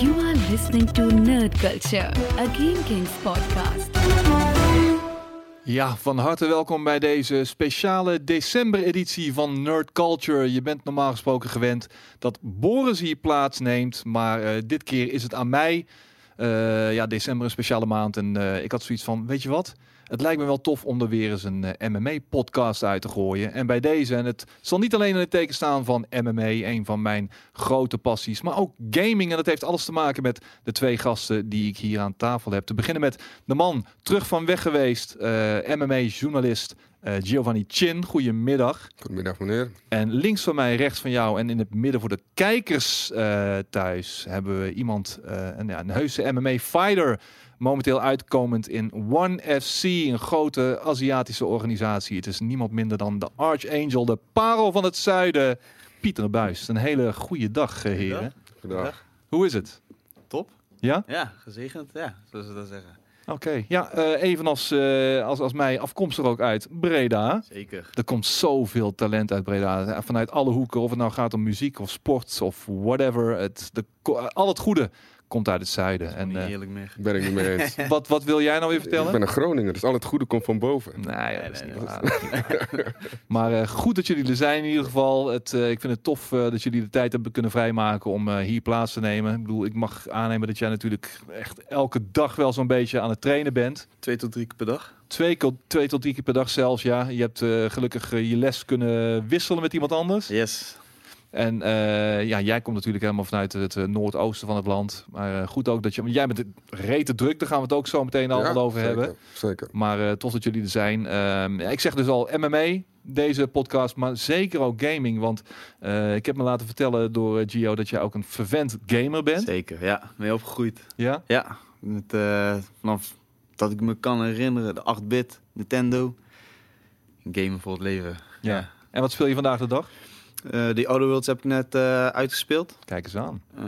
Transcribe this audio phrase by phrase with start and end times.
[0.00, 3.88] You are listening to Nerd Culture, a Game Kings podcast.
[5.64, 10.52] Ja, van harte welkom bij deze speciale december-editie van Nerd Culture.
[10.52, 11.86] Je bent normaal gesproken gewend
[12.18, 15.86] dat Boris hier plaatsneemt, maar eh, dit keer is het aan mij.
[16.36, 19.74] Eh, ja, december een speciale maand en eh, ik had zoiets van, weet je wat?
[20.04, 23.52] Het lijkt me wel tof om er weer eens een MMA-podcast uit te gooien.
[23.52, 26.84] En bij deze, en het zal niet alleen in het teken staan van MMA, een
[26.84, 29.30] van mijn grote passies, maar ook gaming.
[29.30, 32.52] En dat heeft alles te maken met de twee gasten die ik hier aan tafel
[32.52, 32.66] heb.
[32.66, 35.30] Te beginnen met de man terug van weg geweest, eh,
[35.76, 38.04] MMA-journalist eh, Giovanni Chin.
[38.04, 38.88] Goedemiddag.
[38.96, 39.70] Goedemiddag meneer.
[39.88, 43.58] En links van mij, rechts van jou en in het midden voor de kijkers eh,
[43.70, 47.20] thuis hebben we iemand, eh, een, ja, een heuse MMA-fighter.
[47.64, 52.16] Momenteel uitkomend in One FC, een grote Aziatische organisatie.
[52.16, 55.58] Het is niemand minder dan de Archangel, de parel van het zuiden,
[56.00, 56.68] Pieter Buis.
[56.68, 58.32] Een hele goede dag, eh, heren.
[58.60, 59.04] Goedendag.
[59.28, 59.80] Hoe is het?
[60.26, 60.50] Top.
[60.78, 61.04] Ja?
[61.06, 61.90] Ja, gezegend.
[61.94, 62.98] Ja, zoals ze dat zeggen.
[63.26, 63.64] Oké.
[63.68, 67.42] Ja, eh, evenals eh, als, als mij afkomstig ook uit Breda.
[67.48, 67.90] Zeker.
[67.94, 70.02] Er komt zoveel talent uit Breda.
[70.02, 70.80] Vanuit alle hoeken.
[70.80, 73.38] Of het nou gaat om muziek of sport of whatever.
[73.38, 73.84] Het, de,
[74.32, 74.90] al het goede
[75.28, 76.16] komt uit het zuiden.
[76.16, 76.94] En En, eh, heerlijk meer.
[76.98, 77.76] Ben ik niet mee eens.
[77.88, 79.12] wat, wat wil jij nou weer ik vertellen?
[79.12, 80.92] ben een Groninger, dus al het goede komt van boven.
[81.00, 82.96] Nee, dat is nee, niet waar.
[83.26, 85.28] maar eh, goed dat jullie er zijn in ieder geval.
[85.28, 88.28] Het, eh, ik vind het tof eh, dat jullie de tijd hebben kunnen vrijmaken om
[88.28, 89.34] eh, hier plaats te nemen.
[89.34, 93.10] Ik bedoel, ik mag aannemen dat jij natuurlijk echt elke dag wel zo'n beetje aan
[93.10, 93.88] het trainen bent.
[93.98, 94.94] Twee tot drie keer per dag.
[95.06, 95.36] Twee,
[95.66, 97.08] twee tot drie keer per dag zelfs, ja.
[97.08, 100.28] Je hebt eh, gelukkig je les kunnen wisselen met iemand anders.
[100.28, 100.76] Yes.
[101.34, 105.06] En eh, ja, jij komt natuurlijk helemaal vanuit het eh, noordoosten van het land.
[105.10, 106.02] Maar eh, goed ook dat je...
[106.02, 108.80] want Jij bent rete druk, daar gaan we het ook zo meteen allemaal Ja, over
[108.80, 109.16] zeker, hebben.
[109.32, 109.68] Zeker.
[109.72, 111.06] Maar eh tof dat jullie er zijn.
[111.06, 115.18] Ehm, ja, ik zeg dus al MMA, deze podcast, maar zeker ook gaming.
[115.18, 115.42] Want
[115.78, 119.42] eh, ik heb me laten vertellen door Gio dat jij ook een vervent gamer bent.
[119.42, 120.10] Zeker, ja.
[120.16, 120.80] Mee opgegroeid.
[120.96, 121.22] Ja?
[121.26, 121.56] Ja.
[121.80, 123.14] Met, eh, vanaf
[123.54, 126.14] dat ik me kan herinneren, de 8-bit, Nintendo.
[127.32, 128.16] Gamen voor het leven.
[128.40, 128.70] Ja.
[128.90, 129.90] En wat speel je vandaag de dag?
[130.50, 132.78] Eh, die Outer Worlds heb ik net eh, uitgespeeld.
[132.84, 133.42] Kijk eens aan.
[133.56, 133.64] Eh,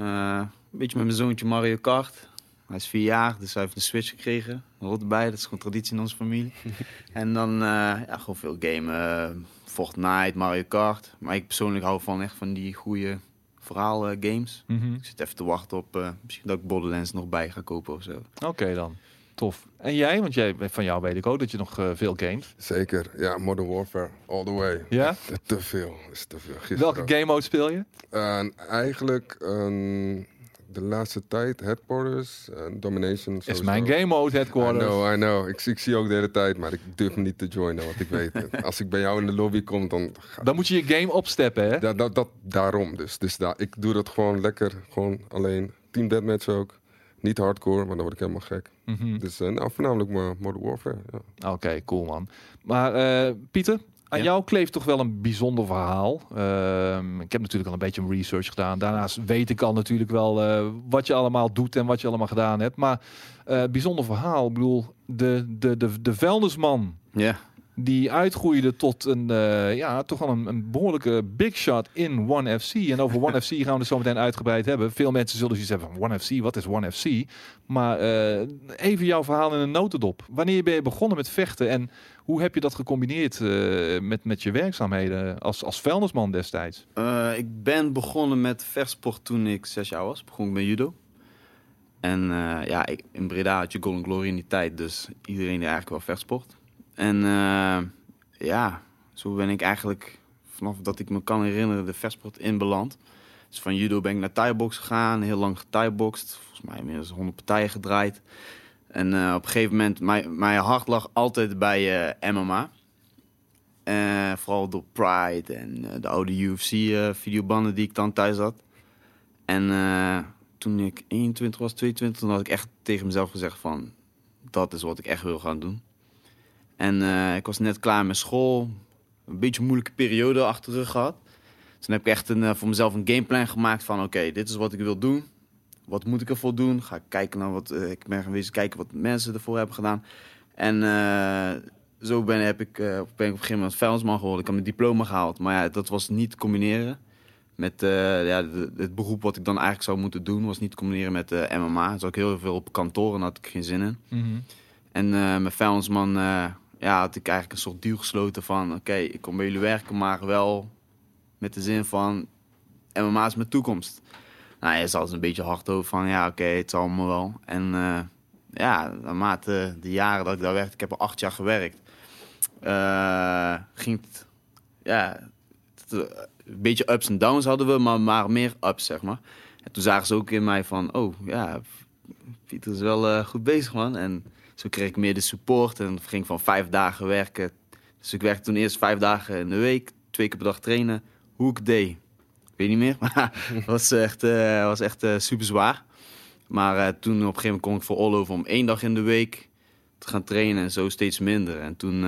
[0.72, 2.28] een beetje met mijn zoontje Mario Kart.
[2.66, 4.64] Hij is vier jaar, dus hij heeft een Switch gekregen.
[4.80, 6.52] Rot erbij, dat is gewoon traditie in onze familie.
[7.12, 9.46] en dan ja, gewoon veel gamen.
[9.64, 11.14] Fortnite, Mario Kart.
[11.18, 13.18] Maar ik persoonlijk hou van echt van die goede
[13.66, 14.64] verhaal eh, games.
[14.66, 14.94] Mhm.
[14.94, 18.02] Ik zit even te wachten op misschien dat ik Borderlands nog bij ga kopen of
[18.02, 18.22] zo.
[18.46, 18.96] Oké dan.
[19.36, 19.66] Tof.
[19.76, 20.20] En jij?
[20.20, 22.54] Want jij, van jou weet ik ook dat je nog eh, veel gamet.
[22.56, 23.06] Zeker.
[23.16, 24.84] Ja, Modern Warfare, all the way.
[24.88, 25.16] Ja?
[25.46, 26.54] Te veel, is te veel.
[26.54, 27.84] Gisteren Welke game mode speel je?
[28.10, 29.36] En eigenlijk
[30.72, 33.36] de laatste tijd, Headquarters, en Domination.
[33.36, 33.64] Is sowieso.
[33.64, 34.84] mijn game mode I headquarters.
[34.84, 35.48] know, I know.
[35.48, 37.84] Ik, zie- ik zie ook de hele tijd, maar ik durf hem niet te joinen,
[37.84, 38.62] want ik weet het.
[38.64, 40.14] Als ik bij jou in de lobby kom, dan...
[40.18, 41.78] ga- Dan moet je je game opsteppen, hè?
[41.78, 43.18] Dat, dat, dat, daarom dus.
[43.18, 45.72] Dus daar, ik doe dat gewoon lekker, gewoon alleen.
[45.90, 46.78] Team Deathmatch ook.
[47.20, 48.70] Niet hardcore, want dan word ik helemaal gek.
[48.86, 49.18] Mhm.
[49.18, 50.98] Dus eh, nou, voornamelijk maar Modern Warfare.
[51.36, 51.52] Ja.
[51.52, 52.28] Oké, cool man.
[52.64, 54.24] Maar eh, Pieter, aan Ja?
[54.24, 56.20] jou kleeft toch wel een bijzonder verhaal.
[56.34, 58.78] Ehm, ik heb natuurlijk al een beetje research gedaan.
[58.78, 62.26] Daarnaast weet ik al natuurlijk wel eh, wat je allemaal doet en wat je allemaal
[62.26, 62.76] gedaan hebt.
[62.76, 63.00] Maar
[63.44, 64.46] eh, bijzonder verhaal.
[64.46, 67.36] Ik bedoel, de, de, de, de vuilnisman Ja,
[67.78, 72.60] die uitgroeide tot een, eh, ja, toch wel een, een behoorlijke big shot in One
[72.60, 72.74] FC.
[72.74, 74.92] En over One FC gaan we het zo meteen uitgebreid hebben.
[74.92, 77.06] Veel mensen zullen zoiets hebben van One FC, wat is One FC?
[77.66, 80.24] Maar eh, even jouw verhaal in een notendop.
[80.30, 84.42] Wanneer ben je begonnen met vechten en hoe heb je dat gecombineerd eh, met, met
[84.42, 86.86] je werkzaamheden als, als vuilnisman destijds?
[87.36, 90.24] Ik ben begonnen met vechtsport toen ik zes jaar was.
[90.24, 90.94] Begon ik met judo.
[92.00, 92.20] En
[92.66, 95.90] ja, ik, in Breda had je Golden Glory in die tijd, dus iedereen die eigenlijk
[95.90, 96.55] wel vechtsport.
[96.96, 97.78] En eh,
[98.38, 100.18] ja, zo ben ik eigenlijk
[100.50, 102.98] vanaf dat ik me kan herinneren de vechtsport in beland.
[103.48, 106.34] Dus van judo ben ik naar thaibox gegaan, heel lang gethaiboxd.
[106.34, 108.22] Volgens mij inmiddels 100 partijen gedraaid.
[108.86, 112.70] En eh, op een gegeven moment, mijn, mijn hart lag altijd bij eh, MMA.
[114.36, 118.62] Vooral door Pride en de oude UFC-videobanden die ik dan thuis had.
[119.44, 119.68] En
[120.58, 123.92] toen ik 21 was, 22, toen had ik echt tegen mezelf gezegd van...
[124.50, 125.82] dat is wat ik echt wil gaan doen.
[126.76, 128.70] En eh, ik was net klaar met school.
[129.26, 131.14] Een beetje een moeilijke periode achter de rug gehad.
[131.78, 134.02] Toen heb ik echt een, eh, voor mezelf een gameplan gemaakt van...
[134.02, 135.24] oké, dit is wat ik wil doen.
[135.84, 136.82] Wat moet ik ervoor doen?
[136.82, 137.70] Ga ik kijken naar wat...
[137.70, 140.04] eh, ik ben geweest kijken wat mensen ervoor hebben gedaan.
[140.54, 140.80] En
[142.02, 144.40] zo ben, heb ik, ben ik op een gegeven moment vuilnisman geworden.
[144.40, 145.38] Ik heb mijn diploma gehaald.
[145.38, 146.98] Maar ja, dat was niet te combineren
[147.54, 150.46] met ja, de- het beroep wat ik dan eigenlijk zou moeten doen.
[150.46, 151.92] Was niet te combineren met eh, MMA.
[151.92, 153.96] Dus ook heel veel op kantoor en daar had ik geen zin in.
[154.92, 156.16] En eh met vuilnisman
[156.78, 158.74] ja, had ik eigenlijk een soort deal gesloten van...
[158.74, 160.70] oké, ik kom bij jullie werken, maar wel
[161.38, 162.26] met de zin van...
[162.92, 164.02] MMA is mijn toekomst.
[164.60, 167.34] Nou, hij is altijd een beetje hard over van, ja, oké, het zal allemaal wel.
[167.44, 168.00] En eh,
[168.50, 171.78] ja, naarmate de jaren dat ik daar werkte, ik heb er acht jaar gewerkt,
[172.60, 174.26] eh, ging het,
[174.82, 175.18] ja,
[175.90, 175.98] eh,
[176.44, 179.20] een beetje ups en downs hadden we, maar, maar meer ups, zeg maar.
[179.62, 181.60] En toen zagen ze ook in mij van, oh, ja,
[182.46, 183.96] Pieter is wel goed bezig, man.
[183.96, 184.24] En
[184.56, 187.50] zo kreeg ik meer de support en ging van vijf dagen werken.
[188.00, 191.02] Dus ik werkte toen eerst vijf dagen in de week, twee keer per dag trainen.
[191.36, 195.18] Hoe ik deed, ik weet niet meer, maar het was echt, eh, was echt eh,
[195.18, 195.84] super zwaar.
[196.46, 198.94] Maar eh, toen op een gegeven moment kon ik voor Ollover om één dag in
[198.94, 199.48] de week
[199.98, 201.60] te gaan trainen en zo steeds minder.
[201.60, 202.04] En toen,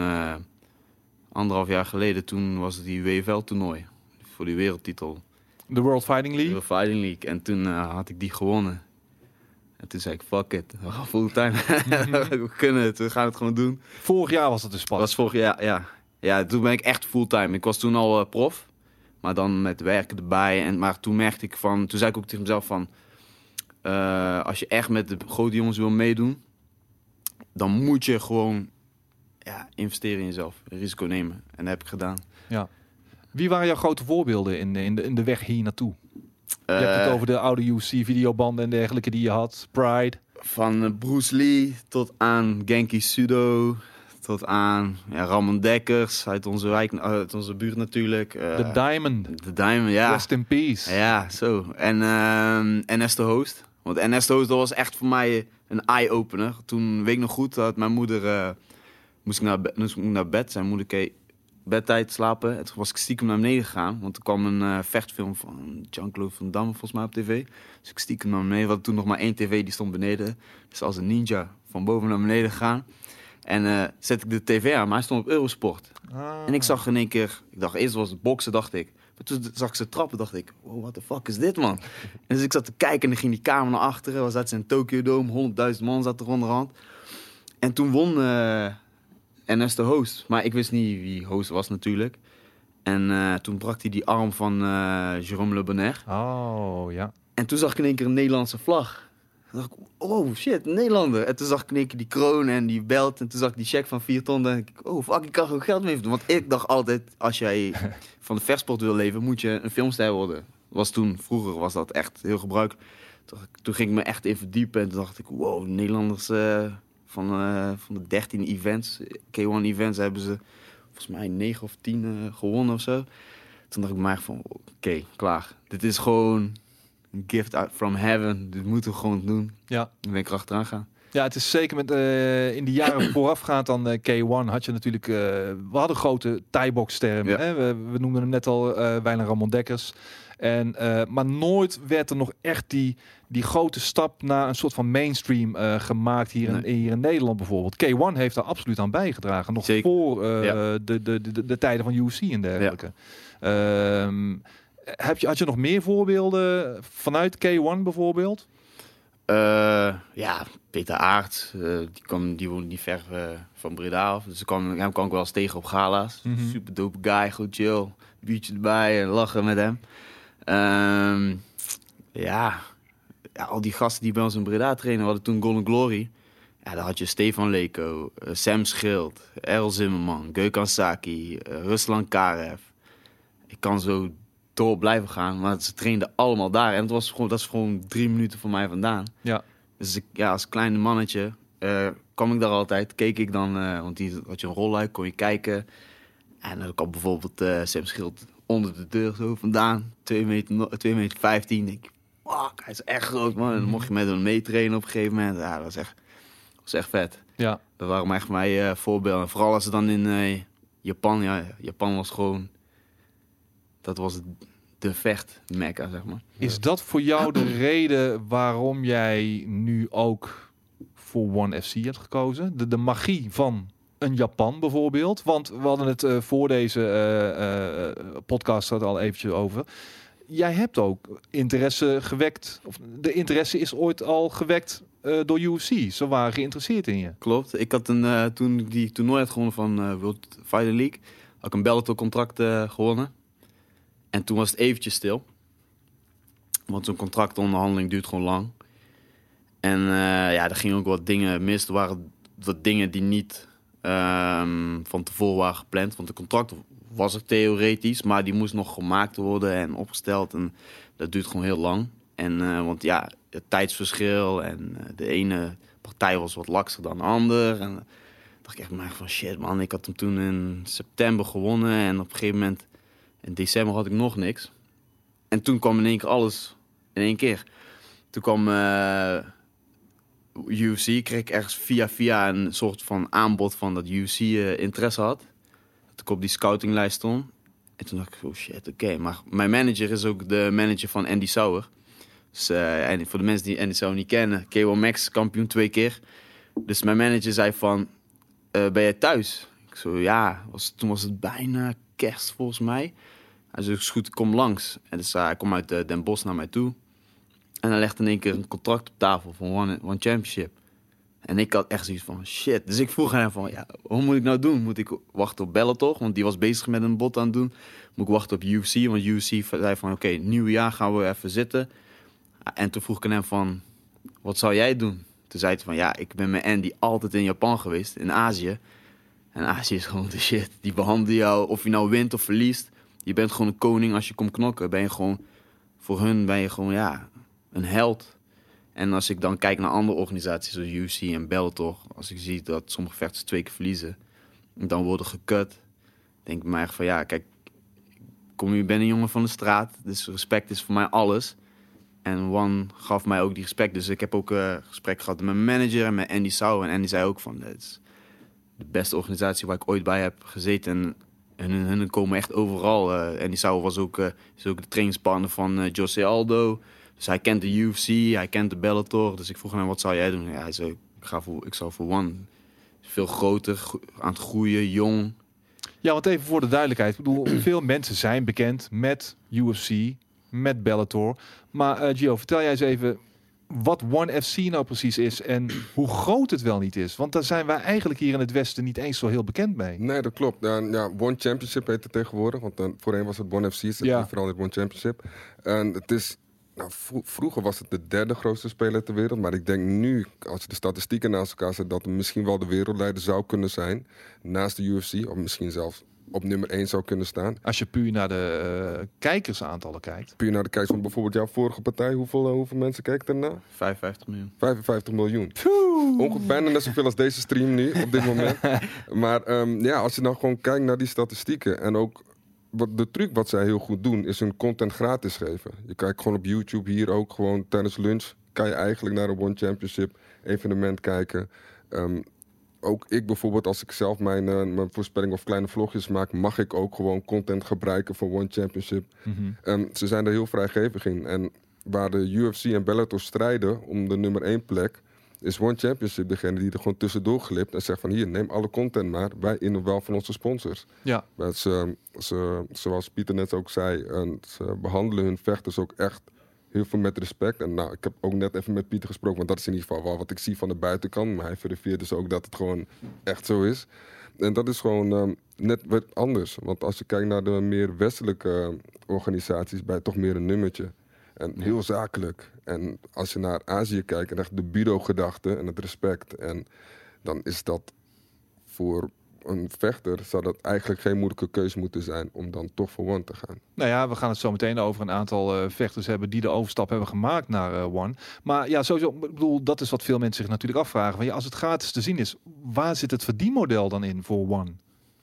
[1.32, 3.86] anderhalf jaar geleden, toen was het die WFL-toernooi
[4.34, 5.22] voor die wereldtitel.
[5.66, 6.54] De World Fighting League.
[6.54, 7.30] De Fighting League.
[7.30, 8.82] En toen had ik die gewonnen.
[9.78, 11.52] En toen zei ik, fuck it, we gaan fulltime.
[12.30, 13.80] we kunnen het, we gaan het gewoon doen.
[14.00, 14.98] Vorig jaar was het dus Dat pas.
[14.98, 15.84] was vorig jaar, ja.
[16.20, 17.56] Ja, toen ben ik echt fulltime.
[17.56, 18.66] Ik was toen al eh, prof,
[19.20, 20.64] maar dan met werken erbij.
[20.64, 22.88] En, maar toen merkte ik van, toen zei ik ook tegen mezelf van...
[23.82, 26.42] eh, als je echt met de grote jongens wil meedoen,
[27.52, 28.68] dan moet je gewoon
[29.38, 30.62] ja, investeren in jezelf.
[30.68, 31.34] Risico nemen.
[31.50, 32.18] En dat heb ik gedaan.
[33.30, 35.94] Wie waren jouw grote voorbeelden in, in, de, in de weg hier naartoe?
[36.68, 39.68] Je hebt het Eh, over de oude UFC-videobanden en dergelijke die je had.
[39.70, 40.16] Pride.
[40.34, 43.76] Van eh, Bruce Lee tot aan Genki Sudo.
[44.20, 48.34] Tot aan ja, Ramon Dekkers uit onze wijk, uit onze buurt natuurlijk.
[48.34, 49.44] eh, De Diamond.
[49.44, 50.10] de Diamond, ja.
[50.12, 50.94] Rest in peace.
[50.94, 51.72] Ja, zo.
[51.76, 53.64] En ehm NS de Host.
[53.82, 56.54] Want NS de Host, dat was echt voor mij een eye-opener.
[56.64, 58.26] Toen weet ik nog goed dat mijn moeder...
[58.26, 58.48] eh,
[59.22, 60.52] moest, ik naar bed, moest ik naar bed.
[60.52, 61.12] Zijn moeder keek
[61.68, 62.58] bedtijd slapen.
[62.58, 63.98] En toen was ik stiekem naar beneden gegaan.
[64.00, 67.46] Want er kwam een eh, vechtfilm van Jean-Claude Van Damme volgens mij op tv.
[67.80, 68.60] Dus ik stiekem naar beneden.
[68.60, 70.38] We hadden toen nog maar één tv, die stond beneden.
[70.68, 72.84] Dus als een ninja van boven naar beneden gegaan.
[73.42, 75.92] En eh, zet ik de tv aan, maar hij stond op Eurosport.
[76.12, 76.46] Ah.
[76.46, 78.92] En ik zag in één keer, ik dacht eerst was het boksen, dacht ik.
[79.16, 81.80] Maar toen zag ik ze trappen, dacht ik, wow, what the fuck is dit, man?
[82.26, 84.22] En dus ik zat te kijken en dan ging die kamer naar achteren.
[84.22, 86.70] Was dat in Tokyo Dome, 100.000 man zat er onderhand.
[87.58, 88.14] En toen won
[89.48, 90.24] eh NS de host.
[90.28, 92.16] Maar ik wist niet wie host was natuurlijk.
[92.82, 96.04] En eh, toen brak hij die arm van eh Jérôme Le Bonheur.
[96.08, 97.12] Oh, ja.
[97.34, 99.08] En toen zag ik in één keer een Nederlandse vlag.
[99.50, 101.22] Toen dacht ik, oh shit, Nederlander.
[101.22, 103.20] En toen zag ik in één keer die kroon en die belt.
[103.20, 104.36] En toen zag ik die check van 4 ton.
[104.36, 106.18] En dacht ik, oh fuck, ik kan gewoon geld mee verdienen.
[106.18, 107.74] Want ik dacht altijd, als jij
[108.20, 110.44] van de versport wil leven, moet je een filmster worden.
[110.68, 112.86] Was toen, vroeger was dat echt heel gebruikelijk.
[113.24, 114.80] Toen, toen ging ik me echt in verdiepen.
[114.82, 116.64] En toen dacht ik, wow, Nederlanders eh,
[117.08, 119.00] van, eh, van de 13 events,
[119.30, 120.38] K1 events, hebben ze
[120.84, 123.04] volgens mij 9 of 10 eh, gewonnen of zo.
[123.68, 125.54] Toen dacht ik maar van, oké, klaar.
[125.68, 126.56] Dit is gewoon
[127.12, 128.50] een gift from heaven.
[128.50, 129.50] Dit moeten we gewoon doen.
[129.66, 129.90] Ja.
[130.00, 130.88] Dan ben ik erachteraan gaan.
[131.10, 134.72] Ja, het is zeker met eh, in de jaren voorafgaand aan eh, K1 had je
[134.72, 135.06] natuurlijk.
[135.06, 137.26] we hadden grote Thai-box-sterren.
[137.26, 137.36] Ja.
[137.36, 137.54] hè?
[137.54, 139.92] We, we noemden hem net al eh Wijlen Ramon Dekkers.
[140.36, 140.74] En,
[141.08, 142.96] maar nooit werd er nog echt die,
[143.28, 147.36] die grote stap naar een soort van mainstream eh, gemaakt hier, in, hier in Nederland
[147.36, 147.84] bijvoorbeeld.
[147.84, 149.54] K1 heeft daar absoluut aan bijgedragen.
[149.54, 149.90] Nog Zeker.
[149.90, 150.78] voor eh, Ja.
[150.78, 152.92] de, de, de, de tijden van UFC en dergelijke.
[153.40, 154.36] Ehm,
[154.84, 158.46] heb je, had je nog meer voorbeelden vanuit K1 bijvoorbeeld?
[159.24, 163.00] Eh, ja, Peter Aert, eh, die, kwam, die woont niet ver
[163.54, 164.24] van Breda af.
[164.24, 166.20] Dus kwam, hem kwam ik wel eens tegen op gala's.
[166.24, 166.48] Mhm.
[166.50, 167.86] Super dope guy, goed chill.
[168.20, 169.80] Biertje erbij en lachen met hem.
[170.44, 171.36] Ehm,
[172.12, 172.60] ja.
[173.38, 176.10] Ja, al die gasten die bij ons in Breda trainen, hadden toen Golden Glory.
[176.62, 182.08] Ja, daar had je Stefan Leko, eh, Sam Schild, Errol Zimmerman, Gökhan Saki, eh, Ruslan
[182.08, 182.60] Karev.
[183.46, 184.10] Ik kan zo
[184.54, 186.74] door blijven gaan, maar ze trainden allemaal daar.
[186.74, 189.04] En het was gewoon, dat is gewoon drie minuten van mij vandaan.
[189.20, 189.42] Ja.
[189.76, 192.94] Dus ik, ja, als kleine mannetje eh, kwam ik daar altijd.
[192.94, 193.52] Keek ik dan,
[193.82, 195.66] want die had je een rolluik, kon je kijken.
[196.40, 199.92] En dan kwam bijvoorbeeld Sam Schild onder de deur zo vandaan.
[200.02, 201.64] 2 meter, no- 2 meter 15.
[201.66, 201.90] Denk ik,
[202.28, 203.52] fuck, hij is echt groot man.
[203.52, 205.38] En dan mocht je met hem meetrainen op een gegeven moment.
[205.38, 205.94] Ja, dat was echt,
[206.54, 207.22] dat was echt vet.
[207.36, 207.60] Ja.
[207.76, 209.28] Dat waren echt mijn eh, voorbeelden.
[209.28, 210.40] Vooral als ze dan in eh,
[210.80, 212.48] Japan, ja, Japan was gewoon,
[213.80, 214.20] dat was
[214.78, 216.22] de vecht mecca, zeg maar.
[216.38, 220.50] Is dat voor jou de reden waarom jij nu ook
[220.94, 222.56] voor One FC hebt gekozen?
[222.56, 223.68] De, de magie van
[223.98, 225.22] een Japan bijvoorbeeld?
[225.22, 229.64] Want we hadden het eh, voor deze eh, eh, podcast al eventjes over.
[230.30, 235.92] Jij hebt ook interesse gewekt, of de interesse is ooit al gewekt eh, door UFC.
[235.92, 237.12] Ze waren geïnteresseerd in je.
[237.18, 237.60] Klopt.
[237.60, 241.00] Ik had een, eh, toen ik die toernooi had gewonnen van eh, World Fighting League,
[241.36, 242.42] had ik een Bellator contract
[242.72, 243.12] gewonnen.
[244.10, 245.24] En toen was het eventjes stil.
[246.66, 248.48] Want zo'n contractonderhandeling duurt gewoon lang.
[249.60, 249.80] En
[250.32, 251.66] ja, er gingen ook wat dingen mis.
[251.66, 252.12] Er waren
[252.44, 253.48] wat dingen die niet
[253.80, 255.96] ehm, van tevoren waren gepland.
[255.96, 256.52] Want de contract
[256.90, 260.34] was er theoretisch, maar die moest nog gemaakt worden en opgesteld.
[260.34, 260.54] En
[260.96, 261.88] dat duurt gewoon heel lang.
[262.14, 266.96] En, eh, want ja, het tijdsverschil en eh, de ene partij was wat lakser dan
[266.96, 267.60] de ander.
[267.60, 267.86] En
[268.42, 272.00] dacht ik echt maar van shit man, ik had hem toen in september gewonnen en
[272.00, 272.66] op een gegeven moment
[273.20, 274.50] in december had ik nog niks.
[275.28, 276.56] En toen kwam in één keer alles
[276.92, 277.44] in één keer.
[278.10, 279.18] Toen kwam eh,
[280.46, 284.20] UFC, kreeg ik ergens via via een soort van aanbod van dat UFC
[284.58, 285.26] interesse had.
[286.10, 287.26] Op die scoutinglijst stond.
[287.76, 288.98] En toen dacht ik, oh shit, oké.
[288.98, 291.68] Maar mijn manager is ook de manager van Andy Sauer.
[292.30, 295.68] Dus eh, en voor de mensen die Andy Sauer niet kennen, K1 Max kampioen twee
[295.68, 296.00] keer.
[296.54, 297.88] Dus mijn manager zei van,
[298.50, 299.46] eh, ben jij thuis?
[299.68, 300.44] Ik zo, ja.
[300.50, 302.94] Was, toen was het bijna kerst volgens mij.
[303.50, 304.78] Hij zei, goed, kom langs.
[304.88, 306.74] En dus uh, hij kwam uit Den Bosch naar mij toe.
[307.60, 310.57] En hij legde in één keer een contract op tafel voor One, One Championship.
[311.28, 312.66] En ik had echt zoiets van, shit.
[312.66, 314.62] Dus ik vroeg hem van, ja, hoe moet ik nou doen?
[314.62, 315.96] Moet ik wachten op Bellator?
[315.98, 317.52] Want die was bezig met een bot aan het doen.
[317.94, 318.86] Moet ik wachten op UFC?
[318.86, 321.70] Want UFC zei van, oké, nieuw jaar gaan we even zitten.
[322.54, 323.60] En toen vroeg ik hem van,
[324.22, 325.04] wat zou jij doen?
[325.26, 328.58] Toen zei hij van, ja, ik ben met Andy altijd in Japan geweest, in Azië.
[329.32, 330.50] En Azië is gewoon de shit.
[330.60, 332.70] Die behandelen jou, of je nou wint of verliest.
[333.04, 334.70] Je bent gewoon een koning als je komt knokken.
[334.70, 335.20] Ben je gewoon,
[335.78, 337.08] voor hun ben je gewoon, ja,
[337.52, 338.16] een held.
[338.78, 341.76] En als ik dan kijk naar andere organisaties zoals UFC en Bellator.
[341.94, 343.96] Als ik zie dat sommige vechters twee keer verliezen.
[344.60, 345.60] En dan worden gekut.
[346.22, 347.24] Denk ik mij van, ja, kijk.
[348.36, 349.76] Kom, ik ben een jongen van de straat.
[349.84, 351.36] Dus respect is voor mij alles.
[352.02, 353.74] En One gaf mij ook die respect.
[353.74, 356.64] Dus ik heb ook een gesprek gehad met mijn manager en met Andy Sau.
[356.64, 357.80] En Andy zei ook van, dit is
[358.56, 360.94] de beste organisatie waar ik ooit bij heb gezeten.
[361.36, 362.94] En hun, hun komen echt overal.
[362.94, 364.06] eh Andy Sau was ook, eh,
[364.36, 366.60] is ook de trainingspartner van eh, Jose Aldo.
[366.98, 369.16] Dus hij kent de UFC, hij kent de Bellator.
[369.16, 370.30] Dus ik vroeg hem, wat zou jij doen?
[370.30, 372.12] Ja, hij zei, ik, ga voor, ik zou voor One.
[372.80, 375.12] Veel groter, gro- aan het groeien, jong.
[375.80, 376.98] Ja, want even voor de duidelijkheid.
[376.98, 379.70] Ik bedoel, veel mensen zijn bekend met UFC,
[380.28, 381.16] met Bellator.
[381.50, 382.98] Maar eh, Gio, vertel jij eens even
[383.46, 386.96] wat One FC nou precies is en hoe groot het wel niet is.
[386.96, 389.78] Want daar zijn wij eigenlijk hier in het Westen niet eens zo heel bekend mee.
[389.80, 390.36] Nee, dat klopt.
[390.40, 392.40] Ja, ja, One Championship heet het tegenwoordig.
[392.40, 394.02] Want dan, voorheen was het One FC, het Ja.
[394.02, 395.02] is veranderd One Championship.
[395.42, 396.16] En het is...
[396.58, 399.20] Nou, vro- vroeger was het de derde grootste speler ter wereld.
[399.20, 401.70] Maar ik denk nu, als je de statistieken naast elkaar zet...
[401.70, 403.86] dat het misschien wel de wereldleider zou kunnen zijn.
[404.22, 405.08] Naast de UFC.
[405.10, 407.36] Of misschien zelfs op nummer 1 zou kunnen staan.
[407.42, 410.16] Als je puur naar de eh, kijkersaantallen kijkt.
[410.16, 411.92] Puur naar de kijkers van bijvoorbeeld jouw vorige partij.
[411.92, 413.40] Hoeveel, eh, hoeveel mensen kijken ernaar?
[413.48, 414.32] 55 miljoen.
[414.38, 415.32] 55 miljoen.
[415.98, 418.36] Ongeveer bijna net zoveel als deze stream nu op dit moment.
[419.02, 422.02] maar ehm, ja, als je dan gewoon kijkt naar die statistieken en ook
[422.50, 425.50] wat de truc wat zij heel goed doen is hun content gratis geven.
[425.66, 429.20] Je kijkt gewoon op YouTube hier ook gewoon tijdens lunch kan je eigenlijk naar een
[429.20, 431.30] One Championship evenement kijken.
[431.68, 432.00] Ehm,
[432.60, 436.38] ook ik bijvoorbeeld, als ik zelf mijn, eh, mijn voorspelling of kleine vlogjes maak, mag
[436.38, 438.84] ik ook gewoon content gebruiken voor One Championship.
[439.42, 441.06] En ze zijn er heel vrijgevig in.
[441.06, 441.30] En
[441.64, 444.82] waar de UFC en Bellator strijden om de nummer 1 plek,
[445.20, 448.50] is One Championship degene die er gewoon tussendoor glipt en zegt van hier, neem alle
[448.50, 450.66] content maar, wij in wel van onze sponsors.
[450.82, 455.72] Ja, Maar ze, ze, zoals Pieter net ook zei, en ze behandelen hun vechters ook
[455.76, 456.02] echt
[456.50, 457.40] heel veel met respect.
[457.40, 459.68] En nou, ik heb ook net even met Pieter gesproken, want dat is in ieder
[459.68, 461.16] geval wel wat ik zie van de buitenkant.
[461.16, 462.66] Maar hij verifieert dus ook dat het gewoon
[463.04, 463.66] echt zo is.
[464.18, 466.38] En dat is gewoon ehm, net wat anders.
[466.42, 468.56] Want als je kijkt naar de meer westelijke
[468.86, 470.70] organisaties, bij toch meer een nummertje.
[471.18, 472.30] En heel zakelijk.
[472.44, 476.14] En als je naar Azië kijkt en echt de bureau-gedachte en het respect.
[476.14, 476.46] En
[477.02, 477.72] dan is dat
[478.44, 478.90] voor
[479.22, 483.04] een vechter zou dat eigenlijk geen moeilijke keuze moeten zijn om dan toch voor One
[483.04, 483.38] te gaan.
[483.54, 486.28] nou ja, we gaan het zo meteen over een aantal eh, vechters hebben die de
[486.28, 487.94] overstap hebben gemaakt naar eh, One.
[488.22, 490.96] Maar ja, sowieso, ik bedoel, dat is wat veel mensen zich natuurlijk afvragen.
[490.96, 494.28] Van, ja, als het gratis te zien is, waar zit het verdienmodel dan in voor
[494.28, 494.52] One?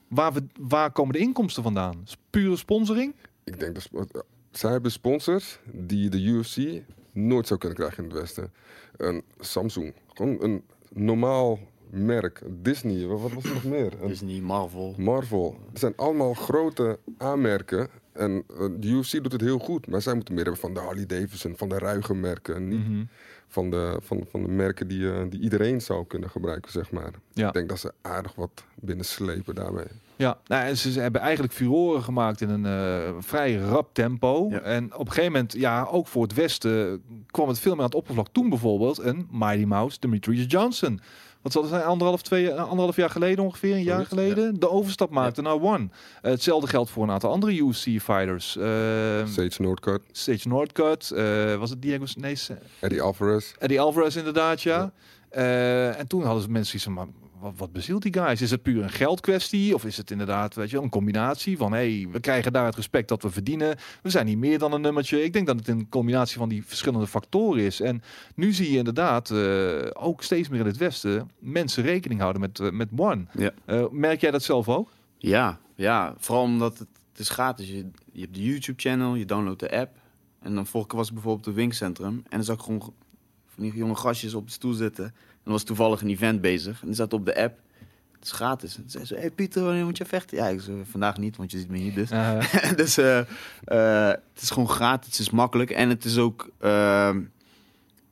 [0.08, 2.04] Waar, we, waar komen de inkomsten vandaan?
[2.30, 3.16] Pure sponsoring?
[3.44, 4.26] Ik denk dat
[4.58, 6.82] zij hebben sponsors die de UFC
[7.12, 8.52] nooit zou kunnen krijgen in het Westen.
[8.98, 11.60] Een Samsung, gewoon een normaal
[11.90, 12.42] merk.
[12.62, 13.94] Disney, wat was er nog meer?
[14.02, 14.96] Een Disney, Marvel.
[14.98, 15.58] Marvel.
[15.70, 17.90] Het zijn allemaal grote aanmerken.
[18.12, 19.88] En eh, de UFC doet het heel goed.
[19.88, 22.68] Maar zij moeten meer hebben van de Harley Davidson, van de ruige merken.
[22.68, 23.04] Niet Mhm.
[23.48, 27.12] Van, de, van, van de merken die, eh, die iedereen zou kunnen gebruiken, zeg maar.
[27.34, 27.48] Ja.
[27.48, 29.88] Ik denk dat ze aardig wat binnen slepen daarmee.
[30.16, 34.48] Ja, nou, en ze, ze hebben eigenlijk furoren gemaakt in een eh, vrij rap tempo.
[34.50, 34.60] Ja.
[34.60, 37.86] En op een gegeven moment, ja, ook voor het Westen kwam het veel meer aan
[37.86, 38.28] het oppervlak.
[38.32, 41.00] Toen bijvoorbeeld een Mighty Mouse, Demetrius Johnson.
[41.46, 44.70] Wat zal het zijn, anderhalf, twee, eh, anderhalf jaar geleden ongeveer, een jaar geleden, de
[44.70, 45.90] overstap maakte naar One.
[46.22, 48.52] Eh, hetzelfde geldt voor een aantal andere UFC-fighters.
[48.52, 52.06] Sage Northcutt, Sage Northcutt, eh, was het Diego...
[52.16, 52.38] Nee,
[52.80, 53.54] Eddie Alvarez.
[53.60, 54.92] Eddie Alvarez inderdaad, ja.
[55.30, 57.08] Eh, en toen hadden ze mensen van, maar
[57.46, 58.42] wat, wat bezielt die guys?
[58.42, 59.74] Is het puur een geldkwestie?
[59.74, 61.72] Of is het inderdaad weet je, een combinatie van...
[61.72, 63.78] hey, we krijgen daar het respect dat we verdienen.
[64.02, 65.24] We zijn niet meer dan een nummertje.
[65.24, 67.82] Ik denk dat het een combinatie van die verschillende factoren is.
[67.82, 68.02] En
[68.36, 71.32] nu zie je inderdaad eh, ook steeds meer in het Westen...
[71.40, 73.26] mensen rekening houden met, eh, met One.
[73.34, 73.52] Ja.
[73.66, 74.92] Eh, merk jij dat zelf ook?
[75.18, 77.68] Ja, ja, vooral omdat het, het is gratis.
[77.68, 79.98] Je, je hebt de YouTube-channel, je downloadt de app.
[80.40, 82.14] En dan vorige keer was ik bijvoorbeeld op het winkcentrum.
[82.14, 82.94] En dan zag ik gewoon
[83.46, 85.14] van die jonge gastjes op de stoel zitten.
[85.46, 86.82] En er was toevallig een event bezig.
[86.82, 87.60] En die zat op de app.
[88.12, 88.76] Het is gratis.
[88.76, 90.38] En toen zei ze, hey Pieter, wanneer moet je vechten?
[90.38, 92.10] Ja, ik zei, vandaag niet, want je ziet me niet dus.
[92.76, 93.20] Dus eh,
[93.64, 95.70] eh, het is gewoon gratis, het is makkelijk.
[95.70, 96.50] En het is ook...
[96.60, 97.22] ehm,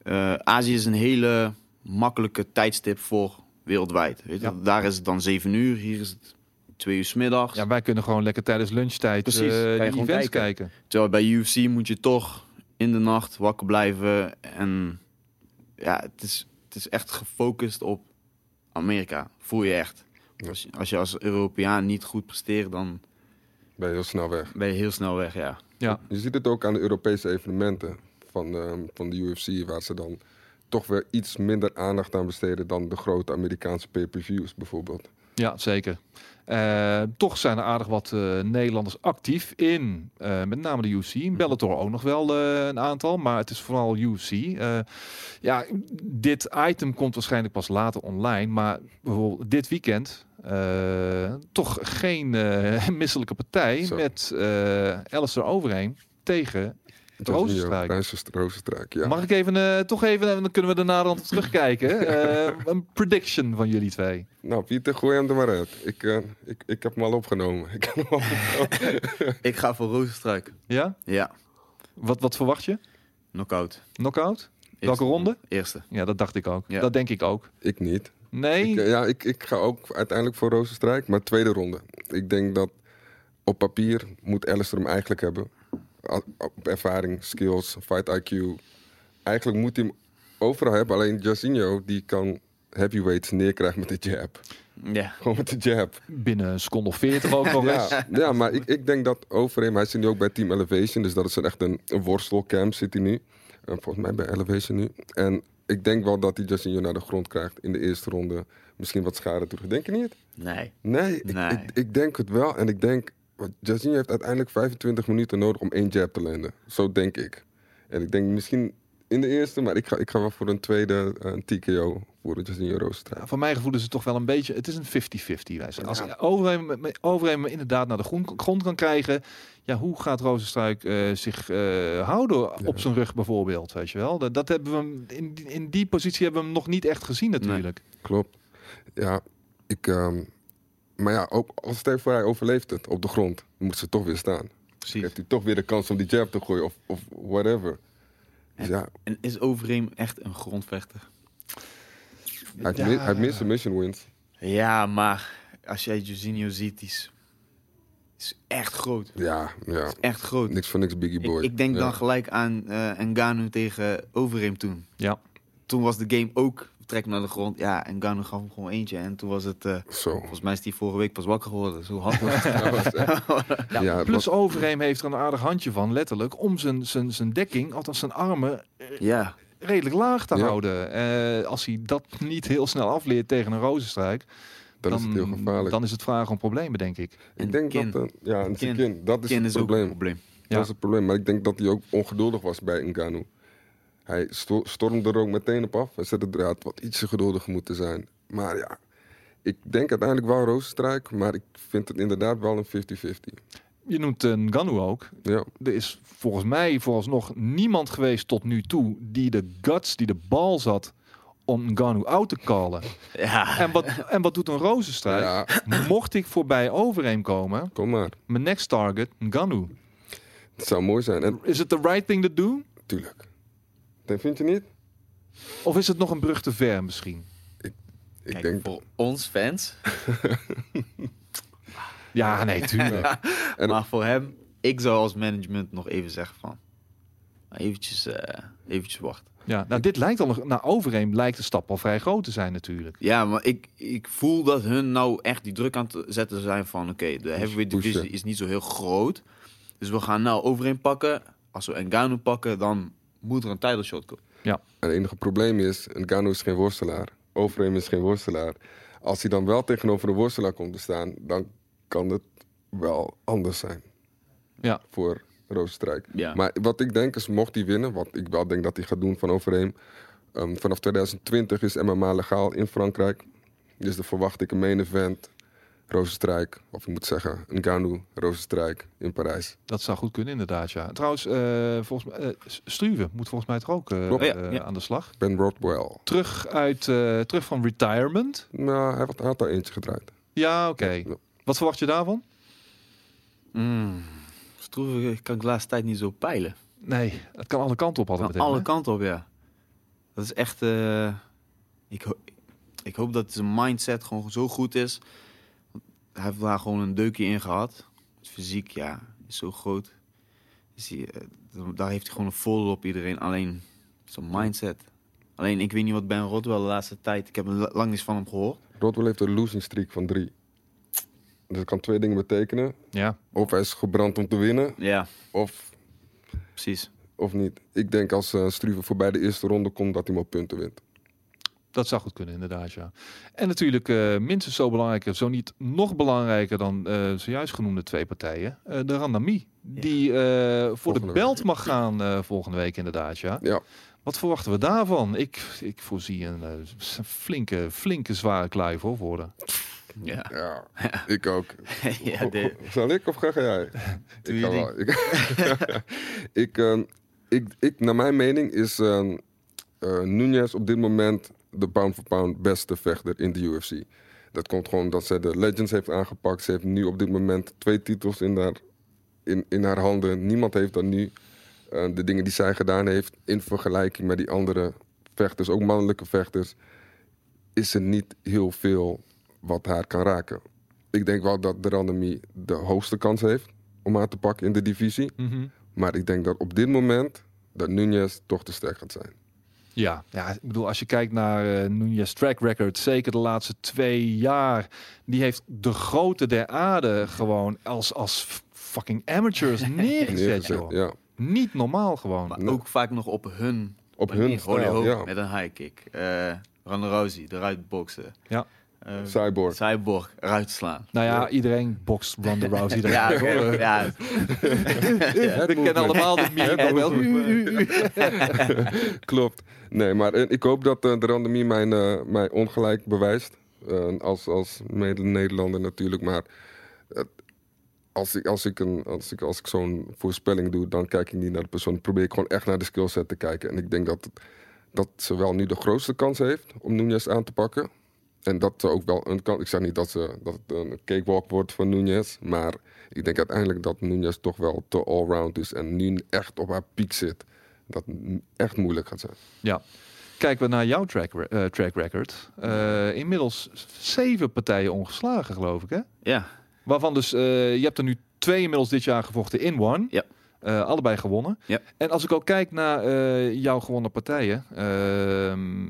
[0.03, 4.21] eh, Azië is een hele makkelijke tijdstip voor wereldwijd.
[4.25, 4.45] Weet je?
[4.45, 4.53] Ja.
[4.63, 6.35] Daar is het dan 7 uur, hier is het
[6.77, 7.55] 2 uur 's middags.
[7.55, 10.29] ja, wij kunnen gewoon lekker tijdens lunchtijd Precies, gewoon events kijken.
[10.29, 10.71] kijken.
[10.87, 12.45] Terwijl bij UFC moet je toch
[12.77, 14.41] in de nacht wakker blijven.
[14.41, 14.99] En
[15.75, 18.01] ja, het is, het is echt gefocust op
[18.71, 19.29] Amerika.
[19.37, 20.05] Voel je echt.
[20.37, 20.49] Ja.
[20.49, 22.99] Als, je, als je als Europeaan niet goed presteert, dan
[23.75, 24.51] Ben je heel snel weg.
[24.55, 25.57] ben je heel snel weg, ja.
[25.77, 27.97] Ja, Je ziet het ook aan de Europese evenementen
[28.31, 30.19] van, ehm, van de UFC, waar ze dan
[30.69, 35.09] toch weer iets minder aandacht aan besteden dan de grote Amerikaanse pay-per-views bijvoorbeeld.
[35.35, 35.97] Ja, zeker.
[36.45, 41.13] Eh, toch zijn er aardig wat eh, Nederlanders actief in, eh, met name de UFC.
[41.13, 44.31] In Bellator ook nog wel een aantal, maar het is vooral UFC.
[44.31, 44.79] Eh,
[45.41, 45.65] ja,
[46.03, 50.25] dit item komt waarschijnlijk pas later online, maar bijvoorbeeld dit weekend
[51.51, 52.29] toch geen
[52.97, 53.95] misselijke partij Zo.
[53.95, 54.31] met
[55.09, 56.77] Alistair Overeem tegen
[57.27, 57.91] Rozenstruik.
[58.31, 59.07] Rozenstruik, ja.
[59.07, 61.91] Mag ik even, eh, toch even, en dan kunnen we daarna dan terugkijken.
[62.23, 64.25] Eh, een prediction van jullie twee.
[64.41, 65.69] Nou, Pieter, gooi hem er maar uit.
[65.83, 67.69] Ik, eh, ik, ik heb hem al opgenomen.
[67.73, 69.35] Ik heb hem al opgenomen.
[69.41, 70.53] Ik ga voor Rozenstruik.
[70.67, 70.95] Ja?
[71.03, 71.31] Ja,
[71.93, 72.77] Wat, wat verwacht je?
[73.31, 73.81] knockout.
[73.93, 74.49] Knockout?
[74.61, 75.03] Welke Eerste.
[75.03, 75.37] ronde?
[75.47, 75.81] Eerste.
[75.89, 76.63] Ja, dat dacht ik ook.
[76.67, 76.79] Ja.
[76.79, 77.49] Dat denk ik ook.
[77.59, 78.11] ik niet.
[78.29, 78.67] Nee?
[78.67, 81.79] Ik, ja, ik, ik ga ook uiteindelijk voor Rozenstruik, maar tweede ronde.
[82.07, 82.69] Ik denk dat
[83.43, 85.47] op papier moet Alistair hem eigenlijk hebben.
[86.37, 88.61] Op ervaring, skills, fight IQ.
[89.23, 89.95] Eigenlijk moet hij hem
[90.37, 90.95] overal hebben.
[90.95, 94.39] Alleen Jacinho, die kan heavyweights neerkrijgen met de jab.
[94.93, 95.07] Ja.
[95.07, 96.01] Gewoon met de jab.
[96.05, 97.89] Binnen een seconde of 40 ook nog eens.
[97.89, 101.03] Ja, ja maar ik, ik denk dat Overeem, hij zit nu ook bij Team Elevation,
[101.03, 103.19] dus dat is een, echt een, een worstelcamp zit hij nu.
[103.65, 104.89] Eh, volgens mij bij Elevation nu.
[105.13, 108.45] En ik denk wel dat hij Jacinho naar de grond krijgt in de eerste ronde.
[108.75, 109.67] Misschien wat schade terug.
[109.67, 110.15] Denk je niet?
[110.35, 110.71] Nee.
[110.81, 111.51] Nee, ik, Nee.
[111.51, 112.57] Ik, ik denk het wel.
[112.57, 113.11] En ik denk,
[113.59, 116.51] Jacinho heeft uiteindelijk 25 minuten nodig om één jab te landen.
[116.67, 117.45] Zo denk ik.
[117.89, 118.73] En ik denk misschien
[119.07, 122.01] in de eerste, maar ik ga, ik ga wel voor een tweede eh, een TKO
[122.21, 123.01] voor de.
[123.19, 124.53] Ja, voor mijn gevoel is het toch wel een beetje...
[124.53, 124.85] Het is een 50-50.
[125.57, 125.85] wij zeggen.
[125.87, 125.99] Als
[127.01, 129.21] Overeem me inderdaad naar de grond, grond kan krijgen...
[129.63, 133.73] Ja, hoe gaat Rozenstruik eh, zich eh, houden op zijn rug bijvoorbeeld?
[133.73, 134.17] Weet je wel?
[134.17, 136.85] Dat, dat hebben we hem, in, die- in die positie hebben we hem nog niet
[136.85, 137.81] echt gezien natuurlijk.
[138.01, 138.37] Klopt.
[138.93, 139.21] Ja,
[139.67, 139.87] ik.
[139.87, 140.23] ehm,
[140.95, 144.17] maar ja, ook als voor hij overleeft het op de grond, moet ze toch weer
[144.17, 144.49] staan.
[144.77, 145.01] Precies.
[145.01, 147.79] Heeft hij toch weer de kans om die jab te gooien of, of whatever.
[148.55, 151.09] Dus ja, En is Overeem echt een grondvechter?
[152.61, 153.05] hij heeft, Ja.
[153.05, 154.07] heeft meer submission wins.
[154.39, 155.31] Ja, maar
[155.65, 157.11] als jij Jorginho ziet, die is,
[158.17, 159.11] is echt groot.
[159.15, 159.93] Ja, ja.
[159.99, 160.49] Echt groot.
[160.51, 161.43] Niks voor niks Biggie Boy.
[161.43, 161.79] ik denk ja.
[161.79, 164.85] dan gelijk aan eh Ngannou tegen Overeem toen.
[164.95, 165.19] Ja.
[165.65, 167.57] Toen was de game ook trek naar de grond.
[167.57, 168.97] Ja, en Ngannou gaf hem gewoon eentje.
[168.97, 169.65] En toen was het...
[169.65, 170.11] eh, Zo.
[170.19, 171.83] volgens mij is die vorige week pas wakker geworden.
[171.83, 173.21] Zo hard was het.
[173.83, 177.29] Ja, plus was- Overeem heeft er een aardig handje van, letterlijk, om zijn, zijn, zijn
[177.33, 178.61] dekking, althans zijn armen,
[178.99, 179.35] ja.
[179.59, 180.41] redelijk laag te Ja.
[180.45, 180.91] houden.
[180.91, 184.25] Eh, als hij dat niet heel snel afleert tegen een rozenstruik,
[184.79, 185.69] dan, dan, is het heel gevaarlijk.
[185.69, 187.17] dan is het vragen om problemen, denk ik.
[187.35, 187.91] En ik denk kin.
[187.91, 188.03] dat.
[188.03, 188.75] eh, ja, en Kin.
[188.75, 189.01] kin.
[189.03, 189.83] Dat is Kin het is ook probleem.
[189.83, 190.19] een probleem.
[190.41, 190.55] Ja.
[190.55, 191.05] Dat is het probleem.
[191.05, 193.25] Maar ik denk dat hij ook ongeduldig was bij Ngannou.
[194.03, 195.95] Hij sto- stormde er ook meteen op af.
[195.95, 198.07] Hij zette er had wat ietsje geduldiger moeten zijn.
[198.27, 198.77] Maar ja,
[199.41, 201.11] ik denk uiteindelijk wel Rozenstruik.
[201.11, 203.33] Maar ik vind het inderdaad wel een 50-50.
[203.87, 205.09] Je noemt een Ganu ook.
[205.23, 210.07] Ja, Er is volgens mij vooralsnog niemand geweest tot nu toe die de guts, die
[210.07, 210.93] de bal zat
[211.45, 212.81] om Ganu out te callen.
[213.13, 213.59] Ja.
[213.59, 215.23] En wat, en wat doet een rozenstruik?
[215.23, 215.45] ja,
[215.87, 218.09] Mocht ik voorbij overeen komen, kom maar.
[218.25, 219.67] mijn next target, Ganu.
[220.55, 221.23] Het zou mooi zijn.
[221.23, 222.61] En Is het the right thing to do?
[222.85, 223.31] tuurlijk.
[224.05, 224.63] Dat vind je niet?
[225.63, 227.23] Of is het nog een brug te ver misschien?
[227.61, 227.73] Ik
[228.23, 228.65] Kijk, denk.
[228.65, 229.73] voor ons fans.
[232.11, 233.17] Ja, nee, tuurlijk.
[233.57, 236.57] En- maar voor hem, ik zou als management nog even zeggen van...
[237.51, 239.25] Eventjes, eh eventjes wachten.
[239.43, 242.31] Ja, nou, dit lijkt al nog, naar overeen lijkt de stap al vrij groot te
[242.31, 242.95] zijn natuurlijk.
[242.99, 246.65] Ja, maar ik, ik voel dat hun nou echt die druk aan het zetten zijn
[246.65, 246.89] van...
[246.89, 249.23] Oké, de heavyweight division is niet zo heel groot.
[249.77, 251.21] Dus we gaan nou overeen pakken.
[251.51, 252.91] Als we Ngannou pakken, dan
[253.23, 254.23] moet er een title shot komen.
[254.79, 257.07] En het enige probleem is, Ngannou is geen worstelaar.
[257.33, 258.53] Overeem is geen worstelaar.
[259.01, 261.47] Als hij dan wel tegenover een worstelaar komt te staan, dan
[261.87, 262.21] kan het
[262.69, 263.83] wel anders zijn
[264.61, 266.07] Ja, voor Rozenstrijk.
[266.13, 266.33] Ja.
[266.33, 269.01] Maar wat ik denk is, mocht hij winnen, wat ik wel denk dat hij gaat
[269.01, 269.75] doen van Overeem.
[270.33, 273.23] ehm, vanaf 2020 is MMA legaal in Frankrijk.
[273.77, 275.29] Dus dan verwacht ik een main event,
[275.87, 276.61] Rozenstrijk.
[276.71, 279.55] Of ik moet zeggen, een Ganu, Rozenstrijk in Parijs.
[279.65, 280.87] dat zou goed kunnen inderdaad, ja.
[280.91, 284.25] Trouwens, eh, volgens mij, eh, Struve moet volgens mij toch ook eh, Klopt.
[284.25, 284.63] Ja, ja.
[284.63, 285.09] aan de slag.
[285.17, 285.97] Ben Rothwell.
[286.03, 288.47] Terug, uit, eh, terug van retirement.
[288.51, 290.11] Nou, hij had, hij had al eentje gedraaid.
[290.33, 290.89] Ja, oké.
[290.89, 291.15] Ja.
[291.43, 292.23] Wat verwacht je daarvan?
[293.51, 294.01] Mm.
[294.57, 296.55] Stroeve kan ik de laatste tijd niet zo peilen.
[296.79, 298.61] Nee, het kan alle kanten op altijd alle hè?
[298.61, 299.27] kanten op, ja.
[300.13, 300.61] Dat is echt...
[300.61, 301.13] eh,
[301.87, 302.19] ik, ho-
[302.83, 304.99] ik hoop dat zijn mindset gewoon zo goed is.
[306.13, 307.85] Hij heeft daar gewoon een deukje in gehad.
[308.21, 309.93] Fysiek, ja, is zo groot.
[310.87, 311.21] Hij, eh,
[311.75, 313.19] daar heeft hij gewoon een voordeel op iedereen.
[313.19, 313.61] Alleen
[314.05, 314.83] zijn mindset.
[315.35, 317.27] Alleen ik weet niet wat Ben Rodwell de laatste tijd...
[317.27, 318.57] Ik heb la- lang niets van hem gehoord.
[318.79, 320.31] Rothwell heeft een losing streak van drie.
[321.47, 322.73] Dus dat kan twee dingen betekenen.
[322.89, 325.71] Ja, Of hij is gebrand om te winnen, Ja, of,
[326.53, 326.91] precies.
[327.15, 327.59] of niet.
[327.73, 330.81] Ik denk als uh, Struve voorbij de eerste ronde komt, dat hij op punten wint.
[331.73, 332.91] Dat zou goed kunnen inderdaad, ja.
[333.33, 338.05] En natuurlijk eh, minstens zo belangrijk, zo niet nog belangrijker dan eh, zojuist genoemde twee
[338.05, 338.57] partijen.
[338.63, 341.45] eh, de Randami, die eh, voor Volgende de belt week.
[341.45, 343.37] mag gaan eh, volgende week inderdaad, ja.
[343.41, 343.59] Ja,
[344.03, 345.15] Wat verwachten we daarvan?
[345.15, 346.65] Ik, ik voorzie een
[347.05, 349.33] flinke, flinke zware kluif hoor, worden.
[350.03, 350.25] Ja.
[350.31, 350.63] ja,
[351.15, 351.45] ik ook.
[352.03, 353.69] ja, de- Zal ik of ga jij?
[354.21, 354.79] Doe ik kan wel.
[354.79, 354.89] Ik,
[356.43, 356.83] ik, ehm,
[357.29, 359.17] ik, ik, naar mijn mening is ehm
[359.79, 363.83] eh, Nunez op dit moment de pound for pound beste vechter in de UFC.
[364.31, 366.43] Dat komt gewoon dat zij de Legends heeft aangepakt.
[366.43, 368.61] Ze heeft nu op dit moment twee titels in haar,
[369.23, 370.25] in, in haar handen.
[370.25, 371.11] Niemand heeft dan nu
[371.69, 374.73] eh, de dingen die zij gedaan heeft in vergelijking met die andere
[375.13, 376.55] vechters, ook mannelijke vechters,
[377.53, 379.03] is er niet heel veel
[379.39, 380.39] wat haar kan raken.
[380.91, 383.45] Ik denk wel dat de Randami de hoogste kans heeft
[383.83, 385.11] om haar te pakken in de divisie.
[385.15, 385.47] Mhm.
[385.73, 389.22] Maar ik denk dat op dit moment dat Nunez toch te sterk gaat zijn.
[389.75, 393.53] Ja, ja, ik bedoel, als je kijkt naar eh Nunez track record, zeker de laatste
[393.59, 394.67] twee jaar,
[395.05, 400.71] die heeft de grote der aarde gewoon als, als fucking amateurs neergezet, Neergezet, joh.
[400.71, 400.91] ja.
[401.15, 402.27] Niet normaal gewoon.
[402.27, 405.03] Maar ook vaak nog op hun Op hun Holy stijl, ja.
[405.03, 405.83] Met een high kick.
[405.91, 406.31] Eh
[406.63, 408.13] Ronda Rousey, eruit boksen.
[408.27, 408.45] Ja.
[408.85, 409.55] Eh, Cyborg.
[409.55, 410.85] Cyborg, eruit slaan.
[410.91, 411.29] Nou ja, Ja.
[411.29, 412.81] iedereen bokst Ronda Rousey.
[412.81, 413.53] Ja, eruit, hoor.
[413.67, 413.85] ja,
[415.47, 417.67] We kennen allemaal de meme.
[419.05, 419.41] Klopt.
[419.69, 423.37] Nee, maar eh, ik hoop dat eh, de Randamie mijn, eh, mij ongelijk bewijst.
[423.67, 426.01] Eh, als als mede-Nederlander natuurlijk.
[426.01, 426.23] Maar
[427.91, 431.19] als ik, als ik, een, als ik, als ik zo'n voorspelling doe, dan kijk ik
[431.19, 431.73] niet naar de persoon.
[431.73, 433.49] Dan probeer ik gewoon echt naar de skillset te kijken.
[433.49, 434.09] En ik denk dat,
[434.71, 437.69] dat ze wel nu de grootste kans heeft om Nunez aan te pakken.
[438.23, 439.21] En dat ze ook wel een.
[439.39, 442.17] Ik zeg niet dat, ze, dat het een cakewalk wordt van Nunez.
[442.21, 442.53] Maar
[442.89, 445.53] ik denk uiteindelijk dat Nunez toch wel te allround is.
[445.53, 447.23] En nu echt op haar piek zit.
[447.67, 447.83] Dat
[448.35, 449.13] echt moeilijk gaat zijn.
[449.39, 449.61] Ja.
[450.17, 452.29] Kijken we naar jouw track, re- eh, track record.
[452.39, 455.79] Eh, inmiddels zeven partijen ongeslagen, geloof ik, hè?
[456.03, 456.27] ja.
[456.63, 459.87] Waarvan dus, eh, je hebt er nu twee inmiddels dit jaar gevochten in one.
[459.89, 460.03] Ja.
[460.43, 461.39] Eh, allebei gewonnen.
[461.45, 461.59] Ja.
[461.77, 465.67] En als ik ook kijk naar eh, jouw gewonnen partijen, ehm,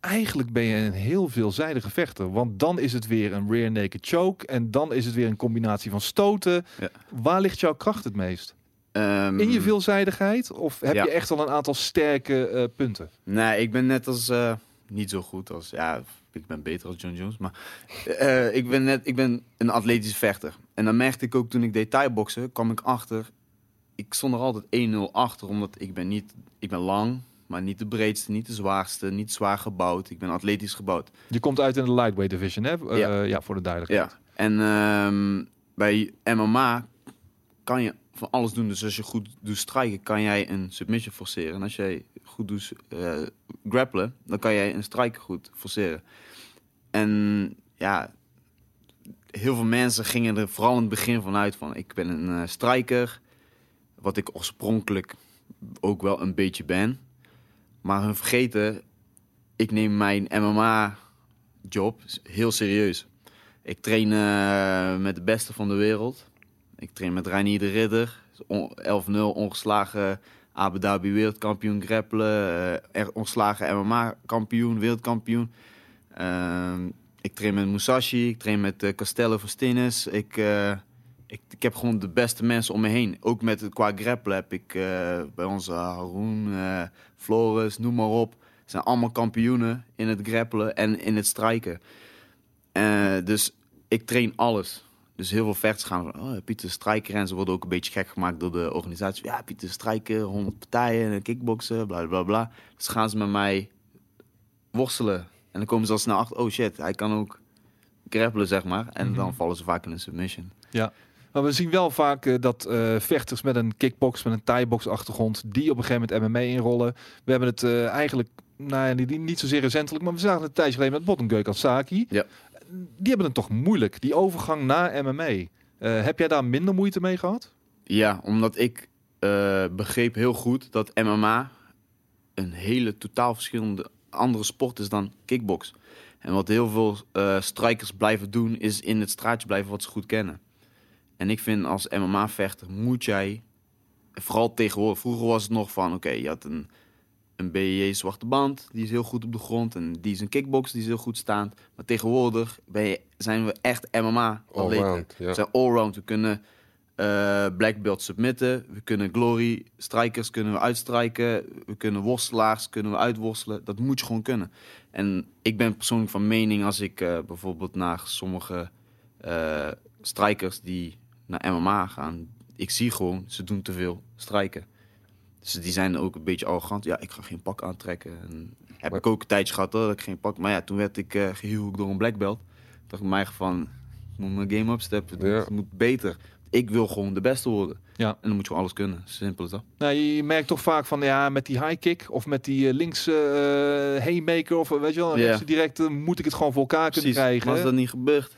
[0.00, 2.32] eigenlijk ben je een heel veelzijdige vechter.
[2.32, 5.36] Want dan is het weer een rear naked choke en dan is het weer een
[5.36, 6.66] combinatie van stoten.
[6.80, 6.88] Ja.
[7.08, 8.54] Waar ligt jouw kracht het meest?
[8.92, 11.04] Ehm, In je veelzijdigheid of heb Ja.
[11.04, 13.10] je echt al een aantal sterke eh, punten?
[13.24, 14.32] Nee, ik ben net als...
[14.88, 15.70] niet zo goed als...
[15.70, 17.36] Ja, ik ben beter als John Jones.
[17.38, 17.52] Maar
[18.52, 20.56] ik, ben net, ik ben een atletisch vechter.
[20.74, 23.30] En dan merkte ik ook toen ik deed thai-boksen, kwam ik achter...
[24.00, 26.34] Ik stond er altijd 1-0 achter, omdat ik ben niet...
[26.58, 30.10] Ik ben lang, maar niet de breedste, niet de zwaarste, niet zwaar gebouwd.
[30.10, 31.10] Ik ben atletisch gebouwd.
[31.28, 32.88] Je komt uit in de lightweight division, hè?
[32.88, 33.22] Eh, Ja.
[33.22, 34.10] ja, voor de duidelijkheid.
[34.10, 34.18] Ja.
[34.34, 36.86] En ehm, bij MMA
[37.64, 38.68] kan je van alles doen.
[38.68, 41.54] Dus als je goed doet strijken, kan jij een submission forceren.
[41.54, 43.22] En als jij goed doet eh,
[43.68, 46.02] grappelen, dan kan jij een strike goed forceren.
[46.90, 48.12] En ja,
[49.30, 51.74] heel veel mensen gingen er vooral in het begin vanuit van...
[51.76, 53.20] ik ben een eh, striker,
[54.00, 55.14] wat ik oorspronkelijk
[55.80, 56.98] ook wel een beetje ben.
[57.80, 58.82] Maar hun vergeten,
[59.56, 63.06] ik neem mijn MMA-job heel serieus.
[63.62, 66.26] Ik train eh, met de beste van de wereld.
[66.76, 68.20] Ik train met Reinier de Ridder.
[68.46, 68.72] On-
[69.10, 70.20] 11-0 ongeslagen
[70.52, 72.92] Abu Dhabi wereldkampioen grappelen.
[72.92, 75.52] er ongeslagen MMA-kampioen, wereldkampioen.
[76.14, 76.88] Ehm,
[77.20, 78.28] ik train met Musashi.
[78.28, 80.06] Ik train met eh, Castello Verstines.
[80.06, 80.36] Ik,
[81.30, 83.16] ik, ik heb gewoon de beste mensen om me heen.
[83.20, 86.82] Ook met, qua grappelen heb ik eh, bij onze Haroon, eh
[87.16, 88.34] Floris, noem maar op.
[88.64, 91.80] zijn allemaal kampioenen in het grappelen en in het strijken.
[92.72, 93.52] Eh, dus
[93.88, 94.84] ik train alles.
[95.16, 97.14] Dus heel veel vechters gaan van, oh, Pieter Strijker.
[97.14, 99.24] En ze worden ook een beetje gek gemaakt door de organisatie.
[99.24, 102.50] Ja, Pieter Strijker, 100 partijen, en kickboksen, bla bla bla.
[102.76, 103.70] Dus gaan ze met mij
[104.70, 105.18] worstelen.
[105.20, 107.40] En dan komen ze al snel achter, oh shit, hij kan ook
[108.08, 108.88] grappelen, zeg maar.
[108.92, 109.16] En Mhm.
[109.16, 110.50] dan vallen ze vaak in een submission.
[111.32, 114.86] Maar we zien wel vaak eh, dat eh, vechters met een kickbox, met een thai-box
[114.86, 116.94] achtergrond, die op een gegeven moment MMA inrollen.
[117.24, 120.48] We hebben het eh, eigenlijk, nou ja, niet, niet zozeer recentelijk, maar we zagen het
[120.48, 122.06] een tijdje geleden met Bottengeuk Saki.
[122.08, 122.24] Ja.
[122.72, 125.44] Die hebben het toch moeilijk, die overgang naar MMA.
[125.78, 127.52] Heb jij daar minder moeite mee gehad?
[127.84, 128.88] Ja, omdat ik
[129.70, 131.50] begreep heel goed dat MMA
[132.34, 135.74] een hele totaal verschillende andere sport is dan kickbox.
[136.18, 136.96] En wat heel veel
[137.40, 140.40] strikers blijven doen, is in het straatje blijven wat ze goed kennen.
[141.20, 143.42] En ik vind als MMA-vechter moet jij,
[144.12, 146.68] vooral tegenwoordig, vroeger was het nog van, oké, je had een,
[147.36, 149.74] een BJJ zwarte band, die is heel goed op de grond.
[149.74, 151.54] En die is een kickbox, die is heel goed staand.
[151.74, 154.44] Maar tegenwoordig ben je, zijn we echt MMA.
[154.52, 155.06] atleten.
[155.18, 155.26] Ja.
[155.26, 155.94] We zijn allround.
[155.94, 156.42] We kunnen
[156.94, 158.66] eh black belt submitten.
[158.72, 161.44] We kunnen glory strikers kunnen we uitstrijken.
[161.66, 163.64] We kunnen worstelaars kunnen we uitworstelen.
[163.64, 164.52] Dat moet je gewoon kunnen.
[164.90, 168.70] En ik ben persoonlijk van mening als ik eh, bijvoorbeeld naar sommige
[169.20, 169.68] eh
[170.02, 170.98] strikers die
[171.30, 172.28] naar MMA gaan.
[172.56, 174.64] Ik zie gewoon, ze doen te veel strijken.
[175.40, 176.84] Dus die zijn ook een beetje arrogant.
[176.84, 178.10] Ja, ik ga geen pak aantrekken.
[178.30, 180.38] En heb ik ook een tijdje gehad hoor, dat ik geen pak...
[180.38, 182.38] Maar ja, toen werd ik eh gehuwd door een black belt.
[182.38, 183.68] Toen dacht ik mij van,
[184.12, 185.18] ik moet mijn game upsteppen.
[185.18, 185.32] Het Ja.
[185.34, 186.16] moet- het moet beter.
[186.50, 187.76] Ik wil gewoon de beste worden.
[187.96, 188.08] Ja.
[188.08, 189.02] En dan moet je gewoon alles kunnen.
[189.04, 189.62] Simpel is dat.
[189.78, 192.74] Nou, je, merkt toch vaak van, ja, met die high kick of met die eh,
[192.74, 193.12] linkse
[193.96, 195.24] eh haymaker of weet je wel, Ja.
[195.26, 197.46] rechtse direct moet ik het gewoon voor elkaar kunnen krijgen.
[197.46, 198.34] Maar als dat niet gebeurt,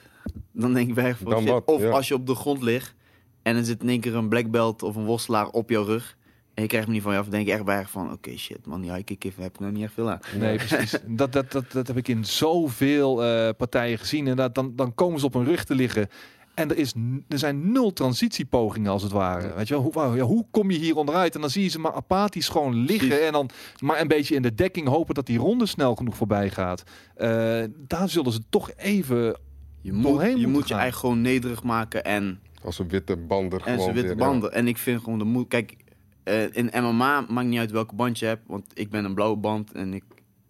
[0.53, 1.51] dan denk ik bij van Dan shit.
[1.51, 1.91] wat, Of ja.
[1.91, 2.95] als je op de grond ligt
[3.43, 6.17] en er zit in één keer een black belt of een worstelaar op jouw rug.
[6.55, 8.37] En je krijgt hem niet van je af, dan denk je echt bij van oké
[8.37, 10.21] shit man, die high kick heb ik nou niet echt veel aan.
[10.39, 10.97] Nee, precies.
[11.07, 14.27] Dat, dat, dat, dat heb ik in zoveel eh, partijen gezien.
[14.27, 16.09] En dat, dan, dan komen ze op hun rug te liggen.
[16.55, 16.93] En er, is,
[17.29, 19.55] er zijn nul transitiepogingen als het ware.
[19.55, 19.83] Weet je wel?
[19.83, 21.35] Hoe, ja, hoe kom je hier onderuit?
[21.35, 23.09] En dan zie je ze maar apathisch gewoon liggen.
[23.09, 23.27] Precies.
[23.27, 26.51] En dan maar een beetje in de dekking hopen dat die ronde snel genoeg voorbij
[26.51, 26.83] gaat.
[27.15, 29.37] Eh, daar zullen ze toch even...
[29.83, 33.79] Je moet je, moet je eigen gewoon nederig maken en, Als een witte bander en
[33.79, 34.49] gewoon witte weer, ja.
[34.49, 35.49] En ik vind gewoon de moed.
[35.49, 35.77] Kijk,
[36.23, 39.37] eh, in MMA maakt niet uit welke band je hebt, want ik ben een blauwe
[39.37, 40.05] band en ik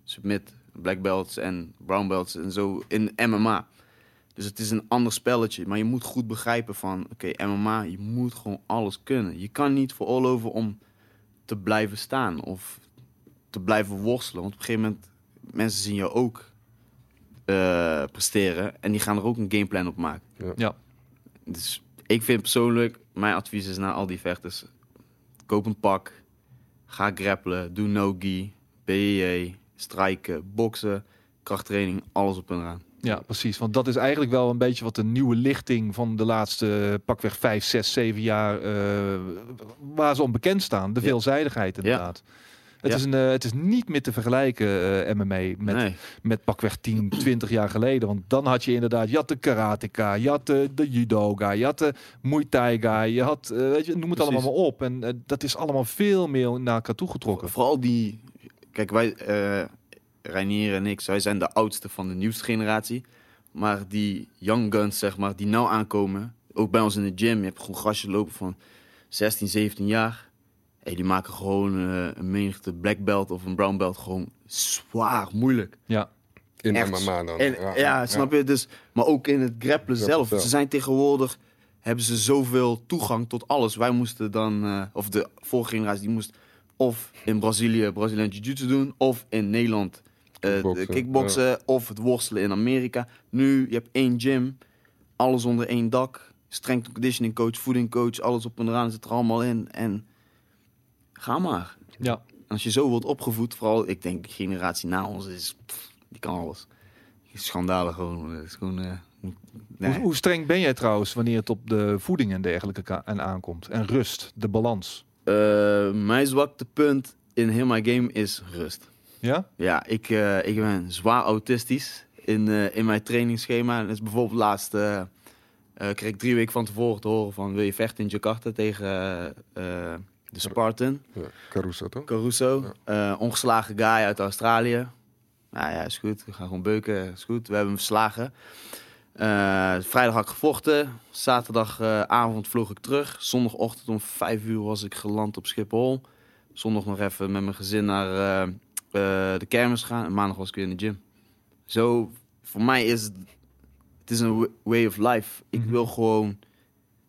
[0.04, 3.66] submit black belts en brown belts en zo in MMA.
[4.34, 7.98] Dus het is een ander spelletje, maar je moet goed begrijpen van, oké, MMA, je
[7.98, 9.38] moet gewoon alles kunnen.
[9.38, 10.78] Je kan niet veroorloven om
[11.44, 12.78] te blijven staan of
[13.50, 16.51] te blijven worstelen, want op een gegeven moment mensen zien jou ook
[17.44, 20.22] eh, presteren en die gaan er ook een gameplan op maken.
[20.56, 20.74] Ja,
[21.44, 24.64] Dus ik vind persoonlijk, mijn advies is naar al die vechters:
[25.46, 26.12] koop een pak,
[26.86, 28.52] ga grappelen, doe no-gi,
[28.84, 31.04] BJJ, strijken, boksen,
[31.42, 32.82] krachttraining, alles op en eraan.
[33.00, 33.58] ja, precies.
[33.58, 37.36] Want dat is eigenlijk wel een beetje wat de nieuwe lichting van de laatste pakweg
[37.38, 38.60] 5, 6, 7 jaar...
[38.60, 39.20] eh,
[39.94, 40.92] waar ze om bekend staan.
[40.92, 41.06] De Ja.
[41.06, 42.22] veelzijdigheid inderdaad.
[42.82, 42.96] Het, Ja.
[42.96, 44.66] is een, eh, het is niet meer te vergelijken,
[45.06, 48.08] eh, MMA, met, nee, met pakweg 10, 20 jaar geleden.
[48.08, 51.64] Want dan had je inderdaad, je had de karateka, je had de, de judoga, je
[51.64, 54.34] had de muay thai guy, je had, eh, weet je, noem het Precies.
[54.34, 54.82] allemaal maar op.
[54.82, 57.48] En dat is allemaal veel meer naar elkaar toe getrokken.
[57.48, 58.20] vooral die.
[58.72, 59.14] Kijk, wij,
[60.22, 63.04] Reinier en ik, wij zijn de oudste van de nieuwste generatie.
[63.52, 67.38] Maar die young guns, zeg maar, die nou aankomen, ook bij ons in de gym,
[67.38, 68.56] je hebt gewoon gastjes lopen van
[69.08, 70.28] 16, 17 jaar.
[70.82, 75.28] Hey, die maken gewoon eh, een menigte black belt of een brown belt gewoon zwaar
[75.32, 75.76] moeilijk.
[75.86, 76.10] Ja,
[76.60, 76.90] In Echt.
[77.04, 77.38] MMA dan.
[77.38, 78.44] En, ja, snap je?
[78.44, 80.28] Dus, maar ook in het grappelen zelf.
[80.28, 81.38] Ze zijn tegenwoordig,
[81.80, 83.76] hebben ze zoveel toegang tot alles.
[83.76, 86.36] Wij moesten dan, eh, of de vorige generatie, die moest
[86.76, 90.02] of in Brazilië Brazilian Jiu-Jitsu doen, of in Nederland
[90.40, 93.08] eh, de Kickboksen, of het worstelen in Amerika.
[93.30, 94.58] Nu, je hebt één gym,
[95.16, 96.30] alles onder één dak.
[96.48, 99.68] Strength and conditioning coach, voeding coach, alles op en eraan zit er allemaal in.
[99.70, 100.06] En
[101.22, 101.76] ga maar.
[101.98, 102.22] ja.
[102.48, 106.20] Als je zo wordt opgevoed, vooral, ik denk de generatie na ons is, pff, die
[106.20, 106.66] kan alles.
[107.34, 108.30] Schandalen gewoon.
[108.30, 108.92] Het is gewoon, eh,
[109.76, 109.92] nee.
[109.92, 113.68] Hoe, hoe streng ben jij trouwens wanneer het op de voeding en dergelijke en aankomt?
[113.68, 115.04] En rust, de balans.
[115.24, 118.90] Eh, mijn zwakte punt in heel mijn game is rust.
[119.20, 119.48] Ja?
[119.56, 123.78] Ja, ik, eh, ik ben zwaar autistisch in, eh, in mijn trainingsschema.
[123.78, 125.06] En dat is bijvoorbeeld laatst, eh, eh,
[125.74, 128.86] kreeg ik drie weken van tevoren te horen van wil je vechten in Jakarta tegen
[129.52, 130.00] eh, eh,
[130.32, 131.02] de Spartan.
[131.14, 132.04] Ja, Caruso toch?
[132.04, 134.88] Caruso, eh, ongeslagen guy uit Australië.
[135.50, 136.24] Nou ja, is goed.
[136.24, 137.12] We gaan gewoon beuken.
[137.12, 137.46] Is goed.
[137.48, 138.32] We hebben hem verslagen.
[139.12, 141.00] Eh, vrijdag had ik gevochten.
[141.10, 143.16] Zaterdagavond vloog ik terug.
[143.20, 146.00] Zondagochtend om vijf uur was ik geland op Schiphol.
[146.52, 150.04] Zondag nog even met mijn gezin naar eh, eh, de kermis gaan.
[150.04, 151.00] En maandag was ik weer in de gym.
[151.64, 153.12] Zo, voor mij is het
[154.00, 155.42] het is een wa- way of life.
[155.50, 155.70] Ik Mhm.
[155.70, 156.38] wil gewoon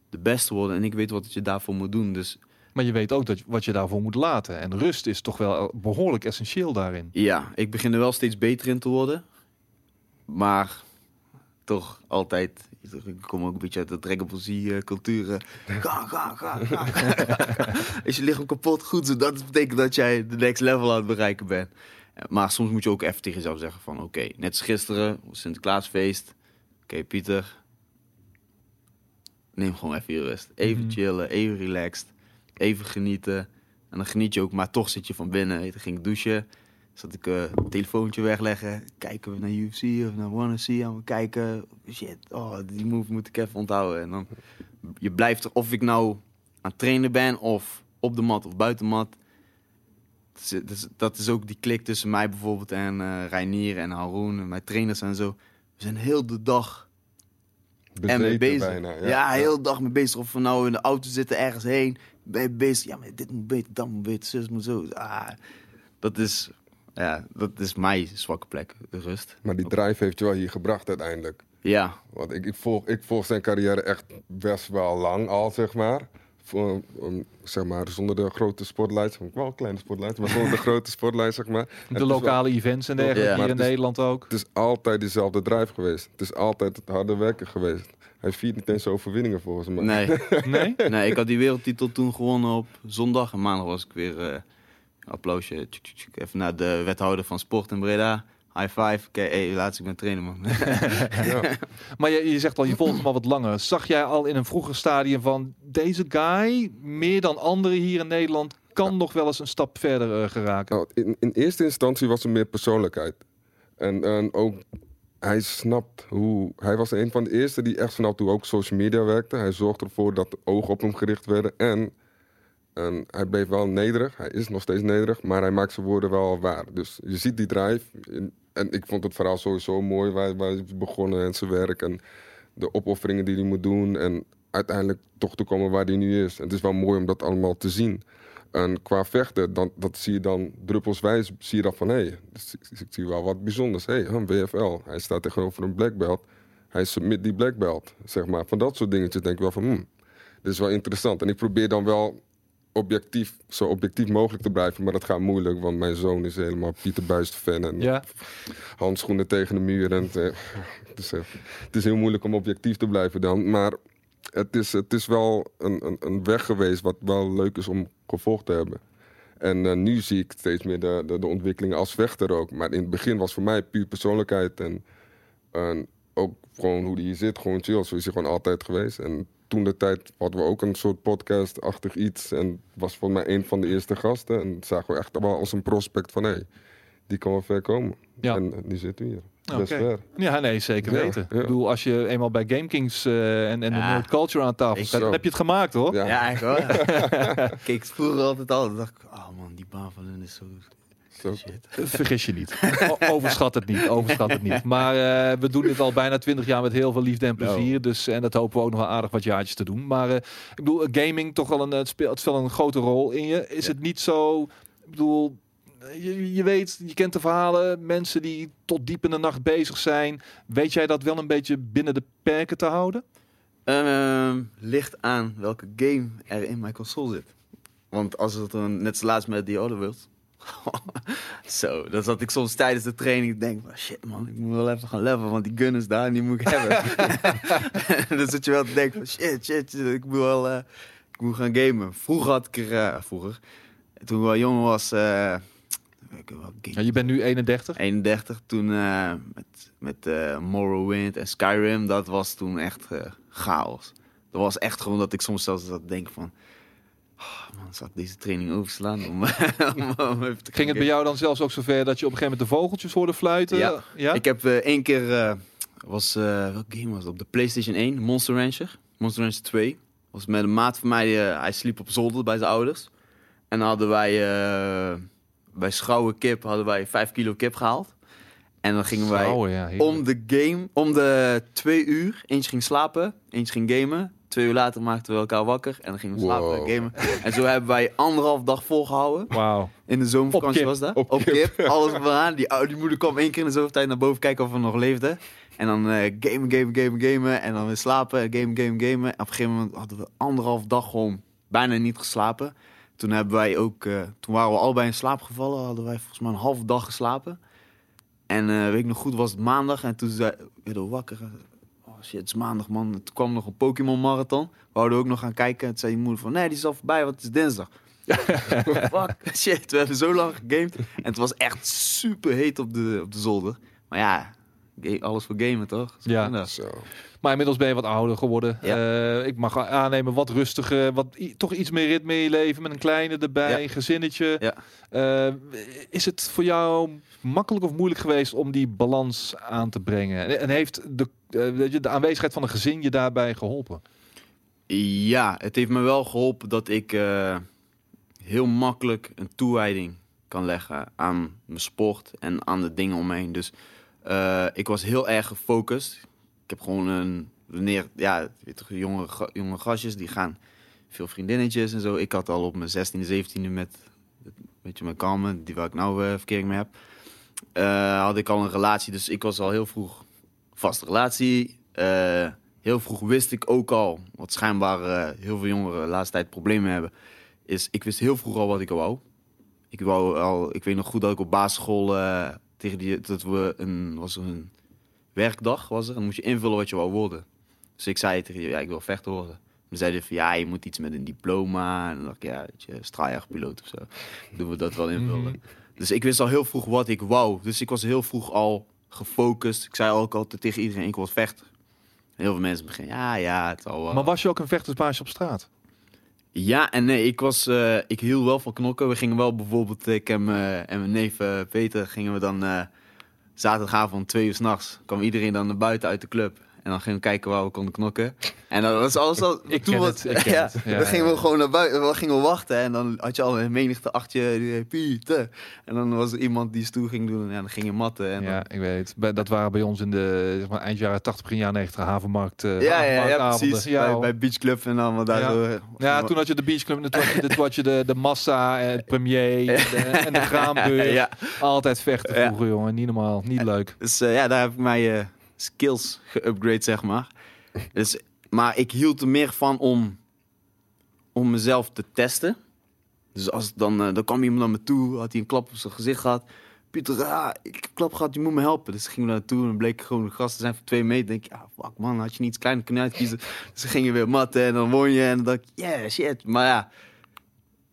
[0.10, 2.14] de beste worden en ik weet wat je daarvoor moet doen.
[2.14, 2.38] Dus
[2.74, 4.60] Maar je weet ook dat, wat je daarvoor moet laten.
[4.60, 7.10] En rust is toch wel behoorlijk essentieel daarin.
[7.12, 9.24] ja, ik begin er wel steeds beter in te worden.
[10.26, 10.82] Maar
[11.64, 12.70] toch altijd,
[13.06, 14.78] ik kom ook een beetje uit de Dragon Ball Z eh,
[15.66, 17.68] Ga, ga, ga, ga.
[18.04, 18.84] Is je lichaam kapot?
[18.84, 21.70] Goed, dat betekent dat jij de next level aan het bereiken bent.
[22.30, 24.02] Maar soms moet je ook even tegen jezelf zeggen van...
[24.02, 26.34] Oké, net als gisteren, Sinterklaasfeest.
[26.84, 27.62] Oké, Pieter.
[29.54, 30.50] Neem gewoon even je rust.
[30.56, 30.92] Even Mhm.
[30.92, 32.06] chillen, even relaxed.
[32.64, 33.38] Even genieten.
[33.90, 35.62] En dan geniet je ook, maar toch zit je van binnen.
[35.62, 36.48] Dan ging ik douchen.
[36.94, 38.84] Zat ik eh, een telefoontje wegleggen.
[38.98, 40.86] Kijken we naar UFC of naar Wanna See.
[40.86, 41.66] Aan we kijken.
[41.92, 44.02] Shit, oh, die move moet ik even onthouden.
[44.02, 44.28] En dan,
[44.98, 46.10] je blijft er, of ik nou
[46.62, 49.16] aan het trainen ben, of op de mat of buiten mat.
[50.34, 53.78] Dat is, dat is, dat is ook die klik tussen mij bijvoorbeeld en eh Reinier
[53.78, 55.36] en Haroon en mijn trainers en zo.
[55.76, 56.90] We zijn heel de dag
[58.02, 58.68] en mee bezig.
[58.68, 59.08] bijna.
[59.08, 60.20] ja, heel de dag mee bezig.
[60.20, 61.98] Of we nou in de auto zitten ergens heen.
[62.24, 62.88] Ben je bezig?
[62.88, 64.86] Ja, maar dit moet beter, dat moet beter, zus moet zo.
[64.94, 65.30] Ah,
[66.00, 66.50] dat is,
[66.94, 69.36] ja, dat is mijn zwakke plek, de rust.
[69.42, 71.44] Maar die drive heeft je wel hier gebracht uiteindelijk.
[71.62, 75.74] Ja, Want ik, ik, volg, ik volg zijn carrière echt best wel lang al, zeg
[75.74, 76.08] maar.
[76.46, 79.18] Voor, um, zeg maar zonder de grote spotlights.
[79.34, 81.66] Wel kleine spotlights, maar zonder de grote spotlights, zeg maar.
[81.90, 83.36] De wel- lokale events en dergelijke Ja.
[83.36, 84.24] hier in is- Nederland ook.
[84.24, 86.10] Het is altijd diezelfde drive geweest.
[86.12, 87.90] Het is altijd het harde werken geweest.
[88.24, 89.84] Hij viert niet eens overwinningen volgens mij.
[89.84, 90.18] nee.
[90.46, 90.90] Nee?
[90.90, 93.34] nee, ik had die wereldtitel toen gewonnen op zondag.
[93.34, 94.36] En maandag was ik weer, eh
[95.04, 98.26] applausje, tjuk, tjuk, tjuk, even naar de wethouder van sport in Breda.
[98.54, 99.08] High five.
[99.08, 100.38] Oké, hey, laatst ik ben trainer, man.
[101.26, 101.42] Ja.
[101.98, 103.60] Maar je, je zegt al, je volgt hem al wat langer.
[103.60, 108.08] Zag jij al in een vroeger stadium van deze guy, meer dan anderen hier in
[108.08, 110.76] Nederland, kan nog wel eens een stap verder eh, geraken?
[110.76, 113.16] Nou, in, in eerste instantie was er meer persoonlijkheid.
[113.78, 114.62] En, en ook,
[115.26, 116.52] hij snapt hoe...
[116.56, 119.36] Hij was een van de eerste die echt snapte hoe ook social media werkte.
[119.36, 121.52] Hij zorgde ervoor dat de ogen op hem gericht werden.
[121.58, 121.94] En,
[122.74, 124.18] en hij bleef wel nederig.
[124.18, 126.66] Hij is nog steeds nederig, maar hij maakt zijn woorden wel waar.
[126.74, 127.86] Dus je ziet die drive.
[128.54, 131.82] En ik vond het verhaal sowieso mooi waar, waar hij begonnen en zijn werk.
[131.82, 132.00] En
[132.54, 133.98] de opofferingen die hij moet doen.
[133.98, 136.38] En uiteindelijk toch te komen waar hij nu is.
[136.38, 138.02] Het is wel mooi om dat allemaal te zien.
[138.54, 142.20] En qua vechten, dan, dat zie je dan druppelswijs, zie je dat van, hé, hey,
[142.32, 143.86] dus ik, ik zie wel wat bijzonders.
[143.86, 146.24] Hé, hey, een WFL, hij staat tegenover een black belt.
[146.68, 148.46] Hij submit die black belt, zeg maar.
[148.46, 149.86] Van dat soort dingetjes denk ik wel van, hmm,
[150.42, 151.22] dit is wel interessant.
[151.22, 152.22] En ik probeer dan wel
[152.72, 156.74] objectief, zo objectief mogelijk te blijven, maar dat gaat moeilijk, want mijn zoon is helemaal
[156.82, 158.04] Pieter Buist fan en Ja,
[158.76, 159.92] handschoenen tegen de muur.
[159.92, 160.32] En het, eh,
[160.96, 161.22] is, eh,
[161.66, 163.50] het is heel moeilijk om objectief te blijven dan.
[163.50, 163.74] Maar
[164.34, 167.88] het is, het is wel een, een, een weg geweest wat wel leuk is om
[168.08, 168.80] gevolgd te hebben.
[169.38, 172.52] En eh, nu zie ik steeds meer de, de, de ontwikkelingen als vechter ook.
[172.52, 174.60] Maar in het begin was voor mij puur persoonlijkheid.
[174.60, 174.86] En,
[175.52, 177.84] en ook gewoon hoe die hier zit, gewoon chill.
[177.84, 179.00] Zo is hij gewoon altijd geweest.
[179.00, 182.32] En toen de tijd hadden we ook een soort podcast-achtig iets.
[182.32, 184.42] En was voor mij een van de eerste gasten.
[184.42, 186.24] En zagen we echt wel als een prospect van...
[186.24, 186.44] hé, hey,
[187.08, 187.96] die kan wel ver komen.
[188.22, 188.36] Ja.
[188.36, 189.22] En eh, die zit hier.
[190.16, 191.28] Ja nee, zeker Ja, weten.
[191.30, 191.36] ja.
[191.36, 193.78] Ik bedoel, als je eenmaal bij GameKings eh en, en de.
[193.78, 195.94] Nerd Culture aan tafel staat, dan heb je het gemaakt hoor.
[195.94, 196.06] Ja.
[196.06, 197.20] Ja, eigenlijk wel.
[197.36, 197.52] ja.
[197.64, 198.68] Kijk, vroeger altijd al.
[198.68, 200.46] Dan dacht ik, oh man, die baan van hun is zo
[201.22, 201.36] Zo.
[201.36, 201.68] shit.
[201.70, 202.60] Vergis je niet.
[202.90, 203.90] O- overschat het niet.
[203.90, 204.64] Overschat het niet.
[204.64, 204.94] Maar
[205.32, 207.82] eh, we doen dit al bijna twintig jaar met heel veel liefde en plezier.
[207.82, 209.88] Dus, en dat hopen we ook nog wel aardig wat jaartjes te doen.
[209.88, 213.12] Maar eh, ik bedoel, gaming toch wel een, het speelt, het speelt een grote rol
[213.12, 213.48] in je.
[213.48, 214.42] Is het niet zo,
[214.84, 215.38] ik bedoel,
[215.92, 217.86] je, je weet, je kent de verhalen.
[217.86, 220.22] Mensen die tot diep in de nacht bezig zijn.
[220.46, 223.04] Weet jij dat wel een beetje binnen de perken te houden?
[223.64, 227.34] Ehm, ligt aan welke game er in mijn console zit.
[227.90, 230.10] Want als het dan net zo laatst met The Other World.
[231.48, 234.56] Zo, dan zat ik soms tijdens de training te denken van shit man, ik moet
[234.56, 236.78] wel even gaan levelen, want die gun is daar en die moet ik hebben.
[238.10, 240.58] En dan zit je wel te denken van shit, shit, shit, ik moet wel eh,
[241.12, 241.94] ik moet gaan gamen.
[241.94, 243.40] Vroeger had ik er, eh, vroeger,
[244.06, 245.36] toen ik wel jong was, eh,
[246.18, 247.78] ik heb wel Ja, je bent nu 31.
[247.78, 253.92] 31 toen eh, met, met eh, Morrowind en Skyrim, dat was toen echt eh, chaos.
[254.32, 256.32] Dat was echt gewoon dat ik soms zelfs zat te denken van...
[257.24, 259.06] Oh man, zal ik deze training overslaan?
[259.06, 259.24] Om,
[259.76, 262.12] om, om even te Ging het bij jou dan zelfs ook zover dat je op
[262.12, 263.58] een gegeven moment de vogeltjes hoorde fluiten?
[263.58, 263.84] Ja.
[263.96, 264.14] ja?
[264.14, 265.34] Ik heb eh, één keer, eh,
[265.86, 266.24] was, eh
[266.54, 267.12] welke game was het?
[267.12, 268.78] Op de Playstation 1, Monster Rancher.
[268.98, 269.78] Monster Rancher 2.
[270.12, 272.90] Was met een maat van mij, hij sliep op zolder bij zijn ouders.
[273.48, 275.00] En dan hadden wij, eh,
[275.54, 277.96] bij Schouwen Kip, hadden wij 5 kilo kip gehaald.
[278.62, 283.14] En dan gingen wij ja, om de game, om de twee uur, eentje ging slapen,
[283.30, 284.12] eentje ging gamen.
[284.28, 286.70] Twee uur later maakten we elkaar wakker en dan gingen we slapen Wow.
[286.70, 286.94] en gamen.
[287.24, 289.26] En zo hebben wij anderhalf dag volgehouden.
[289.28, 289.70] Wauw.
[289.86, 290.96] In de zomervakantie was dat.
[290.96, 291.54] Op Op, kip.
[291.56, 291.68] kip.
[291.68, 292.36] Alles vooraan.
[292.36, 294.58] Die, die moeder kwam één keer in de zoveel tijd naar boven kijken of we
[294.58, 295.20] nog leefden.
[295.58, 297.42] En dan eh gamen, gamen, gamen, gamen.
[297.42, 299.08] En dan weer slapen, gamen, gamen, gamen.
[299.08, 302.54] En op een gegeven moment hadden we anderhalf dag gewoon bijna niet geslapen.
[303.04, 305.66] Toen hebben wij ook, eh, toen waren we allebei in slaap gevallen.
[305.66, 307.40] Hadden wij volgens mij een halve dag geslapen.
[308.26, 309.84] En eh, weet ik nog goed, was het maandag.
[309.84, 310.32] En toen zei,
[310.64, 311.18] we wakker.
[311.82, 312.92] Oh shit, het is maandag man.
[312.92, 314.50] Toen kwam nog een Pokémon marathon.
[314.52, 315.68] We wouden ook nog gaan kijken.
[315.68, 317.70] Toen zei die moeder van, nee, die is al voorbij, want het is dinsdag.
[318.94, 320.76] Fuck, shit, we hebben zo lang gegamed.
[320.76, 323.58] En het was echt super heet op de, op de zolder.
[323.90, 324.34] Maar ja,
[325.00, 325.96] alles voor gamen toch?
[326.00, 326.46] Zo Ja.
[326.46, 326.70] Zo.
[327.22, 328.58] Maar inmiddels ben je wat ouder geworden.
[328.62, 328.76] Ja.
[329.20, 332.72] Eh, ik mag aannemen wat rustiger, wat toch iets meer ritme in je leven met
[332.72, 333.68] een kleine erbij, Ja.
[333.68, 334.38] gezinnetje.
[334.40, 334.56] Ja.
[334.90, 335.34] Eh,
[335.90, 336.90] is het voor jou
[337.22, 340.40] makkelijk of moeilijk geweest om die balans aan te brengen?
[340.40, 343.82] En, heeft de, eh, de aanwezigheid van een gezin je daarbij geholpen?
[345.06, 347.38] Ja, het heeft me wel geholpen dat ik eh,
[348.24, 349.96] heel makkelijk een toewijding
[350.28, 353.32] kan leggen aan mijn sport en aan de dingen om me heen.
[353.32, 353.52] Dus
[354.04, 355.94] eh, ik was heel erg gefocust.
[356.44, 360.38] Ik heb gewoon een, wanneer, ja, weet toch, jonge, jonge gastjes die gaan
[360.90, 361.96] veel vriendinnetjes en zo.
[361.96, 363.78] Ik had al op mijn 16e, 17e met,
[364.62, 366.76] weet je, mijn Carmen, die waar ik nou eh, verkering mee heb,
[367.52, 368.92] eh, had ik al een relatie.
[368.92, 370.06] Dus ik was al heel vroeg
[370.54, 371.60] vaste relatie.
[372.62, 376.72] Heel vroeg wist ik ook al, wat schijnbaar heel veel jongeren de laatste tijd problemen
[376.72, 376.92] hebben,
[377.46, 378.98] is ik wist heel vroeg al wat ik wou.
[379.70, 381.96] Ik wou al, ik weet nog goed dat ik op basisschool
[382.64, 384.50] tegen die, dat we een, was een
[385.14, 387.26] werkdag was er, en dan moest je invullen wat je wou worden.
[387.76, 389.40] Dus ik zei tegen je, ja, ik wil vechter worden.
[389.70, 391.90] Dan zeiden ze van, ja, je moet iets met een diploma.
[391.90, 393.78] En dan dacht ik, ja, je, straaljagerpiloot of zo.
[394.38, 395.22] Doen we dat wel invullen.
[395.22, 395.36] Mhm.
[395.76, 397.40] Dus ik wist al heel vroeg wat ik wou.
[397.42, 399.66] Dus ik was heel vroeg al gefocust.
[399.66, 401.48] Ik zei ook altijd tegen iedereen, ik wil vechter.
[402.16, 403.94] Heel veel mensen beginnen, ja, ja, het wel.
[403.94, 405.50] Maar was je ook een vechtersbaasje op straat?
[406.36, 408.90] Ja en nee, ik, was, eh, ik hield wel van knokken.
[408.90, 412.44] We gingen wel bijvoorbeeld, ik en mijn, en mijn neef eh, Peter, gingen we dan
[412.44, 412.62] eh,
[413.34, 414.80] zaterdagavond twee uur s'nachts.
[414.86, 416.38] kwam iedereen dan naar buiten uit de club.
[416.64, 418.16] En dan gingen we kijken waar we konden knokken.
[418.50, 419.40] En dan was alles al...
[419.48, 420.56] Ik toen was- het, ja, het.
[420.66, 422.58] Ja, dan gingen we gewoon naar buiten, dan gingen we wachten.
[422.58, 425.30] En dan had je al een menigte achter je, die Pieter.
[425.66, 427.28] En dan was er iemand die stoel ging doen.
[427.30, 428.12] En dan ging je matten.
[428.12, 428.94] En dan- Ja, ik weet.
[428.98, 431.84] Bij- Dat waren bij ons in de zeg maar, eind jaren 80, begin jaren 90
[431.86, 432.44] havenmarkt.
[432.44, 433.64] eh, ja, ja, ja, precies.
[433.64, 434.02] Ja, bij, hoor.
[434.02, 435.32] bij Beach Club en allemaal daar Ja.
[435.32, 435.60] zo.
[435.78, 437.96] Ja, toen had je de Beach Club, toen had je, toen had je de, de
[437.96, 439.54] Massa, en het Premier de-
[440.06, 440.72] en de.
[440.94, 441.10] Ja.
[441.40, 442.76] Altijd vechten vroeger, jongen.
[442.76, 443.76] Niet normaal, niet leuk.
[443.80, 445.00] Dus eh, ja, daar heb ik mijn eh,
[445.44, 447.08] skills geupgrade, zeg maar.
[447.74, 449.98] Dus, maar ik hield er meer van om,
[451.14, 452.38] om mezelf te testen.
[453.14, 455.56] Dus als dan, eh, dan kwam iemand naar me toe, had hij een klap op
[455.56, 456.24] zijn gezicht gehad.
[456.72, 458.74] Pieter, ah, ik heb een klap gehad, je moet me helpen.
[458.74, 461.08] Dus gingen we naartoe en bleek gewoon de gasten zijn van twee meter.
[461.08, 463.18] denk ik, ja, fuck man, had je niet iets kleiner kunnen uitkiezen.
[463.18, 465.04] Dus ze gingen weer matten en dan won je.
[465.04, 466.24] En dan dacht ik, yeah, shit.
[466.24, 466.70] Maar ja,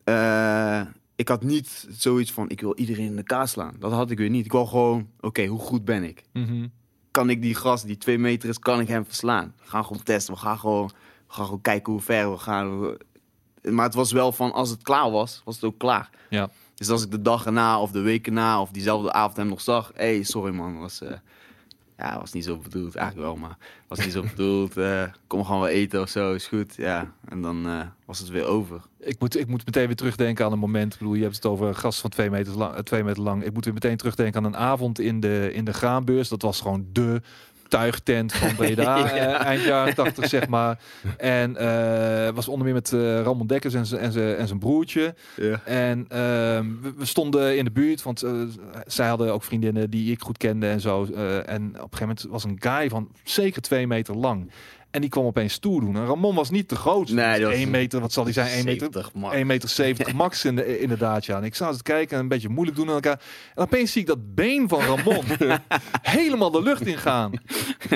[0.05, 3.75] eh, ik had niet zoiets van, ik wil iedereen in de kaas slaan.
[3.79, 4.45] Dat had ik weer niet.
[4.45, 6.23] Ik wou gewoon, oké, hoe goed ben ik?
[6.33, 6.66] Mhm.
[7.11, 9.55] Kan ik die gast die twee meter is, kan ik hem verslaan?
[9.63, 10.35] We gaan gewoon testen.
[10.35, 10.87] We gaan gewoon,
[11.27, 12.97] we gaan gewoon kijken hoe ver we gaan.
[13.63, 16.11] Maar het was wel van, als het klaar was, was het ook klaar.
[16.29, 16.51] Ja.
[16.75, 19.61] Dus als ik de dag erna of de week erna of diezelfde avond hem nog
[19.61, 19.93] zag.
[19.95, 21.13] Hé, hey, sorry man, was, eh,
[22.01, 22.95] ja, was niet zo bedoeld.
[22.95, 23.57] Eigenlijk wel, maar
[23.89, 24.77] was niet zo bedoeld.
[24.77, 26.75] eh, kom gewoon wel eten of zo, is goed.
[26.77, 28.81] Ja, en dan eh, was het weer over.
[28.99, 30.93] Ik moet, ik moet meteen weer terugdenken aan een moment.
[30.93, 33.45] Ik bedoel, je hebt het over gasten van twee meter, lang, eh, twee meter lang.
[33.45, 36.29] Ik moet weer meteen terugdenken aan een avond in de, in de Graanbeurs.
[36.29, 37.21] Dat was gewoon de
[37.71, 39.11] tuigtent van Breda, Ja.
[39.14, 40.79] eh, eind jaren 80 zeg maar.
[41.16, 45.14] En eh, was onder meer met eh Ramon Dekkers en zijn- en en zijn broertje.
[45.37, 45.61] Ja.
[45.64, 48.25] En ehm, we, we stonden in de buurt, want
[48.87, 51.05] zij hadden ook vriendinnen die ik goed kende en zo.
[51.14, 54.51] Eh, en op een gegeven moment was een guy van zeker twee meter lang.
[54.91, 55.97] En die kwam opeens stoer doen.
[55.97, 57.09] En Ramon was niet te groot.
[57.11, 58.47] Nee, dat was- 1 meter, wat zal die zijn?
[58.53, 59.32] 1 meter, 70 man.
[59.32, 61.36] 1 meter 70 max in de, inderdaad, ja.
[61.36, 63.20] En ik zat te kijken en een beetje moeilijk doen aan elkaar.
[63.55, 65.24] En opeens zie ik dat been van Ramon
[66.03, 67.32] helemaal de lucht ingaan.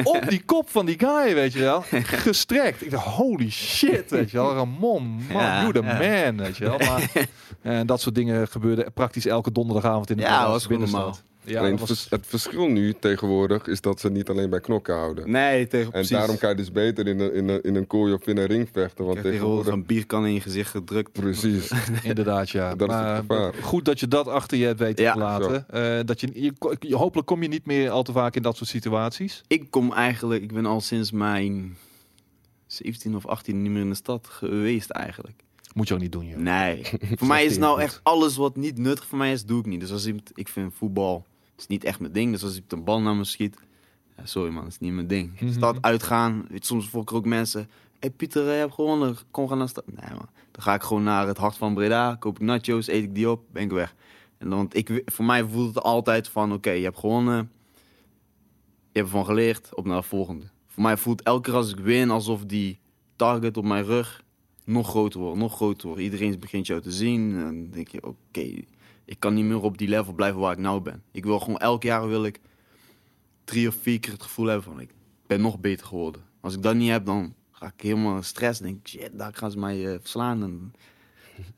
[0.04, 1.84] Op die kop van die guy, weet je wel.
[2.02, 2.82] Gestrekt.
[2.84, 4.54] Ik dacht, holy shit, weet je wel.
[4.54, 5.92] Ramon, man, Ja, you the ja.
[6.26, 6.78] man, weet je wel.
[6.78, 7.10] Maar,
[7.62, 11.24] en dat soort dingen gebeurden praktisch elke donderdagavond in de Ja, Brabantse was binnenstad.
[11.46, 14.60] Ja, Alleen het was, vers- het verschil nu tegenwoordig is dat ze niet alleen bij
[14.60, 15.30] knokken houden.
[15.30, 16.10] Nee, tegen En precies.
[16.10, 18.46] daarom kan je dus beter in een, in een, in een kooi of in een
[18.46, 19.04] ring vechten.
[19.04, 21.12] Want Ik tegenwoordig een bierkan in je gezicht gedrukt.
[21.12, 21.70] Precies.
[22.02, 22.74] inderdaad, ja.
[22.74, 23.54] Dat is maar het gevaar.
[23.54, 25.68] goed dat je dat achter je hebt weten Ja, te laten.
[25.68, 28.56] Eh, dat je, je, je- hopelijk kom je niet meer al te vaak in dat
[28.56, 29.42] soort situaties.
[29.46, 31.76] Ik kom eigenlijk, ik ben al sinds mijn
[32.66, 35.42] 17 of 18 niet meer in de stad geweest eigenlijk.
[35.74, 36.38] Moet je ook niet doen, joh.
[36.38, 36.82] Nee.
[37.18, 39.80] voor mij is nou echt alles wat niet nuttig voor mij is, doe ik niet.
[39.80, 41.26] Dus als iemand, ik vind voetbal
[41.56, 42.32] is niet echt mijn ding.
[42.32, 43.56] Dus als ik een bal naar me schiet,
[44.16, 45.40] ja, sorry man, dat is niet mijn ding.
[45.40, 45.52] Mhm.
[45.52, 47.68] Stad uitgaan, weet, soms volk er ook mensen.
[47.98, 49.84] hey Pieter, je hebt gewonnen, kom gaan naar stad.
[49.86, 53.02] Nee man, dan ga ik gewoon naar het hart van Breda, koop ik nachos, eet
[53.02, 53.94] ik die op, ben ik weg.
[54.38, 57.50] En dan, want ik, voor mij voelt het altijd van, oké, je hebt gewonnen,
[58.92, 60.46] je hebt ervan geleerd, op naar de volgende.
[60.66, 62.78] Voor mij voelt elke keer als ik win alsof die
[63.16, 64.22] target op mijn rug
[64.64, 66.02] nog groter wordt, nog groter wordt.
[66.02, 68.62] Iedereen begint jou te zien en dan denk je, oké,
[69.04, 71.02] ik kan niet meer op die level blijven waar ik nou ben.
[71.12, 72.40] Ik wil gewoon elk jaar wil ik
[73.44, 74.90] drie of vier keer het gevoel hebben van ik
[75.26, 76.22] ben nog beter geworden.
[76.40, 78.60] Als ik dat niet heb, dan ga ik helemaal stress.
[78.60, 80.42] Denk shit, daar gaan ze mij eh, verslaan.
[80.42, 80.72] En...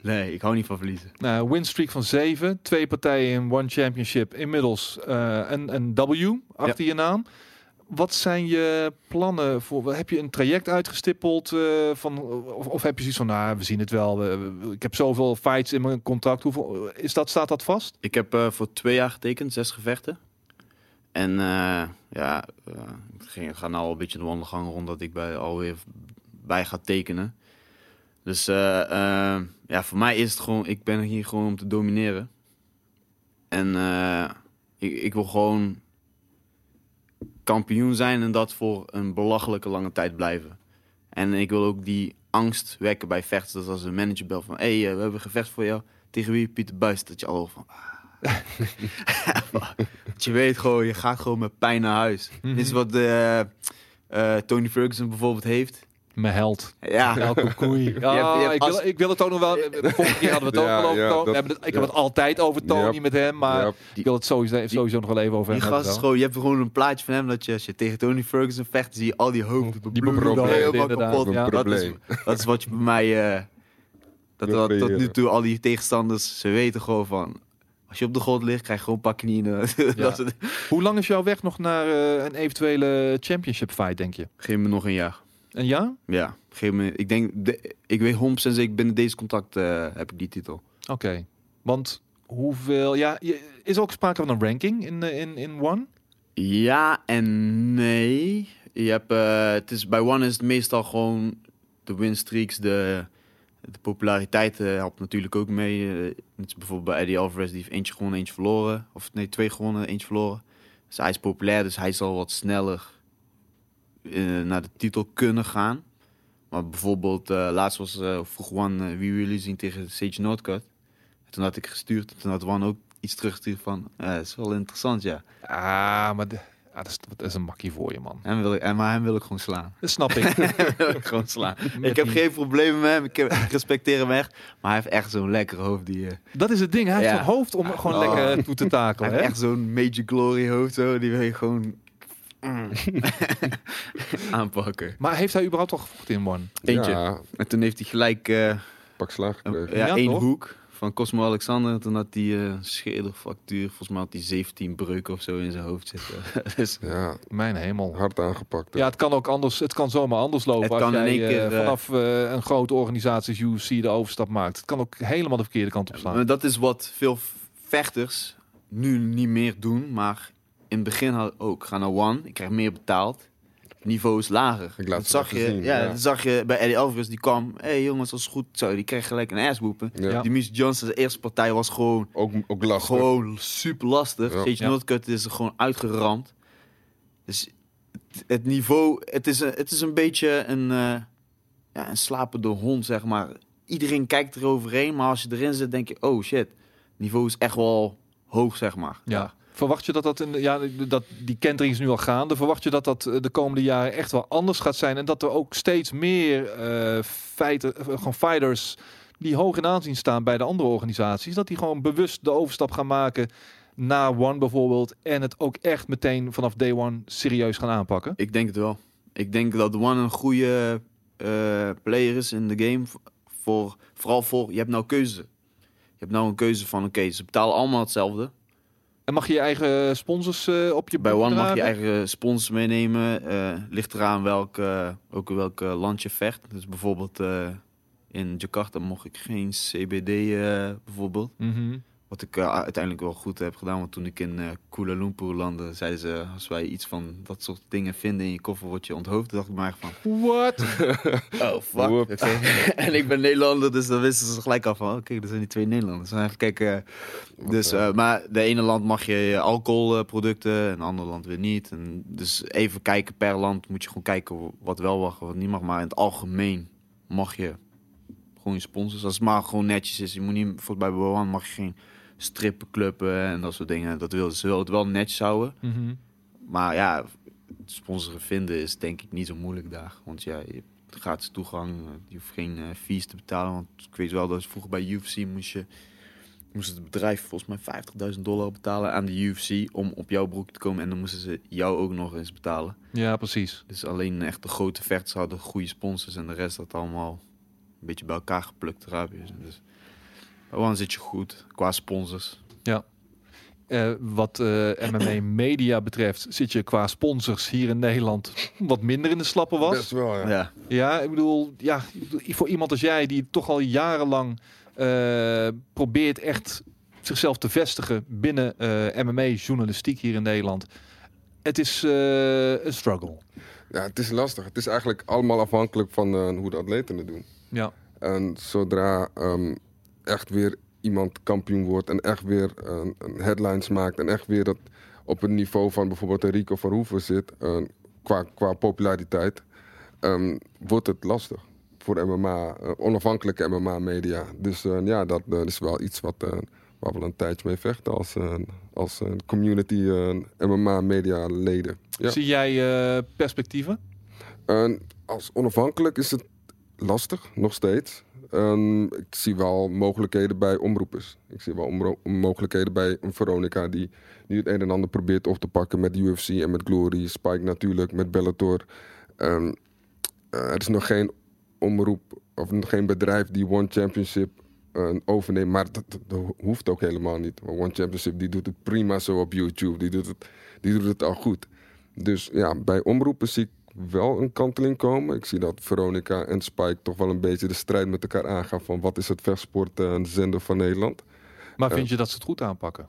[0.03, 1.11] Nee, ik hou niet van verliezen.
[1.17, 6.85] Nou, winstreak van 7, twee partijen in One Championship, inmiddels eh, een, een W achter
[6.85, 7.25] je naam.
[7.87, 9.95] Wat zijn je plannen voor?
[9.95, 11.61] Heb je een traject uitgestippeld eh,
[11.95, 14.19] van, of, of heb je zoiets van, nou, we zien het wel.
[14.19, 16.43] we- we- ik heb zoveel fights in mijn contract.
[16.43, 17.31] Hoeveel is dat?
[17.31, 17.97] Staat dat vast?
[18.01, 20.19] Ik heb eh, voor twee jaar getekend, zes gevechten.
[21.13, 22.45] En eh, ja,
[23.19, 25.77] ik ging- ga nou al een beetje de wandelgang rond dat ik bij, alweer
[26.31, 27.35] bij ga tekenen.
[28.23, 32.31] Dus ja, voor mij is het gewoon, ik ben hier gewoon om te domineren.
[33.49, 33.75] En
[34.79, 35.81] ik, ik wil gewoon
[37.47, 40.59] kampioen zijn en dat voor een belachelijke lange tijd blijven.
[41.09, 43.53] En ik wil ook die angst wekken bij vechters.
[43.53, 45.83] Dat als een manager belt van, hé, hey, eh, we hebben gevecht voor jou.
[46.11, 46.49] Tegen wie?
[46.49, 47.05] Pieter Buis.
[47.05, 47.67] Dat je al van...
[47.67, 47.97] ah.
[49.53, 52.31] Want je weet gewoon, je gaat gewoon met pijn naar huis.
[52.43, 53.47] Dit is wat eh, eh,
[54.47, 55.86] Tony Ferguson bijvoorbeeld heeft.
[56.17, 56.75] Mijn held.
[56.81, 57.95] Ja, Elke koei.
[58.01, 59.57] Ja, je hebt ik, als- wil, ik wil het ook nog wel.
[59.83, 61.33] Vorige keer hadden we het ook Ja, al over Tony.
[61.49, 61.81] dat- ik ja.
[61.81, 63.39] heb het altijd over Tony met hem.
[63.39, 66.23] Maar ik wil het sowieso, sowieso nog wel even over die hem gast gewoon, je
[66.23, 69.07] hebt gewoon een plaatje van hem dat je als je tegen Tony Ferguson vecht, zie
[69.07, 71.33] je al die hoofden Die bebloeden, helemaal inderdaad, kapot.
[71.33, 71.49] ja.
[71.49, 71.91] Dat, is,
[72.25, 73.43] dat is wat je bij mij, eh,
[74.37, 77.37] dat, dat, tot nu toe al die tegenstanders, ze weten gewoon van,
[77.89, 79.45] als je op de grond ligt, krijg je gewoon een pak knieën.
[79.97, 80.35] dat is het.
[80.69, 84.29] Hoe lang is jouw weg nog naar eh, een eventuele championship fight, denk je?
[84.37, 85.25] Geef me nog een jaar.
[85.57, 85.93] Een jaar?
[86.07, 90.13] Ja, geef me, ik denk, de, ik weet 100% zeker, binnen deze contact eh, heb
[90.13, 90.63] ik die titel.
[90.91, 91.25] Oké.
[91.63, 92.95] Want hoeveel...
[92.95, 95.87] Ja, je- is er ook sprake van een ranking in, eh, in, in One?
[96.35, 98.49] Ja en nee.
[98.73, 101.35] Je hebt, eh, het is, bij One is het meestal gewoon
[101.85, 103.05] de winstreaks, de,
[103.61, 105.87] de populariteit helpt natuurlijk ook mee.
[105.89, 108.87] Net als bijvoorbeeld bij Eddie Alvarez, die heeft eentje gewonnen, eentje verloren.
[108.93, 110.43] Of nee, twee gewonnen, eentje verloren.
[110.89, 112.95] Dus hij is populair, dus hij zal wat sneller
[114.13, 115.83] eh, naar de titel kunnen gaan.
[116.49, 120.65] Maar bijvoorbeeld, eh, laatst was eh vroeg One, eh, wie jullie zien tegen Sage Northcutt?
[121.31, 124.53] Toen had ik gestuurd, en toen had One ook iets teruggestuurd van, dat is wel
[124.55, 125.23] interessant, ja.
[125.43, 126.37] Ah, maar de,
[126.69, 128.19] ah, dat, is, dat is een makkie voor je, man.
[128.23, 129.75] Hem wil ik, en maar hem wil ik gewoon slaan.
[129.81, 130.25] Dat snap ik.
[130.77, 131.55] Wil ik gewoon slaan.
[131.81, 133.05] ik heb die- geen problemen met hem.
[133.05, 134.33] Ik, heb, ik respecteer hem echt.
[134.61, 135.87] Maar hij heeft echt zo'n lekker hoofd.
[135.87, 136.89] Die, dat is het ding.
[136.89, 138.15] Hij heeft een hoofd om gewoon Oh.
[138.15, 139.11] lekker toe te hij takelen.
[139.11, 139.29] heeft Hè?
[139.29, 140.75] echt zo'n major glory hoofd.
[140.75, 140.99] Zo.
[140.99, 141.75] Die wil je gewoon
[142.47, 142.71] mm,
[144.31, 144.95] aanpakken.
[144.99, 146.43] Maar heeft hij überhaupt al gevochten in One?
[146.65, 146.91] Eentje.
[146.91, 148.55] Ja, En toen heeft hij gelijk eh,
[148.97, 149.77] pak slaag gekregen.
[149.79, 150.21] ja, Ja, één toch?
[150.23, 151.81] hoek van Cosmo Alexander.
[151.81, 153.67] Toen had hij eh schedelfractuur.
[153.69, 156.15] Volgens mij had hij 17 breuken of zo in zijn hoofd zitten.
[156.57, 157.97] dus Ja, Mijn hemel.
[157.97, 158.73] hard aangepakt.
[158.75, 158.79] hè.
[158.81, 159.59] Ja, het kan ook anders.
[159.59, 160.63] Het kan zomaar anders lopen.
[160.63, 163.83] Het als kan in jij, één eh, keer, vanaf eh, een grote organisatie als UFC
[163.83, 164.57] de overstap maakt.
[164.57, 166.27] Het kan ook helemaal de verkeerde kant op slaan.
[166.27, 167.19] Dat is wat veel
[167.69, 168.37] vechters
[168.69, 169.93] nu niet meer doen.
[169.93, 170.31] Maar
[170.69, 171.65] in het begin had ook.
[171.65, 172.21] Ga naar One.
[172.25, 173.29] Ik krijg meer betaald.
[173.83, 174.75] Niveau is lager.
[174.77, 175.89] Ik laat dat zag je, zien, ja, ja.
[175.89, 177.09] dat zag je bij Eddie Alvarez.
[177.09, 177.55] Die kwam.
[177.57, 178.45] Hé hey jongens, dat is goed.
[178.53, 179.93] Zo, die kreeg gelijk een assboepen.
[179.95, 180.11] Ja.
[180.11, 180.23] Ja.
[180.23, 182.87] Die Mies Johnson's eerste partij was gewoon, Ook, ook lastig.
[182.99, 184.33] gewoon super lastig.
[184.33, 184.39] Ja.
[184.39, 184.69] Sage Ja.
[184.69, 186.35] Northcutt is er gewoon uitgeramd.
[187.25, 187.49] Dus
[187.93, 190.95] het, het niveau, het is, een, het is een beetje een, eh,
[191.73, 193.29] ja, een slapende hond, zeg maar.
[193.67, 196.49] Iedereen kijkt eroverheen, maar als je erin zit, denk je, oh shit,
[196.97, 199.01] niveau is echt wel hoog, zeg maar.
[199.05, 199.35] Ja.
[199.57, 202.37] Verwacht je dat dat in de, ja, dat die kentering is nu al gaande?
[202.37, 205.23] Verwacht je dat dat eh, de komende jaren echt wel anders gaat zijn en dat
[205.23, 208.77] er ook steeds meer eh, feiten, eh, gewoon fighters
[209.19, 212.71] die hoog in aanzien staan bij de andere organisaties, dat die gewoon bewust de overstap
[212.71, 213.29] gaan maken
[213.75, 218.13] naar One bijvoorbeeld en het ook echt meteen vanaf day one serieus gaan aanpakken?
[218.17, 218.79] Ik denk het wel.
[219.13, 220.81] Ik denk dat One een goede
[221.83, 222.85] player is in de game.
[223.43, 225.27] Voor, vooral voor, je hebt nou keuze.
[225.61, 228.31] Je hebt nou een keuze van, oké, ze betalen allemaal hetzelfde.
[229.07, 232.51] En mag je je eigen sponsors eh, op je Bij One mag je eigen sponsors
[232.51, 233.27] meenemen.
[233.27, 236.41] eh, ligt eraan welk, eh, ook welk land je vecht.
[236.51, 237.49] Dus bijvoorbeeld eh,
[238.11, 241.31] in Jakarta mocht ik geen CBD eh, bijvoorbeeld.
[241.39, 241.79] Mhm.
[242.09, 243.79] Wat ik eh, uiteindelijk wel goed heb gedaan.
[243.79, 246.25] Want toen ik in eh, Kuala Lumpur landde, zeiden ze...
[246.35, 249.31] Als wij iets van dat soort dingen vinden in je koffer, word je onthoofd.
[249.31, 250.21] Dacht ik maar van...
[250.21, 250.61] What?
[251.43, 252.21] Oh, fuck.
[252.77, 254.97] En ik ben Nederlander, dus dan wisten ze gelijk al van...
[254.97, 256.11] Oké, er zijn die twee Nederlanders.
[256.11, 256.85] Dan even kijken.
[257.37, 261.39] eh, dus, maar de ene land mag je je alcoholproducten, en het andere land weer
[261.39, 261.71] niet.
[261.71, 265.49] En dus even kijken per land moet je gewoon kijken wat wel mag, wat niet
[265.49, 265.61] mag.
[265.61, 266.69] Maar in het algemeen
[267.09, 267.55] mag je
[268.37, 269.05] gewoon je sponsors.
[269.05, 270.15] Als het maar gewoon netjes is.
[270.15, 271.77] Je moet niet, volgens bij Boan mag je geen
[272.17, 273.99] strippenclubben en dat soort dingen.
[273.99, 275.55] Dat wil, ze willen het wel netjes houden.
[275.61, 275.95] Mhm.
[276.49, 277.05] Maar ja,
[277.65, 279.95] sponsoren vinden is denk ik niet zo moeilijk daar.
[280.05, 281.75] Want ja, je hebt gratis toegang.
[282.09, 283.53] Je hoeft geen eh, fees te betalen.
[283.53, 285.65] Want ik weet wel dat vroeger bij UFC moest je...
[286.53, 287.83] Moest het bedrijf volgens mij
[288.15, 290.83] 50.000 dollar betalen aan de UFC om op jouw broek te komen.
[290.83, 292.77] En dan moesten ze jou ook nog eens betalen.
[292.93, 293.65] Ja, precies.
[293.67, 296.17] Dus alleen echt de grote vechters hadden goede sponsors.
[296.17, 297.21] En de rest had allemaal
[297.81, 299.31] een beetje bij elkaar geplukt Arabiërs.
[299.45, 299.61] Dus
[300.53, 302.45] One zit je goed qua sponsors.
[303.67, 309.11] Eh, wat eh, MMA media betreft zit je qua sponsors hier in Nederland wat minder
[309.11, 309.77] in de slappe was.
[309.77, 310.29] Best wel, ja.
[310.29, 310.53] Ja.
[310.69, 311.81] Ja, ik bedoel, ja,
[312.29, 314.41] voor iemand als jij die toch al jarenlang
[314.75, 316.63] eh, probeert echt
[317.01, 320.67] zichzelf te vestigen binnen eh, MMA-journalistiek hier in Nederland.
[321.43, 323.19] Het is eh, een struggle.
[323.71, 324.45] Ja, het is lastig.
[324.45, 327.25] Het is eigenlijk allemaal afhankelijk van hoe de atleten het doen.
[327.51, 329.55] Ja, En zodra ehm,
[330.07, 334.59] echt weer iemand kampioen wordt en echt weer een headlines maakt en echt weer dat
[335.05, 337.33] op het niveau van bijvoorbeeld Rico van Hoeven zit,
[338.03, 339.43] qua, qua populariteit,
[340.01, 341.45] ehm, wordt het lastig
[341.87, 344.25] voor MMA, eh, onafhankelijke MMA-media.
[344.37, 346.15] Dus eh, ja, dat eh, is wel iets wat,
[346.79, 348.15] waar we een tijdje mee vechten als,
[348.73, 349.91] als community
[350.39, 351.79] MMA-media-leden.
[351.91, 352.11] Ja.
[352.11, 353.79] zie jij perspectieven?
[354.47, 356.25] En als onafhankelijk is het
[356.77, 358.05] lastig, nog steeds.
[358.31, 361.19] En ik zie wel mogelijkheden bij omroepers.
[361.29, 363.91] Ik zie wel mogelijkheden bij een Veronica die,
[364.27, 367.43] die het een en ander probeert op te pakken met UFC en met Glory, Spike
[367.43, 368.65] natuurlijk, met Bellator.
[369.17, 369.53] Ehm,
[370.31, 371.11] eh, er is nog geen
[371.59, 374.31] omroep of geen bedrijf die One Championship
[374.73, 375.85] eh, overneemt, maar dat,
[376.43, 377.41] hoeft ook helemaal niet.
[377.47, 380.29] One Championship die doet het prima zo op YouTube, die doet het,
[380.61, 381.49] die doet het al goed.
[381.95, 385.17] Dus ja, bij omroepen zie ik wel een kanteling komen.
[385.17, 388.61] Ik zie dat Veronica en Spike toch wel een beetje de strijd met elkaar aangaan
[388.61, 391.03] van wat is het vechtsport eh, zender van Nederland.
[391.57, 392.89] Maar vind je dat ze het goed aanpakken?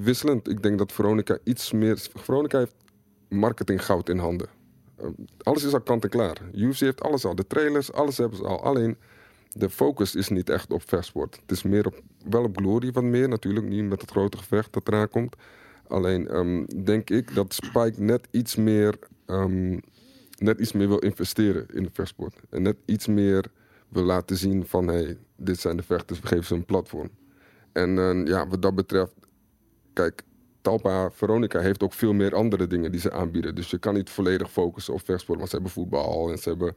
[0.00, 0.48] Wisselend.
[0.48, 2.08] Ik denk dat Veronica iets meer...
[2.14, 2.74] Veronica heeft
[3.28, 4.48] marketinggoud in handen.
[4.96, 5.10] Ehm,
[5.42, 6.36] alles is al kant en klaar.
[6.52, 7.34] UFC heeft alles al.
[7.34, 8.62] De trailers, alles hebben ze al.
[8.62, 8.96] Alleen
[9.52, 11.38] de focus is niet echt op vechtsport.
[11.40, 13.66] Het is meer op, wel op Glory wat meer natuurlijk.
[13.66, 15.36] Niet met het grote gevecht dat eraan komt.
[15.88, 18.98] Alleen ehm, denk ik dat Spike net iets meer...
[19.26, 19.78] ehm,
[20.38, 22.40] net iets meer wil investeren in de vechtsport.
[22.50, 23.44] En net iets meer
[23.88, 24.86] wil laten zien van...
[24.86, 27.10] Hey, dit zijn de vechters, we geven ze een platform.
[27.72, 29.12] En eh, ja, wat dat betreft,
[29.92, 30.22] kijk,
[30.60, 33.54] Talpa Veronica heeft ook veel meer andere dingen die ze aanbieden.
[33.54, 36.76] Dus je kan niet volledig focussen op vechtsport, want ze hebben voetbal en ze hebben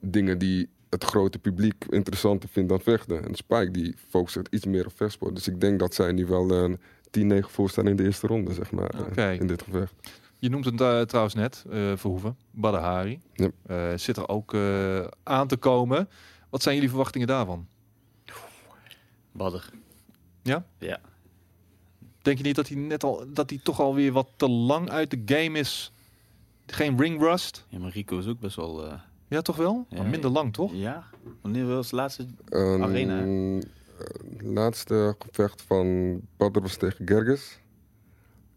[0.00, 3.24] dingen die het grote publiek interessanter vindt dan vechten.
[3.24, 5.34] En Spike die focust iets meer op vechtsport.
[5.34, 6.80] Dus ik denk dat zij nu wel een
[7.18, 9.94] 10-9 voorstaan in de eerste ronde, zeg maar, eh, in dit gevecht.
[10.38, 13.20] Je noemt het eh, trouwens net, eh Verhoeven, Badahari.
[13.32, 13.48] Ja.
[13.66, 16.08] Eh, zit er ook eh, aan te komen.
[16.50, 17.66] Wat zijn jullie verwachtingen daarvan?
[19.32, 19.70] Badder.
[20.42, 20.64] Ja?
[20.78, 21.00] Ja.
[22.22, 25.10] Denk je niet dat hij net al dat hij toch alweer wat te lang uit
[25.10, 25.92] de game is?
[26.66, 27.66] Geen ring rust?
[27.68, 28.86] Ja, maar Rico is ook best wel...
[28.86, 28.92] eh,
[29.28, 29.86] Ja, toch wel?
[29.88, 30.72] Ja, maar minder lang, toch?
[30.74, 31.04] Ja.
[31.42, 32.26] Wanneer was het laatste?
[32.48, 33.20] Ehm, Arena,
[34.42, 37.60] laatste gevecht van Badr was tegen Gerges.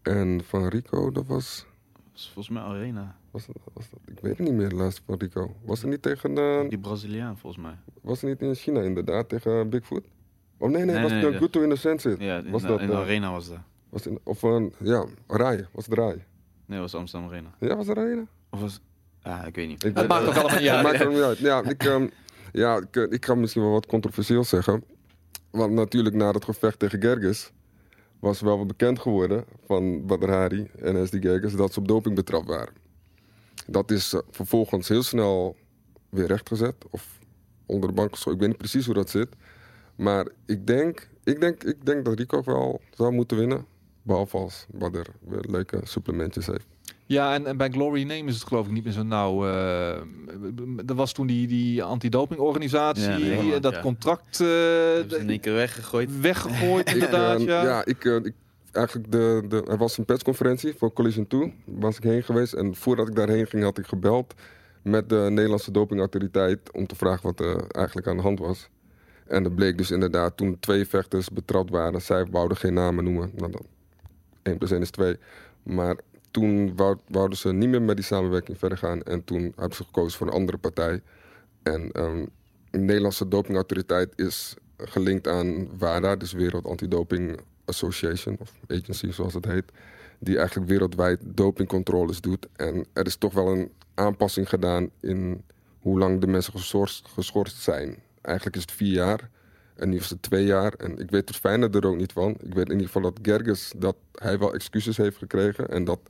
[0.02, 1.66] En van Rico, dat was...
[2.12, 3.16] was volgens mij Arena.
[3.30, 5.56] Was dat, was dat, ik weet het niet meer, de laatste van Rico.
[5.64, 6.38] Was het niet tegen...
[6.38, 7.76] eh, Die Braziliaan volgens mij.
[8.00, 10.04] Was het niet in China inderdaad, tegen Bigfoot?
[10.58, 11.38] Oh nee, nee, Nee, was nee, het nee.
[11.38, 13.58] uh, Guto Innocent Ja, in, was de- dat, in de eh, Arena was dat.
[13.88, 16.24] Was in, of een, ja, Rai, was het Rai?
[16.66, 17.48] Nee, was Amsterdam Arena.
[17.60, 18.26] Ja, was het Rai?
[18.50, 18.80] Of was...
[19.22, 19.84] Ja, ik weet niet.
[19.84, 20.98] Ik Het maakt ook allemaal niet Het uit.
[20.98, 21.38] maakt niet uit.
[21.38, 22.06] Ja, ik, ehm,
[22.52, 24.84] ja ik, eh, ik kan misschien wel wat controversieel zeggen.
[25.50, 27.52] Want natuurlijk na het gevecht tegen Gerges
[28.18, 32.46] was wel bekend geworden van Badr Hari en SD Gerges dat ze op doping betrapt
[32.46, 32.74] waren.
[33.66, 35.56] Dat is eh, vervolgens heel snel
[36.08, 37.18] weer rechtgezet of
[37.66, 38.34] onder de bank geschoten.
[38.34, 39.28] Ik weet niet precies hoe dat zit.
[39.96, 43.66] Maar ik denk, ik denk, ik denk dat Rico wel zou moeten winnen.
[44.02, 46.66] Behalve als Badr weer leuke supplementjes heeft.
[47.08, 49.46] Ja, en, en bij Glory Name is het geloof ik niet meer zo nauw.
[49.46, 49.90] eh,
[50.86, 53.80] er was toen die, die antidopingorganisatie, Ja, nee, eh, dat ja.
[53.80, 56.20] contract eh, in één keer weggegooid.
[56.20, 57.40] weggegooid inderdaad.
[57.42, 57.62] Ja.
[57.62, 58.32] ja, ik, ik,
[58.72, 61.54] eigenlijk de, de, er was een persconferentie voor Collision 2.
[61.64, 62.52] Was ik heen geweest.
[62.52, 64.34] En voordat ik daarheen ging, had ik gebeld
[64.82, 68.68] met de Nederlandse dopingautoriteit om te vragen wat er eigenlijk aan de hand was.
[69.26, 72.02] En dat bleek dus inderdaad toen twee vechters betrapt waren.
[72.02, 73.30] Zij wouden geen namen noemen.
[73.34, 73.62] Nou, dan
[74.42, 75.16] 1 plus 1 is 2.
[75.62, 75.96] Maar
[76.30, 79.02] toen wou, wouden ze niet meer met die samenwerking verder gaan.
[79.02, 81.02] En toen hebben ze gekozen voor een andere partij.
[81.62, 82.26] En ehm,
[82.70, 89.44] de Nederlandse dopingautoriteit is gelinkt aan WADA, dus Wereld Antidoping Association, of Agency zoals het
[89.44, 89.72] heet.
[90.18, 92.46] Die eigenlijk wereldwijd dopingcontroles doet.
[92.56, 95.42] En er is toch wel een aanpassing gedaan in
[95.78, 97.96] hoe lang de mensen geschorst, geschorst zijn.
[98.20, 99.30] Eigenlijk is het vier jaar.
[99.74, 100.72] En nu is het twee jaar.
[100.72, 102.30] En ik weet het fijne er ook niet van.
[102.30, 105.68] Ik weet in ieder geval dat Gerges dat hij wel excuses heeft gekregen.
[105.68, 106.00] En dat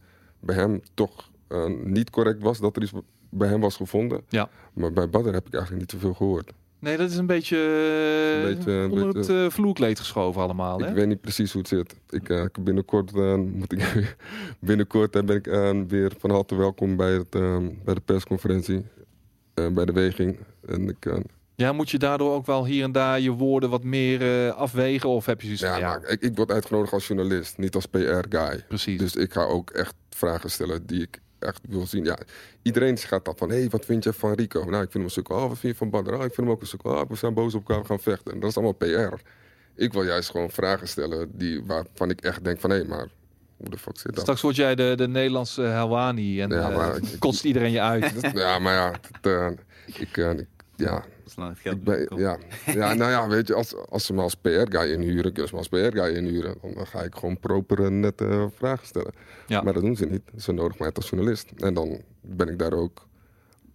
[0.41, 2.93] bij hem toch eh, niet correct was dat er iets
[3.31, 4.21] bij hem was gevonden.
[4.29, 4.49] Ja.
[4.73, 6.53] Maar bij Badr heb ik eigenlijk niet zoveel gehoord.
[6.81, 10.43] Nee, dat is een beetje, eh, Een beetje, een onder beetje- het eh, vloerkleed geschoven
[10.43, 10.79] allemaal.
[10.81, 10.89] Hè?
[10.89, 11.95] Ik weet niet precies hoe het zit.
[12.11, 14.17] Ik, eh, binnenkort eh, moet ik
[14.61, 18.85] binnenkort eh, ben ik eh, weer van harte welkom bij, het, eh, bij de persconferentie.
[19.55, 20.39] eh, bij de weging.
[20.67, 21.17] En ik, eh,
[21.59, 25.09] Ja, moet je daardoor ook wel hier en daar je woorden wat meer eh, afwegen?
[25.09, 28.65] Of heb je zoiets ja, maar ik, ik word uitgenodigd als journalist, niet als PR-guy.
[28.69, 28.99] precies.
[28.99, 32.05] Dus ik ga ook echt vragen stellen die ik echt wil zien.
[32.05, 32.19] Ja,
[32.63, 34.59] iedereen gaat dan van, hé, hey, wat vind je van Rico?
[34.61, 36.11] Nou, ik vind hem een stuk, oh, wat vind je van Badr?
[36.11, 38.01] Oh, ik vind hem ook een stuk, oh, we zijn boos op elkaar, we gaan
[38.01, 38.33] vechten.
[38.33, 38.73] En dat is allemaal
[39.13, 39.15] PR.
[39.75, 43.09] Ik wil juist gewoon vragen stellen die, waarvan ik echt denk van, hé, maar
[43.57, 44.21] hoe de fuck zit dat?
[44.21, 47.81] Straks word jij de, de Nederlandse Helwani en Ja, eh, maar ik- kotst iedereen je
[47.81, 48.13] uit.
[48.35, 50.47] Ja, maar ja, het, eh, ik, eh, ik-
[50.79, 52.21] ja, Zolang het geld ik ben, binnenkomt.
[52.67, 55.59] ja, ja, nou ja, weet je, als, als ze me als PR-guy inhuren, dus me
[55.59, 59.13] als PR-guy inhuren, dan ga ik gewoon proper en nette eh, vragen stellen.
[59.47, 59.63] Ja.
[59.63, 60.23] Maar dat doen ze niet.
[60.37, 61.51] Ze nodigen mij als journalist.
[61.57, 63.07] En dan ben ik daar ook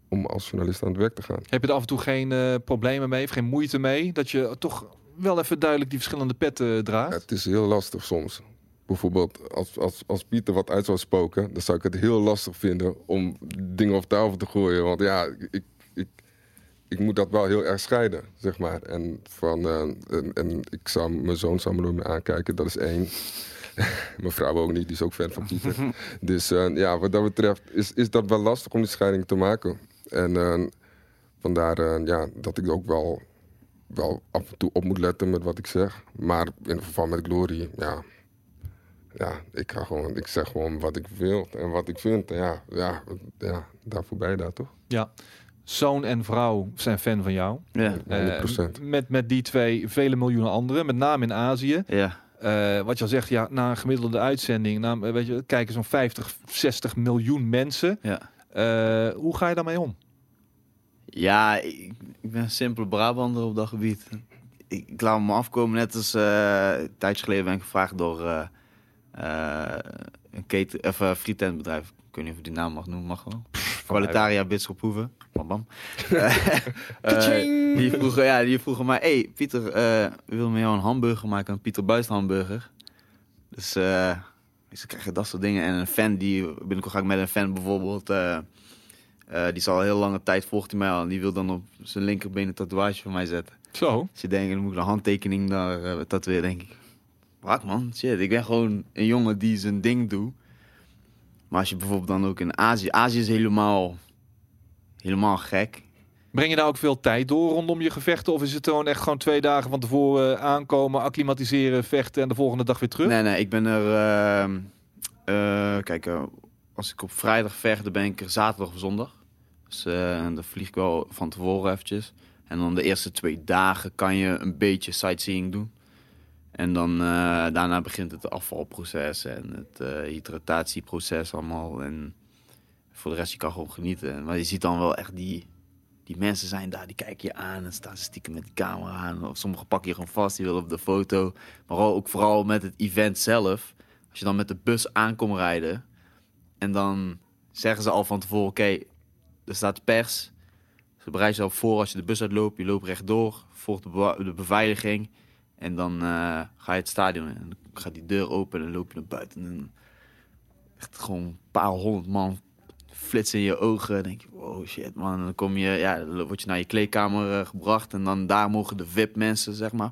[0.09, 1.39] om als journalist aan het werk te gaan.
[1.49, 4.11] Heb je er af en toe geen eh, problemen mee of geen moeite mee?
[4.11, 7.21] Dat je toch wel even duidelijk die verschillende petten draagt?
[7.21, 8.41] Het is heel lastig soms.
[8.85, 12.55] Bijvoorbeeld, als, als, als Pieter wat uit zou spoken, dan zou ik het heel lastig
[12.55, 14.83] vinden om dingen op tafel te gooien.
[14.83, 16.07] Want ja, ik, ik,
[16.93, 18.81] ik moet dat wel heel erg scheiden, zeg maar.
[18.81, 22.65] En, van, eh, en, en ik zou, mijn zoon zou me nooit meer aankijken, dat
[22.65, 23.07] is één.
[24.21, 25.75] mijn vrouw ook niet, die is ook fan van Pieter.
[26.21, 29.35] dus eh, ja, wat dat betreft is, is dat wel lastig om die scheiding te
[29.35, 29.79] maken.
[30.09, 30.63] En eh,
[31.39, 33.21] vandaar eh, ja, dat ik ook wel,
[33.87, 36.03] wel af en toe op moet letten met wat ik zeg.
[36.11, 38.03] Maar in het geval met Glory, ja,
[39.13, 42.31] ja, ik, ga gewoon, ik zeg gewoon wat ik wil en wat ik vind.
[42.31, 43.03] En ja, ja,
[43.37, 44.73] ja daarvoor ben je daar toch?
[44.87, 45.11] Ja.
[45.63, 47.59] Zoon en vrouw zijn fan van jou.
[47.71, 48.81] Ja, Eh, 100%.
[48.81, 51.83] met, met die twee vele miljoenen anderen, met name in Azië.
[51.87, 52.21] ja.
[52.39, 55.73] Eh, wat je al zegt, ja, na een gemiddelde uitzending, na, eh, weet je, kijken
[55.73, 57.99] zo'n 50, 60 miljoen mensen.
[58.01, 58.21] ja.
[58.53, 59.95] Eh, hoe ga je daarmee om?
[61.05, 61.91] Ja, ik,
[62.21, 64.09] ik ben een simpele Brabander op dat gebied.
[64.67, 68.25] Ik, ik laat me afkomen, net als eh, een tijdje geleden ben ik gevraagd door
[68.25, 68.45] eh,
[69.11, 69.79] eh,
[70.31, 71.87] een keten, of, uh, frietentbedrijf.
[72.09, 73.41] Ik weet niet of ik die naam mag noemen, mag wel.
[73.85, 75.11] Qualitaria Bisschop Hoeven.
[75.31, 75.65] Bam, bam.
[76.11, 76.67] Eh,
[77.31, 81.27] eh, die, vroegen, ja, die vroegen mij, hey Pieter, eh, willen met jou een hamburger
[81.29, 82.69] maken, een Pieter Buist hamburger.
[83.49, 84.17] Dus eh
[84.71, 85.63] ze krijgen dat soort dingen.
[85.63, 88.07] En een fan, die binnenkort ga ik met een fan bijvoorbeeld...
[89.27, 91.01] die is al heel lange tijd volgt hij mij al.
[91.01, 93.55] En die wil dan op zijn linkerbeen een tatoeage van mij zetten.
[93.71, 94.07] Zo.
[94.11, 96.75] Dus je denkt, dan moet ik een handtekening daar uh, tatoeëren, denk ik.
[97.39, 98.19] Wat man, shit.
[98.19, 100.33] Ik ben gewoon een jongen die zijn ding doet.
[101.53, 102.87] Maar als je bijvoorbeeld dan ook in Azië...
[102.91, 103.97] Azië is helemaal,
[104.97, 105.83] helemaal gek.
[106.31, 108.33] Breng je daar ook veel tijd door rondom je gevechten?
[108.33, 112.35] Of is het gewoon echt gewoon twee dagen van tevoren aankomen, acclimatiseren, vechten en de
[112.35, 113.07] volgende dag weer terug?
[113.07, 113.83] Nee, nee, ik ben er...
[113.85, 114.55] Uh,
[115.25, 116.23] uh, kijk, uh,
[116.75, 119.15] als ik op vrijdag vecht, dan ben ik er zaterdag of zondag.
[119.67, 122.13] Dus dan vlieg ik wel van tevoren eventjes.
[122.47, 125.71] En dan de eerste twee dagen kan je een beetje sightseeing doen.
[126.53, 126.97] En dan uh,
[127.51, 131.83] daarna begint het afvalproces en het uh, hydratatieproces allemaal.
[131.83, 132.15] En
[132.91, 134.23] voor de rest, je kan gewoon genieten.
[134.23, 135.45] Maar je ziet dan wel echt die,
[136.03, 139.27] die mensen zijn daar, die kijken je aan en staan stiekem met die camera aan.
[139.27, 141.33] Of sommigen pakken je gewoon vast, die willen op de foto.
[141.67, 143.73] Maar ook vooral met het event zelf.
[144.09, 145.85] Als je dan met de bus aankomt rijden
[146.57, 147.19] en dan
[147.51, 148.77] zeggen ze al van tevoren, oké,
[149.45, 150.31] er staat pers.
[150.97, 152.57] Ze bereiden al voor als je de bus uitloopt.
[152.57, 155.09] Je loopt rechtdoor, volgt de, de beveiliging.
[155.63, 157.35] En dan uh, ga je het stadion in.
[157.35, 159.45] En dan gaat die deur open en loop je naar buiten.
[159.45, 159.71] En
[160.77, 162.39] echt gewoon een paar honderd man
[162.91, 163.93] flitsen in je ogen.
[163.93, 165.17] Dan denk je, wow shit man.
[165.17, 167.93] En dan kom je, ja, word je naar je kleedkamer uh, gebracht.
[167.93, 169.91] En dan daar mogen de VIP mensen, zeg maar.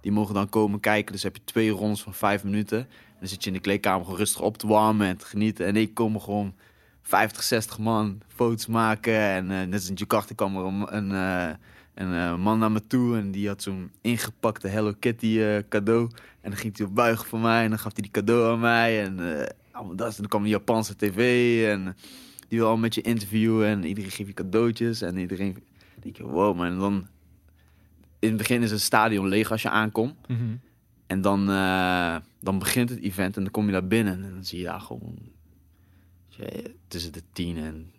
[0.00, 1.12] Die mogen dan komen kijken.
[1.12, 2.78] Dus heb je twee rondes van vijf minuten.
[2.78, 5.66] En dan zit je in de kleedkamer gewoon rustig op te warmen en te genieten.
[5.66, 6.54] En ik kom gewoon
[7.02, 9.14] 50, 60 man foto's maken.
[9.14, 11.58] En uh, net als in Jakarta kwam er een,
[11.94, 13.16] een uh, man naar me toe.
[13.16, 16.10] En die had zo'n ingepakte Hello Kitty eh, cadeau.
[16.40, 17.64] En dan ging hij op buigen voor mij.
[17.64, 19.04] En dan gaf hij die cadeau aan mij.
[19.04, 20.08] En, eh, allemaal dat.
[20.08, 21.18] en dan kwam een Japanse tv.
[21.68, 21.96] En
[22.48, 23.66] die wil al met je interviewen.
[23.66, 25.02] En iedereen geeft je cadeautjes.
[25.02, 25.56] En iedereen
[26.00, 26.66] denk je, wow man.
[26.66, 27.06] En dan
[28.18, 30.14] in het begin is het stadion leeg als je aankomt.
[30.28, 30.56] Mhm.
[31.06, 34.44] En dan, eh, dan begint het event en dan kom je daar binnen en dan
[34.44, 35.18] zie je daar gewoon
[36.36, 37.92] je, tussen de 10 en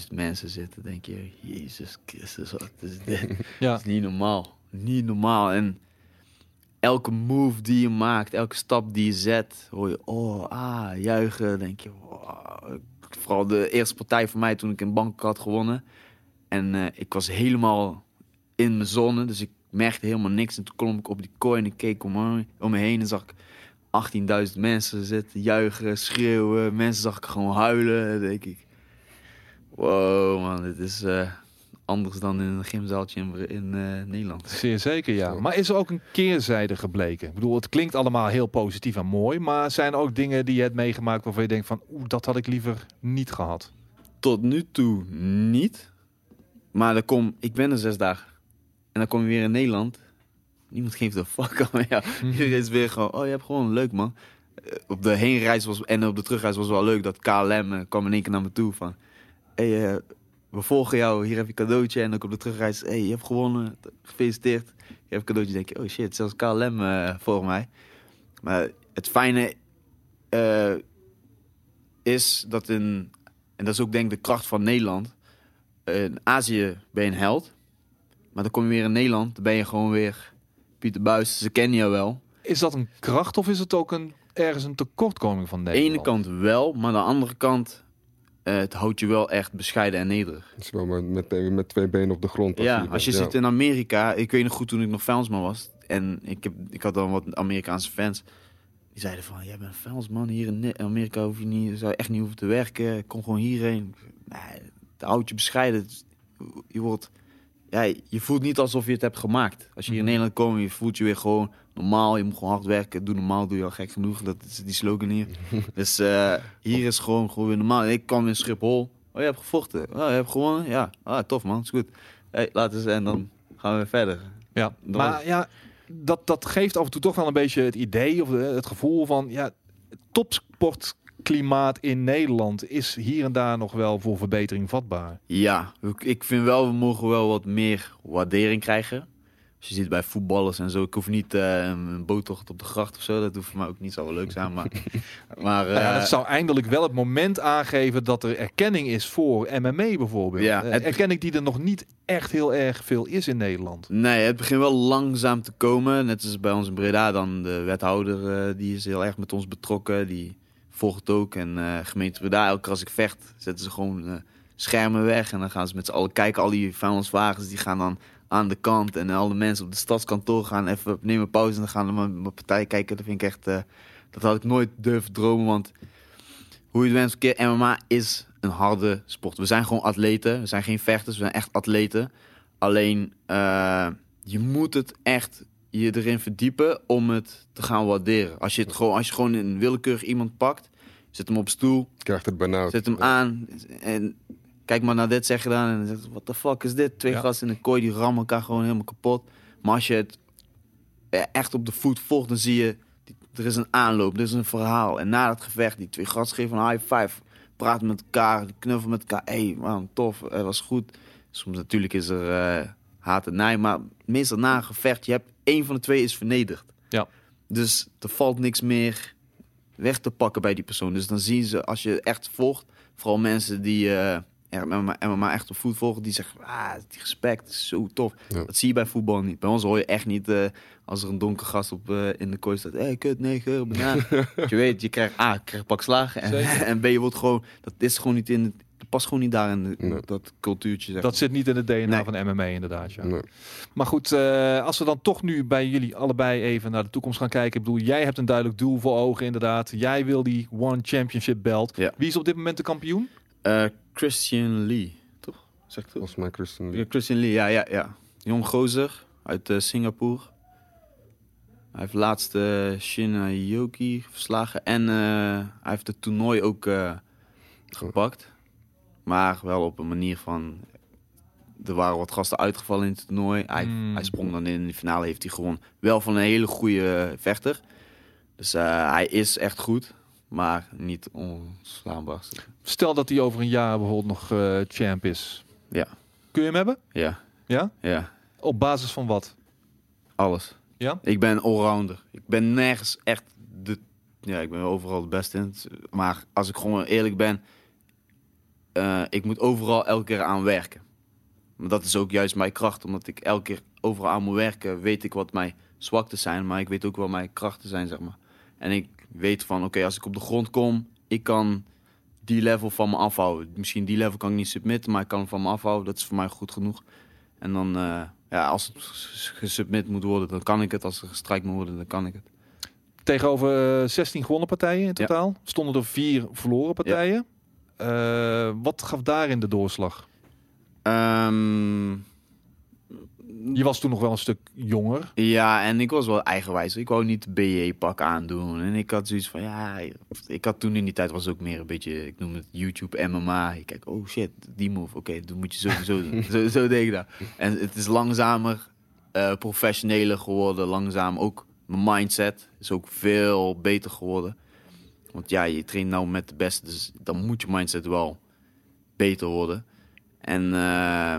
[0.00, 0.82] 30.000 mensen zitten.
[0.82, 3.20] denk je, Jezus Christus, wat is dit?
[3.60, 3.70] Ja.
[3.70, 4.58] Dat is niet normaal.
[4.70, 5.52] Niet normaal.
[5.52, 5.78] En
[6.80, 11.58] elke move die je maakt, elke stap die je zet, hoor je, oh, ah, juichen.
[11.58, 12.78] denk je, wow.
[13.18, 15.84] Vooral de eerste partij voor mij toen ik in Bangkok had gewonnen.
[16.48, 18.04] En eh, ik was helemaal
[18.54, 20.58] in mijn zone, dus ik merkte helemaal niks.
[20.58, 23.00] En toen klom ik op die kooi en ik keek om me, om me heen
[23.00, 23.34] en zag ik
[23.92, 26.76] 18.000 mensen zitten, juichen, schreeuwen.
[26.76, 28.20] Mensen zag ik gewoon huilen.
[28.20, 28.66] Denk ik,
[29.74, 31.30] wow man, dit is eh,
[31.84, 34.48] anders dan in een gymzaaltje in, in eh, Nederland.
[34.48, 35.34] Zeer zeker, ja.
[35.34, 37.28] Maar is er ook een keerzijde gebleken?
[37.28, 40.54] Ik bedoel, het klinkt allemaal heel positief en mooi, maar zijn er ook dingen die
[40.54, 43.72] je hebt meegemaakt waarvan je denkt van, oeh, dat had ik liever niet gehad?
[44.18, 45.04] Tot nu toe
[45.50, 45.90] niet.
[46.70, 48.26] Maar dan kom, ik ben er zes dagen.
[48.92, 49.98] En dan kom je weer in Nederland.
[50.72, 52.02] Niemand geeft een fuck aan jou.
[52.22, 54.14] Iedereen is weer gewoon, oh je hebt gewoon leuk man.
[54.54, 57.80] Eh, Op de heenreis was, en op de terugreis was wel leuk dat KLM eh,
[57.88, 58.94] kwam in één keer naar me toe van...
[59.54, 59.96] Hey, eh,
[60.50, 62.02] we volgen jou, hier heb je cadeautje.
[62.02, 64.72] En ook op de terugreis, hey, je hebt gewonnen, gefeliciteerd.
[64.86, 67.68] Je hebt een cadeautje, denk je, oh shit, zelfs KLM eh volgt mij.
[68.42, 69.54] Maar het fijne
[72.02, 73.12] is dat in,
[73.56, 75.14] en dat is ook denk ik de kracht van Nederland.
[75.84, 77.54] In Azië ben je een held.
[78.32, 80.31] Maar dan kom je weer in Nederland, dan ben je gewoon weer
[80.82, 81.38] Pieter Buis.
[81.38, 82.20] Ze kennen je wel.
[82.42, 85.70] Is dat een kracht of is het ook een, ergens een tekortkoming van Aan de
[85.70, 85.94] Nederland?
[85.94, 87.84] ene kant wel, maar aan de andere kant...
[88.42, 90.52] eh, het houdt je wel echt bescheiden en nederig.
[90.54, 92.58] Het is wel maar met, met twee benen op de grond.
[92.58, 94.12] Ja, je als je zit in Amerika...
[94.14, 95.70] Ik weet nog goed toen ik nog fansman was.
[95.86, 98.24] En ik, heb, ik had dan wat Amerikaanse fans.
[98.92, 99.44] Die zeiden van...
[99.44, 100.28] Jij bent een fansman.
[100.28, 103.06] Hier in Amerika hoef je niet, zou je echt niet hoeven te werken.
[103.06, 103.94] Kom gewoon hierheen.
[104.24, 104.60] Nee,
[104.96, 105.86] het houdt je bescheiden.
[106.68, 107.10] Je wordt...
[107.72, 109.68] Ja, je voelt niet alsof je het hebt gemaakt.
[109.74, 112.16] Als je hier in Nederland komt, je voelt je weer gewoon normaal.
[112.16, 113.04] Je moet gewoon hard werken.
[113.04, 114.22] Doe normaal, doe je al gek genoeg.
[114.22, 115.26] Dat is die slogan hier.
[115.74, 117.82] dus eh, hier is gewoon, gewoon weer normaal.
[117.82, 118.80] En ik kwam in Schiphol.
[119.12, 119.86] Oh, je hebt gevochten.
[119.92, 120.68] Oh, je hebt gewonnen?
[120.68, 120.90] Ja.
[121.02, 121.86] Ah, tof man, is goed.
[122.30, 124.20] Hey, laten we en dan gaan we weer verder.
[124.52, 125.48] Ja, Dan- maar ja,
[125.86, 129.06] dat, dat geeft af en toe toch wel een beetje het idee of het gevoel
[129.06, 129.50] van, ja,
[129.90, 129.98] het
[131.22, 135.18] topsportklimaat in Nederland is hier en daar nog wel voor verbetering vatbaar.
[135.26, 139.06] Ja, ik- vind wel, we mogen wel wat meer waardering krijgen.
[139.58, 142.64] Als je ziet bij voetballers en zo, ik hoef niet eh, een boottocht op de
[142.64, 143.20] gracht of zo.
[143.20, 144.52] Dat hoeft voor mij ook niet zo leuk zijn.
[144.54, 144.66] Maar,
[145.42, 149.48] maar ja, eh, dat zou eindelijk wel het moment aangeven dat er erkenning is voor
[149.60, 150.44] MMA bijvoorbeeld.
[150.44, 153.88] Ja, Eh, het- erkenning die er nog niet echt heel erg veel is in Nederland.
[153.88, 156.06] Nee, het begint wel langzaam te komen.
[156.06, 159.48] Net als bij ons in Breda dan de wethouder, die is heel erg met ons
[159.48, 160.06] betrokken.
[160.06, 160.36] Die
[160.72, 161.34] volgt ook.
[161.34, 164.14] En eh, gemeente Breda, elke keer als ik vecht, zetten ze gewoon eh,
[164.56, 165.32] schermen weg.
[165.32, 166.42] En dan gaan ze met z'n allen kijken.
[166.42, 167.98] Al die vuilniswagens, die gaan dan
[168.28, 168.96] aan de kant.
[168.96, 171.54] En al de mensen op de stadskantoor gaan even nemen pauze.
[171.54, 172.96] En dan gaan naar mijn partij kijken.
[172.96, 173.46] Dat vind ik echt...
[173.46, 173.58] eh,
[174.10, 175.72] dat had ik nooit durven dromen, want...
[176.70, 179.38] Hoe je het verkeerd, MMA is een harde sport.
[179.38, 180.40] We zijn gewoon atleten.
[180.40, 182.12] We zijn geen vechters, we zijn echt atleten.
[182.58, 183.12] Alleen,
[184.22, 185.44] je moet het echt
[185.80, 188.38] je erin verdiepen om het te gaan waarderen.
[188.38, 190.70] Als je, het gewoon, als je gewoon een willekeurig iemand pakt,
[191.10, 192.70] zet hem op stoel, krijgt het benauwd.
[192.70, 193.48] zet hem aan
[193.80, 194.16] en
[194.64, 196.98] kijk maar naar dit zeg je dan en dan zegt wat de fuck is dit?
[196.98, 197.20] Twee Ja.
[197.20, 199.22] gasten in een kooi die rammen elkaar gewoon helemaal kapot.
[199.62, 200.18] Maar als je het
[201.32, 202.76] echt op de voet volgt, dan zie je
[203.34, 205.00] er is een aanloop, er is een verhaal.
[205.00, 207.20] En na dat gevecht, die twee gasten geven een high five,
[207.56, 209.22] praten met elkaar, knuffelen met elkaar.
[209.24, 210.98] Hé hey, man, tof, het was goed.
[211.30, 212.68] Soms natuurlijk is er eh,
[212.98, 216.16] haat en nij, maar meestal na een gevecht, je hebt één van de twee is
[216.16, 216.64] vernederd.
[216.88, 217.08] Ja.
[217.48, 219.14] Dus er valt niks meer
[219.74, 220.94] weg te pakken bij die persoon.
[220.94, 222.64] Dus dan zien ze, als je echt volgt,
[222.94, 224.18] vooral mensen die eh
[224.52, 228.14] er MMA, MMA echt op voet volgen, die zeggen, ah, die respect is zo tof.
[228.28, 228.44] Ja.
[228.44, 229.38] Dat zie je bij voetbal niet.
[229.38, 230.44] Bij ons hoor je echt niet eh,
[230.84, 233.66] als er een donker gast op, eh, in de kooi staat, hé, hey, kut, neger,
[233.66, 234.06] banaan.
[234.48, 236.22] je weet, je krijgt, ah, je krijgt pak slagen.
[236.22, 236.32] En,
[236.72, 238.52] en B, je wordt gewoon, dat is gewoon niet in, dat
[238.92, 240.00] past gewoon niet daar in de- Nee.
[240.04, 240.92] dat cultuurtje.
[240.92, 241.02] Zeg.
[241.02, 242.04] Dat zit niet in het DNA Nee.
[242.04, 242.92] van MMA inderdaad.
[242.92, 243.04] Ja.
[243.04, 243.20] Nee.
[243.74, 247.18] Maar goed, eh, als we dan toch nu bij jullie allebei even naar de toekomst
[247.18, 247.60] gaan kijken.
[247.60, 249.70] Ik bedoel, jij hebt een duidelijk doel voor ogen inderdaad.
[249.74, 251.76] Jij wil die One Championship belt.
[251.76, 251.92] Ja.
[251.96, 253.08] Wie is op dit moment de kampioen?
[253.42, 253.64] Eh,
[253.94, 255.46] Christian Lee, toch?
[255.66, 255.92] Zeg ik toch?
[255.92, 256.78] Volgens mij Christian Lee.
[256.78, 257.94] Ja, Christian Lee, ja, ja, ja.
[258.18, 260.20] Jong gozer uit eh, Singapore.
[261.72, 264.64] Hij heeft laatst eh Shin Yoki verslagen.
[264.64, 264.94] En eh,
[265.62, 266.92] hij heeft het toernooi ook eh,
[267.66, 268.31] gepakt.
[269.02, 270.58] Maar wel op een manier van...
[271.66, 273.42] Er waren wat gasten uitgevallen in het toernooi.
[273.46, 273.94] Hij, Hmm.
[273.94, 275.60] hij sprong dan in de finale, heeft hij gewonnen.
[275.78, 277.60] Wel van een hele goede vechter.
[278.36, 279.94] Dus eh, hij is echt goed.
[280.28, 282.20] Maar niet onslaanbaar.
[282.62, 285.44] Stel dat hij over een jaar bijvoorbeeld nog eh, champ is.
[285.68, 285.86] Ja.
[286.30, 286.76] Kun je hem hebben?
[286.92, 287.70] Ja, Ja?
[287.80, 288.12] ja.
[288.40, 289.34] Op basis van wat?
[290.14, 290.56] Alles.
[290.76, 290.98] Ja?
[291.02, 292.02] Ik ben allrounder.
[292.10, 293.22] Ik ben nergens echt
[293.62, 293.78] de...
[294.20, 295.54] Ja, ik ben overal het beste in.
[295.90, 297.42] Maar als ik gewoon eerlijk ben...
[298.72, 300.80] eh, ik moet overal elke keer aan werken.
[301.56, 302.84] Maar dat is ook juist mijn kracht.
[302.84, 304.80] Omdat ik elke keer overal aan moet werken...
[304.80, 306.46] weet ik wat mijn zwaktes zijn.
[306.46, 308.18] Maar ik weet ook wat mijn krachten zijn, zeg maar.
[308.58, 310.88] En ik weet van, oké, als ik op de grond kom...
[311.08, 311.64] ik kan
[312.24, 313.52] die level van me afhouden.
[313.56, 314.92] Misschien die level kan ik niet submitten...
[314.92, 315.84] maar ik kan hem van me afhouden.
[315.84, 316.82] Dat is voor mij goed genoeg.
[317.38, 317.76] En dan...
[317.76, 318.02] eh,
[318.32, 318.74] ja, als het
[319.34, 320.84] gesubmit moet worden, dan kan ik het.
[320.84, 322.22] Als er gestrikt moet worden, dan kan ik het.
[323.02, 327.26] Tegenover eh, 16 gewonnen partijen in totaal stonden er vier verloren partijen.
[327.82, 330.08] Eh, wat gaf daarin de doorslag?
[330.82, 331.90] Ehm,
[333.54, 335.12] Je was toen nog wel een stuk jonger.
[335.14, 336.76] ja, en ik was wel eigenwijs.
[336.76, 338.60] Ik wou niet BJ-pak aandoen.
[338.60, 339.78] En ik had zoiets van, ja...
[340.26, 342.06] Ik had toen in die tijd was ook meer een beetje...
[342.06, 343.52] Ik noem het YouTube MMA.
[343.52, 344.96] Ik kijk, oh shit, die move.
[344.96, 346.22] Oké, dat moet je sowieso doen.
[346.32, 347.06] zo, zo deed ik dat.
[347.36, 348.70] En het is langzamer,
[349.12, 350.66] eh, professioneler geworden.
[350.66, 354.36] Langzaam ook mijn mindset is ook veel beter geworden.
[355.12, 356.64] Want ja, je traint nou met de beste.
[356.64, 358.20] Dus dan moet je mindset wel
[358.96, 359.64] beter worden.
[360.20, 360.54] En...
[360.54, 361.14] eh,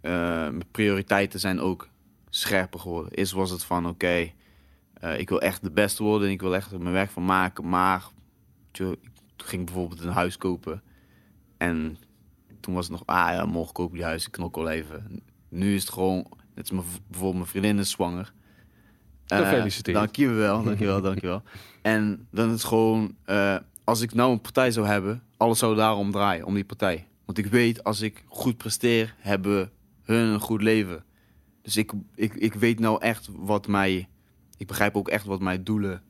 [0.00, 0.10] eh,
[0.50, 1.88] mijn prioriteiten zijn ook
[2.28, 3.12] scherper geworden.
[3.12, 4.30] Eerst was het van, oké,
[4.94, 7.68] eh, ik wil echt de beste worden en ik wil echt mijn werk van maken.
[7.68, 8.08] Maar
[8.72, 8.96] ik
[9.36, 10.82] ging bijvoorbeeld een huis kopen.
[11.56, 11.96] En
[12.60, 15.22] toen was het nog, ah ja, morgen koop ik die huis, ik knok wel even.
[15.48, 18.32] Nu is het gewoon, net als mijn, bijvoorbeeld mijn vriendin is zwanger.
[19.26, 19.96] Eh, Gefeliciteerd.
[19.96, 21.42] Dankjewel, dankjewel, dankjewel.
[21.82, 26.10] En dan is gewoon, eh, als ik nou een partij zou hebben, alles zou daarom
[26.10, 27.06] draaien, om die partij.
[27.24, 29.70] Want ik weet, als ik goed presteer, hebben
[30.02, 31.04] hun een goed leven.
[31.62, 34.08] Dus ik, ik, ik weet nou echt wat mij...
[34.56, 36.02] Ik begrijp ook echt wat mijn doelen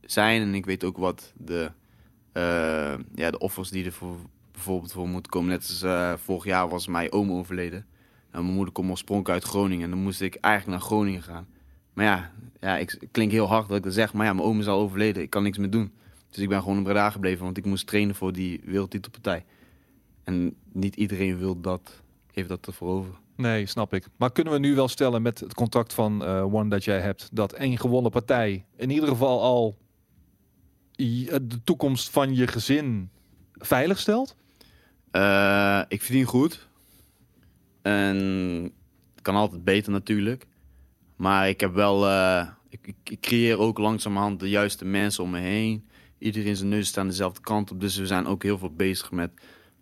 [0.00, 0.42] zijn.
[0.42, 1.70] En ik weet ook wat de,
[2.32, 4.16] eh, ja, de offers die er voor,
[4.52, 5.48] bijvoorbeeld voor moeten komen.
[5.50, 7.86] Net als eh, vorig jaar was mijn oom overleden.
[8.32, 9.84] Nou, mijn moeder komt oorspronkelijk uit Groningen.
[9.84, 11.46] En dan moest ik eigenlijk naar Groningen gaan.
[11.96, 12.30] Maar ja,
[12.60, 14.12] ja ik, het klinkt heel hard dat ik dat zeg.
[14.12, 15.22] Maar ja, mijn oom is al overleden.
[15.22, 15.92] Ik kan niks meer doen.
[16.30, 17.44] Dus ik ben gewoon in Breda gebleven.
[17.44, 19.44] Want ik moest trainen voor die wereldtitelpartij.
[20.24, 23.14] En niet iedereen wil dat, heeft dat ervoor over.
[23.36, 24.06] Nee, snap ik.
[24.16, 27.28] Maar kunnen we nu wel stellen met het contact van eh, One dat jij hebt,
[27.32, 29.76] dat één gewonnen partij in ieder geval al
[30.92, 33.10] eh, de toekomst van je gezin
[33.52, 34.36] veilig stelt?
[35.10, 36.68] Eh, ik verdien goed.
[37.82, 38.16] En
[39.14, 40.46] het kan altijd beter natuurlijk.
[41.16, 42.06] Maar ik heb wel...
[42.06, 45.88] eh, ik, ik, creëer ook langzamerhand de juiste mensen om me heen.
[46.18, 47.80] Iedereen zijn neus staan dezelfde kant op.
[47.80, 49.30] Dus we zijn ook heel veel bezig met...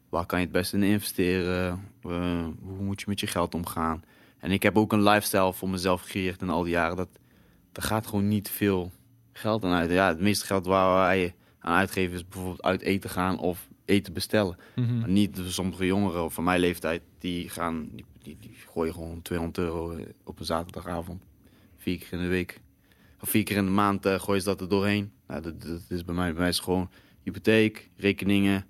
[0.08, 1.80] Waar kan je het beste in investeren?
[2.02, 4.04] Eh, hoe moet je met je geld omgaan?
[4.38, 6.96] En ik heb ook een lifestyle voor mezelf gecreëerd in al die jaren.
[6.96, 7.08] Dat,
[7.72, 8.92] er gaat gewoon niet veel
[9.32, 9.90] geld aan uit.
[9.90, 14.12] Ja, het meeste geld waar wij aan uitgeven is bijvoorbeeld uit eten gaan of eten
[14.12, 14.56] bestellen.
[14.74, 19.22] Maar niet de sommige jongeren van mijn leeftijd, die gaan, die, die, die gooien gewoon
[19.22, 21.22] 200 euro op een zaterdagavond.
[21.76, 22.60] Vier keer in de week.
[23.20, 25.12] Of vier keer in de maand uh, gooien ze dat er doorheen.
[25.26, 26.90] Nou, dat, dat is bij mij, bij mij is gewoon
[27.22, 28.66] hypotheek, rekeningen.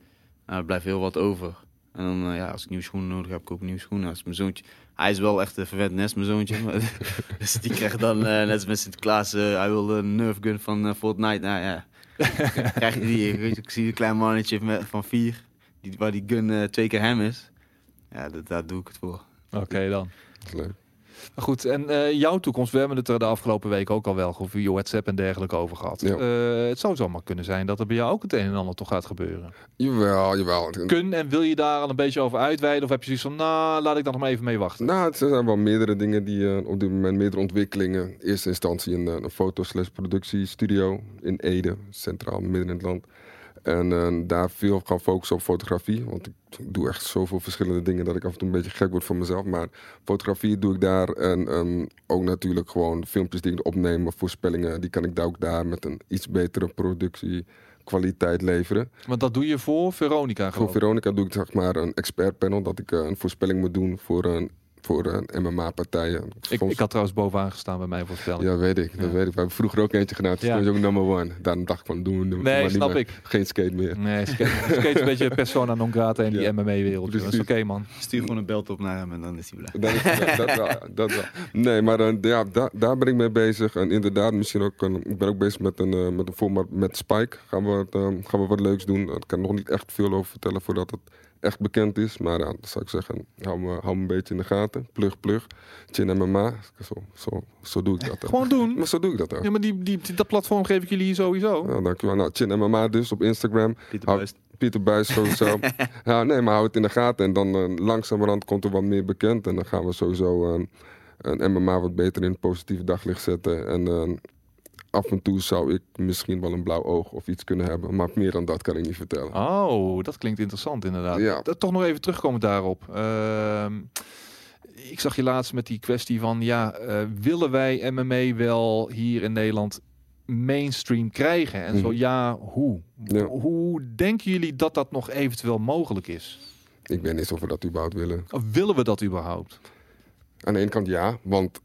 [0.46, 1.54] Nou, er blijft heel wat over.
[1.92, 4.08] En dan, uh, ja, als ik nieuwe schoenen nodig heb, koop ik nieuwe schoenen.
[4.08, 6.56] Als mijn zoontje, hij is wel echt een verwend nest, mijn zoontje.
[7.38, 10.96] dus die krijgt dan, uh, net als met Sinterklaas, hij wil een Nerf gun van
[10.96, 11.46] Fortnite.
[11.46, 11.86] Nou ja,
[12.74, 15.44] krijg je die, ik zie een klein mannetje met, van vier,
[15.80, 17.50] die, waar die gun uh, twee keer hem is.
[18.10, 19.22] Ja, dat, daar doe ik het voor.
[19.50, 20.10] Oké okay, dan.
[20.52, 20.72] Leuk.
[21.34, 24.14] Maar goed, en uh, jouw toekomst, we hebben het er de afgelopen week ook al
[24.14, 26.00] wel over WhatsApp en dergelijke over gehad.
[26.00, 26.16] Ja.
[26.18, 28.74] Uh, het zou zomaar kunnen zijn dat er bij jou ook het een en ander
[28.74, 29.52] toch gaat gebeuren.
[29.76, 30.70] Jawel, jawel.
[30.86, 32.84] Kun en wil je daar al een beetje over uitweiden?
[32.84, 34.86] Of heb je zoiets van, nou, laat ik dan nog maar even mee wachten?
[34.86, 38.08] Nou, het zijn wel meerdere dingen die uh, op dit moment, meerdere ontwikkelingen.
[38.08, 43.04] In eerste instantie een, een foto-slash productiestudio in Ede, centraal midden in het land.
[43.64, 46.04] En uh, daar veel gaan focussen op fotografie.
[46.04, 46.32] Want ik
[46.74, 49.16] doe echt zoveel verschillende dingen dat ik af en toe een beetje gek word voor
[49.16, 49.44] mezelf.
[49.44, 49.68] Maar
[50.04, 51.08] fotografie doe ik daar.
[51.08, 54.80] En um, ook natuurlijk gewoon filmpjes die ik opneem, voorspellingen.
[54.80, 58.90] Die kan ik daar ook daar met een iets betere productiekwaliteit leveren.
[59.06, 62.62] Want dat doe je voor Veronica Voor Veronica doe ik zeg maar een expertpanel.
[62.62, 64.50] Dat ik uh, een voorspelling moet doen voor een
[64.84, 66.24] voor uh, MMA-partijen.
[66.48, 68.42] Ik, ik had trouwens bovenaan gestaan bij mijn voorspelling.
[68.42, 68.98] Ja, weet ik.
[68.98, 69.12] Dat ja.
[69.12, 69.32] weet ik.
[69.32, 70.36] We hebben vroeger ook eentje gedaan.
[70.36, 70.58] Toen ja.
[70.58, 71.30] is ook number one.
[71.42, 73.20] Daarom dacht ik van, doen we Nee, maar snap meer, ik.
[73.22, 73.98] Geen skate meer.
[73.98, 76.52] Nee, skate, skate is een beetje persona non grata in die ja.
[76.52, 77.12] MMA-wereld.
[77.12, 77.84] Dat is oké, okay, man.
[77.98, 79.80] Stuur gewoon een belt op naar hem en dan is hij blij.
[79.80, 81.24] Dat, is, dat, dat, wel, dat wel.
[81.52, 83.76] Nee, maar uh, ja, da, daar ben ik mee bezig.
[83.76, 84.82] En inderdaad, misschien ook...
[84.82, 87.36] Een, ik ben ook bezig met een, uh, met een format met Spike.
[87.46, 89.06] Gaan we, het, uh, gaan we wat leuks doen.
[89.06, 91.00] Daar kan ik nog niet echt veel over vertellen voordat het
[91.44, 92.18] echt bekend is.
[92.18, 94.88] Maar ja, dan zou ik zeggen, hou me, hou me een beetje in de gaten.
[94.92, 95.46] Plug, plug.
[95.90, 96.54] Chin MMA.
[96.82, 98.20] Zo, zo, zo doe ik dat.
[98.20, 98.30] Dan.
[98.30, 98.74] Gewoon doen.
[98.78, 99.42] Maar zo doe ik dat dan.
[99.42, 101.66] Ja, maar die, die, die, dat platform geef ik jullie hier sowieso.
[101.68, 102.16] Ja, dankjewel.
[102.16, 103.76] Nou, Chin MMA dus op Instagram.
[103.90, 104.36] Pieter hou, Buist.
[104.58, 105.58] Pieter Buis sowieso.
[106.04, 107.26] ja, nee, maar hou het in de gaten.
[107.26, 109.46] En dan uh, langzamerhand komt er wat meer bekend.
[109.46, 110.56] En dan gaan we sowieso...
[110.56, 110.64] Uh,
[111.18, 113.68] En MMA wat beter in het positieve daglicht zetten.
[113.68, 114.12] En eh,
[114.94, 117.94] af en toe zou ik misschien wel een blauw oog of iets kunnen hebben.
[117.94, 119.34] Maar meer dan dat kan ik niet vertellen.
[119.34, 121.18] Oh, dat klinkt interessant inderdaad.
[121.18, 121.42] Ja.
[121.42, 122.88] Dat- Toch nog even terugkomen daarop.
[122.94, 123.80] Ehm,
[124.74, 129.22] ik zag je laatst met die kwestie van, ja, eh, willen wij MMA wel hier
[129.22, 129.80] in Nederland
[130.26, 131.64] mainstream krijgen?
[131.64, 131.96] En zo Mhm.
[131.96, 132.80] ja, hoe?
[133.04, 133.24] Ja.
[133.24, 136.38] Hoe denken jullie dat dat nog eventueel mogelijk is?
[136.84, 138.24] Ik weet niet of we dat überhaupt willen.
[138.30, 139.60] Of willen we dat überhaupt?
[140.40, 141.60] Aan de ene kant ja, want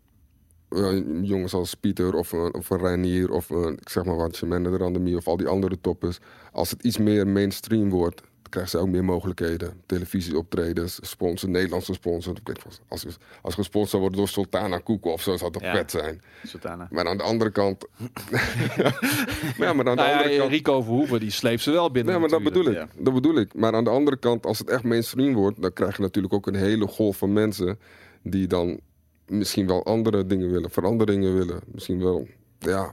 [0.70, 4.36] eh, jongens als Pieter of, een- of een Reinier of een, ik zeg maar wat,
[4.36, 6.20] Shemende de Randemie of al die andere toppers.
[6.51, 9.74] Als het iets meer mainstream wordt, dan krijgen ze ook meer mogelijkheden.
[9.86, 12.34] Televisieoptredens, sponsor, Nederlandse sponsor.
[12.88, 13.05] Als,
[13.41, 15.72] als gesponsord wordt door Sultana Koeken of zo, zou dat Ja.
[15.76, 16.22] vet zijn.
[16.45, 16.88] Sultana.
[16.91, 17.86] Maar aan de andere kant...
[18.32, 18.57] maar
[19.57, 20.51] ja, maar aan de Nou ja, andere kant...
[20.51, 22.88] Rico Verhoeven, die sleept ze wel binnen Nee, maar dat bedoel ik.
[22.97, 23.53] Dat bedoel ik.
[23.53, 26.47] Maar aan de andere kant, als het echt mainstream wordt, dan krijg je natuurlijk ook
[26.47, 27.80] een hele golf van mensen
[28.24, 28.80] die dan
[29.30, 31.59] misschien wel andere dingen willen, veranderingen willen.
[31.71, 32.27] Misschien wel,
[32.59, 32.91] ja,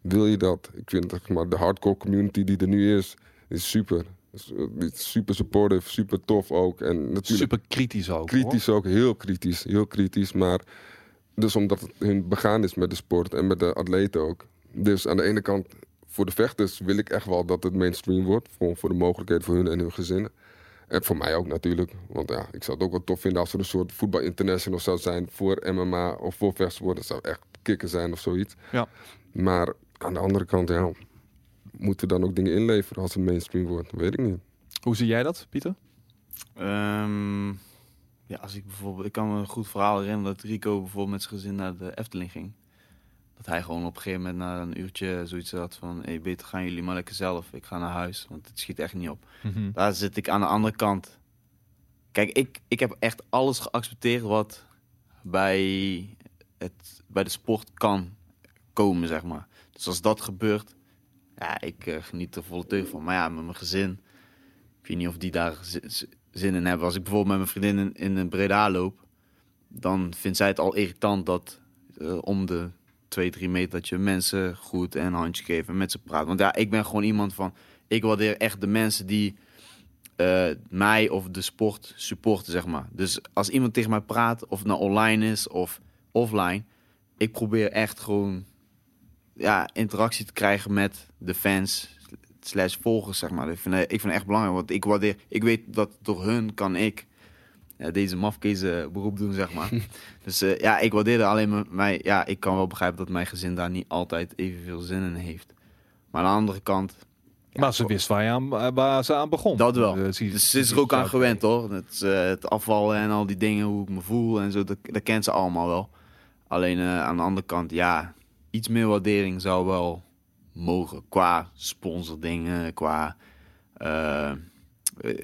[0.00, 0.70] wil je dat?
[0.74, 3.14] Ik vind zeg maar, de hardcore community die er nu is,
[3.48, 4.04] is super.
[4.32, 6.80] Is, eh, super supportive, super tof ook.
[6.80, 8.16] En natuurlijk Super kritisch ook.
[8.16, 8.26] hoor.
[8.40, 10.32] kritisch ook, heel kritisch, heel kritisch.
[10.32, 10.60] Maar
[11.34, 14.46] dus omdat het hun begaan is met de sport en met de atleten ook.
[14.72, 15.66] Dus aan de ene kant,
[16.06, 18.48] voor de vechters wil ik echt wel dat het mainstream wordt.
[18.58, 20.30] Gewoon voor de mogelijkheid voor hun en hun gezinnen.
[20.86, 21.92] En voor mij ook natuurlijk.
[22.08, 24.78] Want ja, ik zou het ook wel tof vinden als er een soort voetbal international
[24.78, 26.96] zou zijn voor MMA of voor vechtsport.
[26.96, 28.54] Dat zou echt kicken zijn of zoiets.
[28.72, 28.88] Ja.
[29.32, 30.90] Maar aan de andere kant, ja,
[31.70, 33.92] moeten dan ook dingen inleveren als het mainstream wordt?
[33.92, 34.38] Weet ik niet.
[34.82, 35.74] Hoe zie jij dat, Pieter?
[36.54, 37.48] Ehm,
[38.26, 41.22] ja, als ik bijvoorbeeld, ik kan me een goed verhaal herinneren dat Rico bijvoorbeeld met
[41.22, 42.52] zijn gezin naar de Efteling ging.
[43.36, 46.46] Dat hij gewoon op een gegeven moment na een uurtje zoiets had van, hey, beter
[46.46, 47.52] gaan jullie maar lekker zelf.
[47.52, 49.26] Ik ga naar huis, want het schiet echt niet op.
[49.42, 49.72] Mhm.
[49.72, 51.18] Daar zit ik aan de andere kant.
[52.12, 54.64] Kijk, ik, ik heb echt alles geaccepteerd wat
[55.22, 56.16] bij,
[56.58, 58.14] het, bij de sport kan
[58.72, 59.46] komen, zeg maar.
[59.72, 60.74] Dus als dat gebeurt,
[61.36, 63.02] ja, ik eh, geniet er volle teug van.
[63.04, 64.00] Maar ja, met mijn gezin,
[64.82, 66.86] ik weet niet of die daar zi- zi- zin in hebben.
[66.86, 69.04] Als ik bijvoorbeeld met mijn vriendin in, in een Breda loop,
[69.68, 71.60] dan vindt zij het al irritant dat
[71.98, 72.70] eh, om de
[73.08, 76.26] twee, drie meter dat je mensen goed en een handje geeft en met ze praat.
[76.26, 77.54] Want ja, ik ben gewoon iemand van,
[77.88, 79.36] ik waardeer echt de mensen die
[80.16, 82.88] eh, mij of de sport supporten, zeg maar.
[82.90, 85.80] Dus als iemand tegen mij praat, of het nou online is of
[86.12, 86.64] offline,
[87.16, 88.44] ik probeer echt gewoon
[89.34, 91.96] ja, interactie te krijgen met de fans
[92.40, 93.50] slash volgers, zeg maar.
[93.50, 96.54] Ik vind, ik vind het echt belangrijk, want ik waardeer, ik weet dat door hun
[96.54, 97.06] kan ik
[97.78, 99.70] ja, deze mafkezen beroep doen, zeg maar.
[100.24, 103.08] dus eh, ja, ik waardeer er alleen maar mij, ja, ik kan wel begrijpen dat
[103.08, 105.52] mijn gezin daar niet altijd evenveel zin in heeft.
[106.10, 106.96] Maar aan de andere kant,
[107.52, 109.56] maar ze wist waar, je aan, waar ze aan begon.
[109.56, 109.96] dat wel.
[109.96, 111.72] Eh, dus ze is er ook aan gewend hoor.
[111.72, 114.76] Het, eh, het afvallen en al die dingen, hoe ik me voel en zo, dat,
[114.82, 115.90] dat kent ze allemaal wel.
[116.48, 118.14] Alleen aan de andere kant, ja,
[118.50, 120.02] iets meer waardering zou wel
[120.52, 121.02] mogen.
[121.08, 123.16] Qua sponsordingen, qua...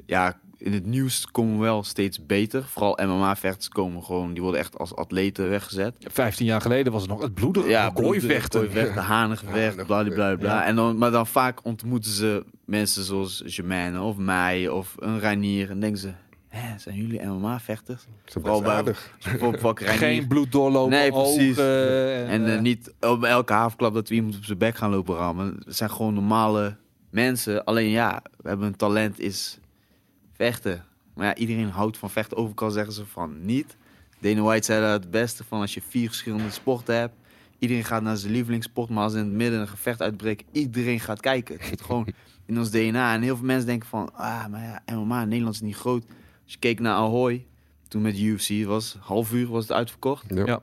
[0.06, 2.64] ja, in het nieuws komen we wel steeds beter.
[2.64, 5.94] Vooral MMA-vechters komen gewoon, die worden echt als atleten weggezet.
[5.98, 7.66] 15 jaar geleden was het nog het bloedig.
[7.66, 7.90] Ja.
[7.94, 10.54] Gooivechten, hanengevecht, bla bla bla.
[10.54, 10.64] Ja.
[10.64, 15.70] En dan, maar dan vaak ontmoeten ze mensen zoals Germaine of mij of een Reinier.
[15.70, 16.12] En denken ze,
[16.48, 18.02] hè, zijn jullie MMA-vechters?
[18.02, 18.94] Ze zijn Vooral bij-.
[19.98, 21.58] Geen bloed doorlopen, Nee, precies.
[21.58, 22.26] ogen.
[22.26, 25.16] En eh, eh, niet op elke havenklap dat we iemand op zijn bek gaan lopen
[25.16, 25.60] rammen.
[25.64, 26.76] Het zijn gewoon normale
[27.10, 27.64] mensen.
[27.64, 29.60] Alleen ja, we hebben een talent is
[30.32, 30.84] vechten.
[31.14, 32.36] Maar ja, iedereen houdt van vechten.
[32.36, 33.76] Overal zeggen ze van niet.
[34.20, 37.14] Dana White zei dat het beste van als je vier verschillende sporten hebt.
[37.58, 41.20] Iedereen gaat naar zijn lievelingssport, maar als in het midden een gevecht uitbreekt, iedereen gaat
[41.20, 41.54] kijken.
[41.58, 42.06] Het zit gewoon
[42.46, 43.14] in ons DNA.
[43.14, 46.04] En heel veel mensen denken van, ah, maar ja, MMA in Nederland is niet groot.
[46.44, 47.46] Als je keek naar Ahoy,
[47.88, 50.24] toen met UFC was, half uur was het uitverkocht.
[50.28, 50.44] Ja.
[50.46, 50.62] Ja.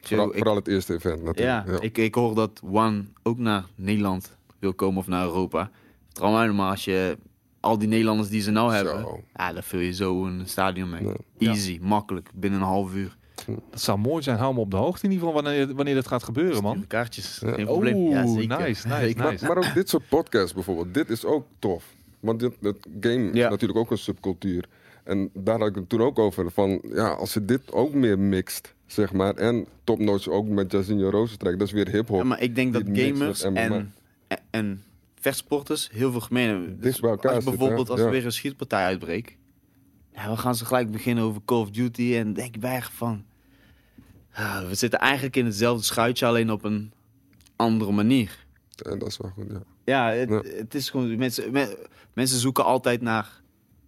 [0.00, 1.66] Vooral, Ik- vooral het eerste event natuurlijk.
[1.68, 5.70] ja, Ik, ik hoor dat One ook naar Nederland wil komen of naar Europa.
[6.12, 7.18] Trouw mij maar als je
[7.60, 9.20] al die Nederlanders die ze nou hebben, Zo.
[9.34, 11.02] ja, daar vul je zo een stadion mee.
[11.38, 11.50] Ja.
[11.50, 13.16] Easy, makkelijk, binnen een half uur.
[13.70, 14.38] Dat zou mooi zijn.
[14.38, 16.74] Hou me op de hoogte in ieder geval wanneer, wanneer dat gaat gebeuren, man.
[16.74, 17.52] Stuur Kaartjes, Ja.
[17.52, 17.94] geen probleem.
[17.96, 18.58] Oeh, ja, zeker.
[18.58, 19.16] nice, nice, nice.
[19.18, 21.84] Maar, maar ook dit soort podcasts bijvoorbeeld, dit is ook tof.
[22.20, 23.44] Want dit, het game Ja.
[23.44, 24.64] is natuurlijk ook een subcultuur.
[25.04, 26.50] En daar had ik het toen ook over.
[26.50, 29.34] Van, ja, als je dit ook meer mixt, zeg maar.
[29.34, 31.58] En topnotch ook met Jazinho Rozentrek.
[31.58, 32.18] Dat is weer hip-hop.
[32.18, 33.94] Ja, maar ik denk dat gamers en, en,
[34.50, 34.82] en
[35.20, 36.76] vechtsporters heel veel gemeen.
[36.80, 39.36] Dus als bijvoorbeeld als er weer een schietpartij uitbreekt,
[40.14, 42.60] ja, dan gaan ze gelijk beginnen over Call of Duty en denk je
[42.92, 43.24] van,
[44.32, 46.92] ah, we zitten eigenlijk in hetzelfde schuitje, alleen op een
[47.56, 48.46] andere manier.
[48.82, 49.62] En dat is wel goed, ja.
[49.84, 50.40] Ja, het, Ja.
[50.56, 53.40] het is gewoon mensen, me- mensen zoeken altijd naar,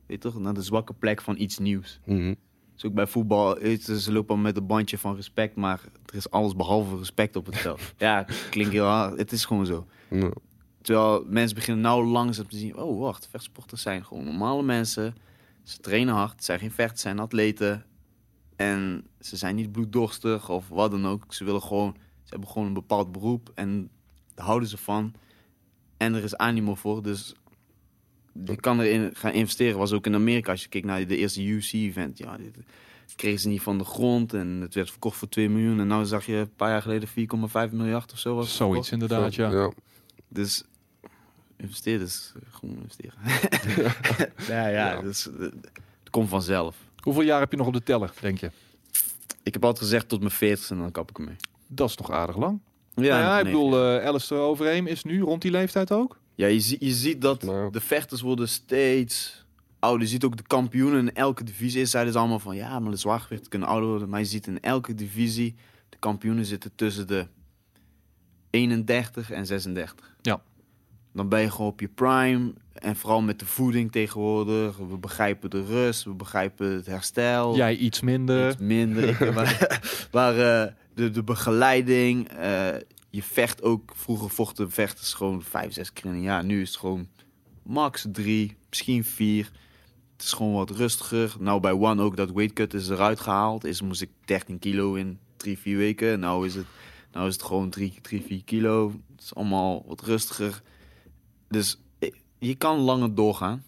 [0.07, 2.01] weet toch, naar de zwakke plek van iets nieuws.
[2.07, 2.35] Mhm.
[2.77, 3.57] is ook bij voetbal,
[3.87, 7.57] ze lopen met een bandje van respect, maar er is alles behalve respect op het
[7.57, 7.81] veld.
[7.99, 9.19] ja, klinkt heel hard.
[9.19, 9.87] Het is gewoon zo.
[10.11, 10.31] Ja.
[10.83, 15.15] Terwijl mensen beginnen nou langzaam te zien, oh wacht, vechtsporters zijn gewoon normale mensen.
[15.63, 17.85] Ze trainen hard, zijn geen vechters, zijn atleten.
[18.57, 21.25] En ze zijn niet bloeddorstig of wat dan ook.
[21.35, 23.91] Ze willen gewoon, ze hebben gewoon een bepaald beroep en
[24.35, 25.15] daar houden ze van.
[25.97, 27.35] En er is animo voor, dus
[28.45, 29.79] je kan erin gaan investeren.
[29.79, 32.19] Was ook in Amerika, als je kijkt naar de eerste UC-event.
[32.19, 32.57] Ja, dit
[33.17, 35.81] kregen ze niet van de grond en het werd verkocht voor 2 miljoen.
[35.81, 38.35] En nu zag je een paar jaar geleden 4,5 miljard of zo.
[38.35, 39.13] Was Zoiets verkocht.
[39.13, 39.51] inderdaad, ja.
[39.51, 39.73] Ja.
[40.29, 40.65] Dus
[41.63, 43.15] investeerders, eh, gewoon investeren.
[44.57, 45.01] ja, ja, Ja.
[45.01, 46.77] Dus, eh, het komt vanzelf.
[47.03, 48.51] Hoeveel jaar heb je nog op de teller, denk je?
[49.43, 51.37] Ik heb altijd gezegd tot mijn 40 en dan kap ik ermee.
[51.67, 52.61] Dat is toch aardig lang?
[52.95, 53.53] Ja, Ja, ja ik nee.
[53.53, 56.19] bedoel, eh Alistair Overeem is nu rond die leeftijd ook.
[56.35, 57.73] ja je, zie- je ziet dat Nou.
[57.73, 59.45] de vechters worden steeds
[59.79, 60.01] ouder.
[60.03, 61.79] Je ziet ook de kampioenen in elke divisie.
[61.79, 64.09] Eerst zeiden ze allemaal van ja, maar de zwaargewicht kunnen ouder worden.
[64.09, 65.55] Maar je ziet in elke divisie,
[65.89, 67.27] de kampioenen zitten tussen de
[68.51, 70.15] 31 en 36.
[70.23, 70.43] Ja.
[71.15, 72.53] Dan ben je gewoon op je prime.
[72.73, 74.77] En vooral met de voeding tegenwoordig.
[74.77, 77.57] We begrijpen de rust, we begrijpen het herstel.
[77.57, 78.51] Jij iets minder.
[78.53, 79.09] Iets minder.
[79.09, 79.81] Ik- maar
[80.13, 80.33] maar
[80.65, 82.29] eh, de, de begeleiding.
[82.29, 82.69] eh,
[83.11, 83.93] je vecht ook.
[83.97, 86.45] Vroeger vochten vechters gewoon vijf, zes keer in een jaar.
[86.45, 87.09] Nu is het gewoon
[87.63, 89.51] max drie, misschien vier.
[90.13, 91.35] Het is gewoon wat rustiger.
[91.39, 93.65] Nou, bij One ook dat weight cut is eruit gehaald.
[93.65, 96.21] Is moest ik 13 kilo in drie, vier weken.
[96.21, 96.67] Nou is het,
[97.13, 98.93] nou is het gewoon drie, drie, vier kilo.
[99.17, 100.63] Het is allemaal wat rustiger.
[101.53, 103.65] Dus eh, je kan langer doorgaan.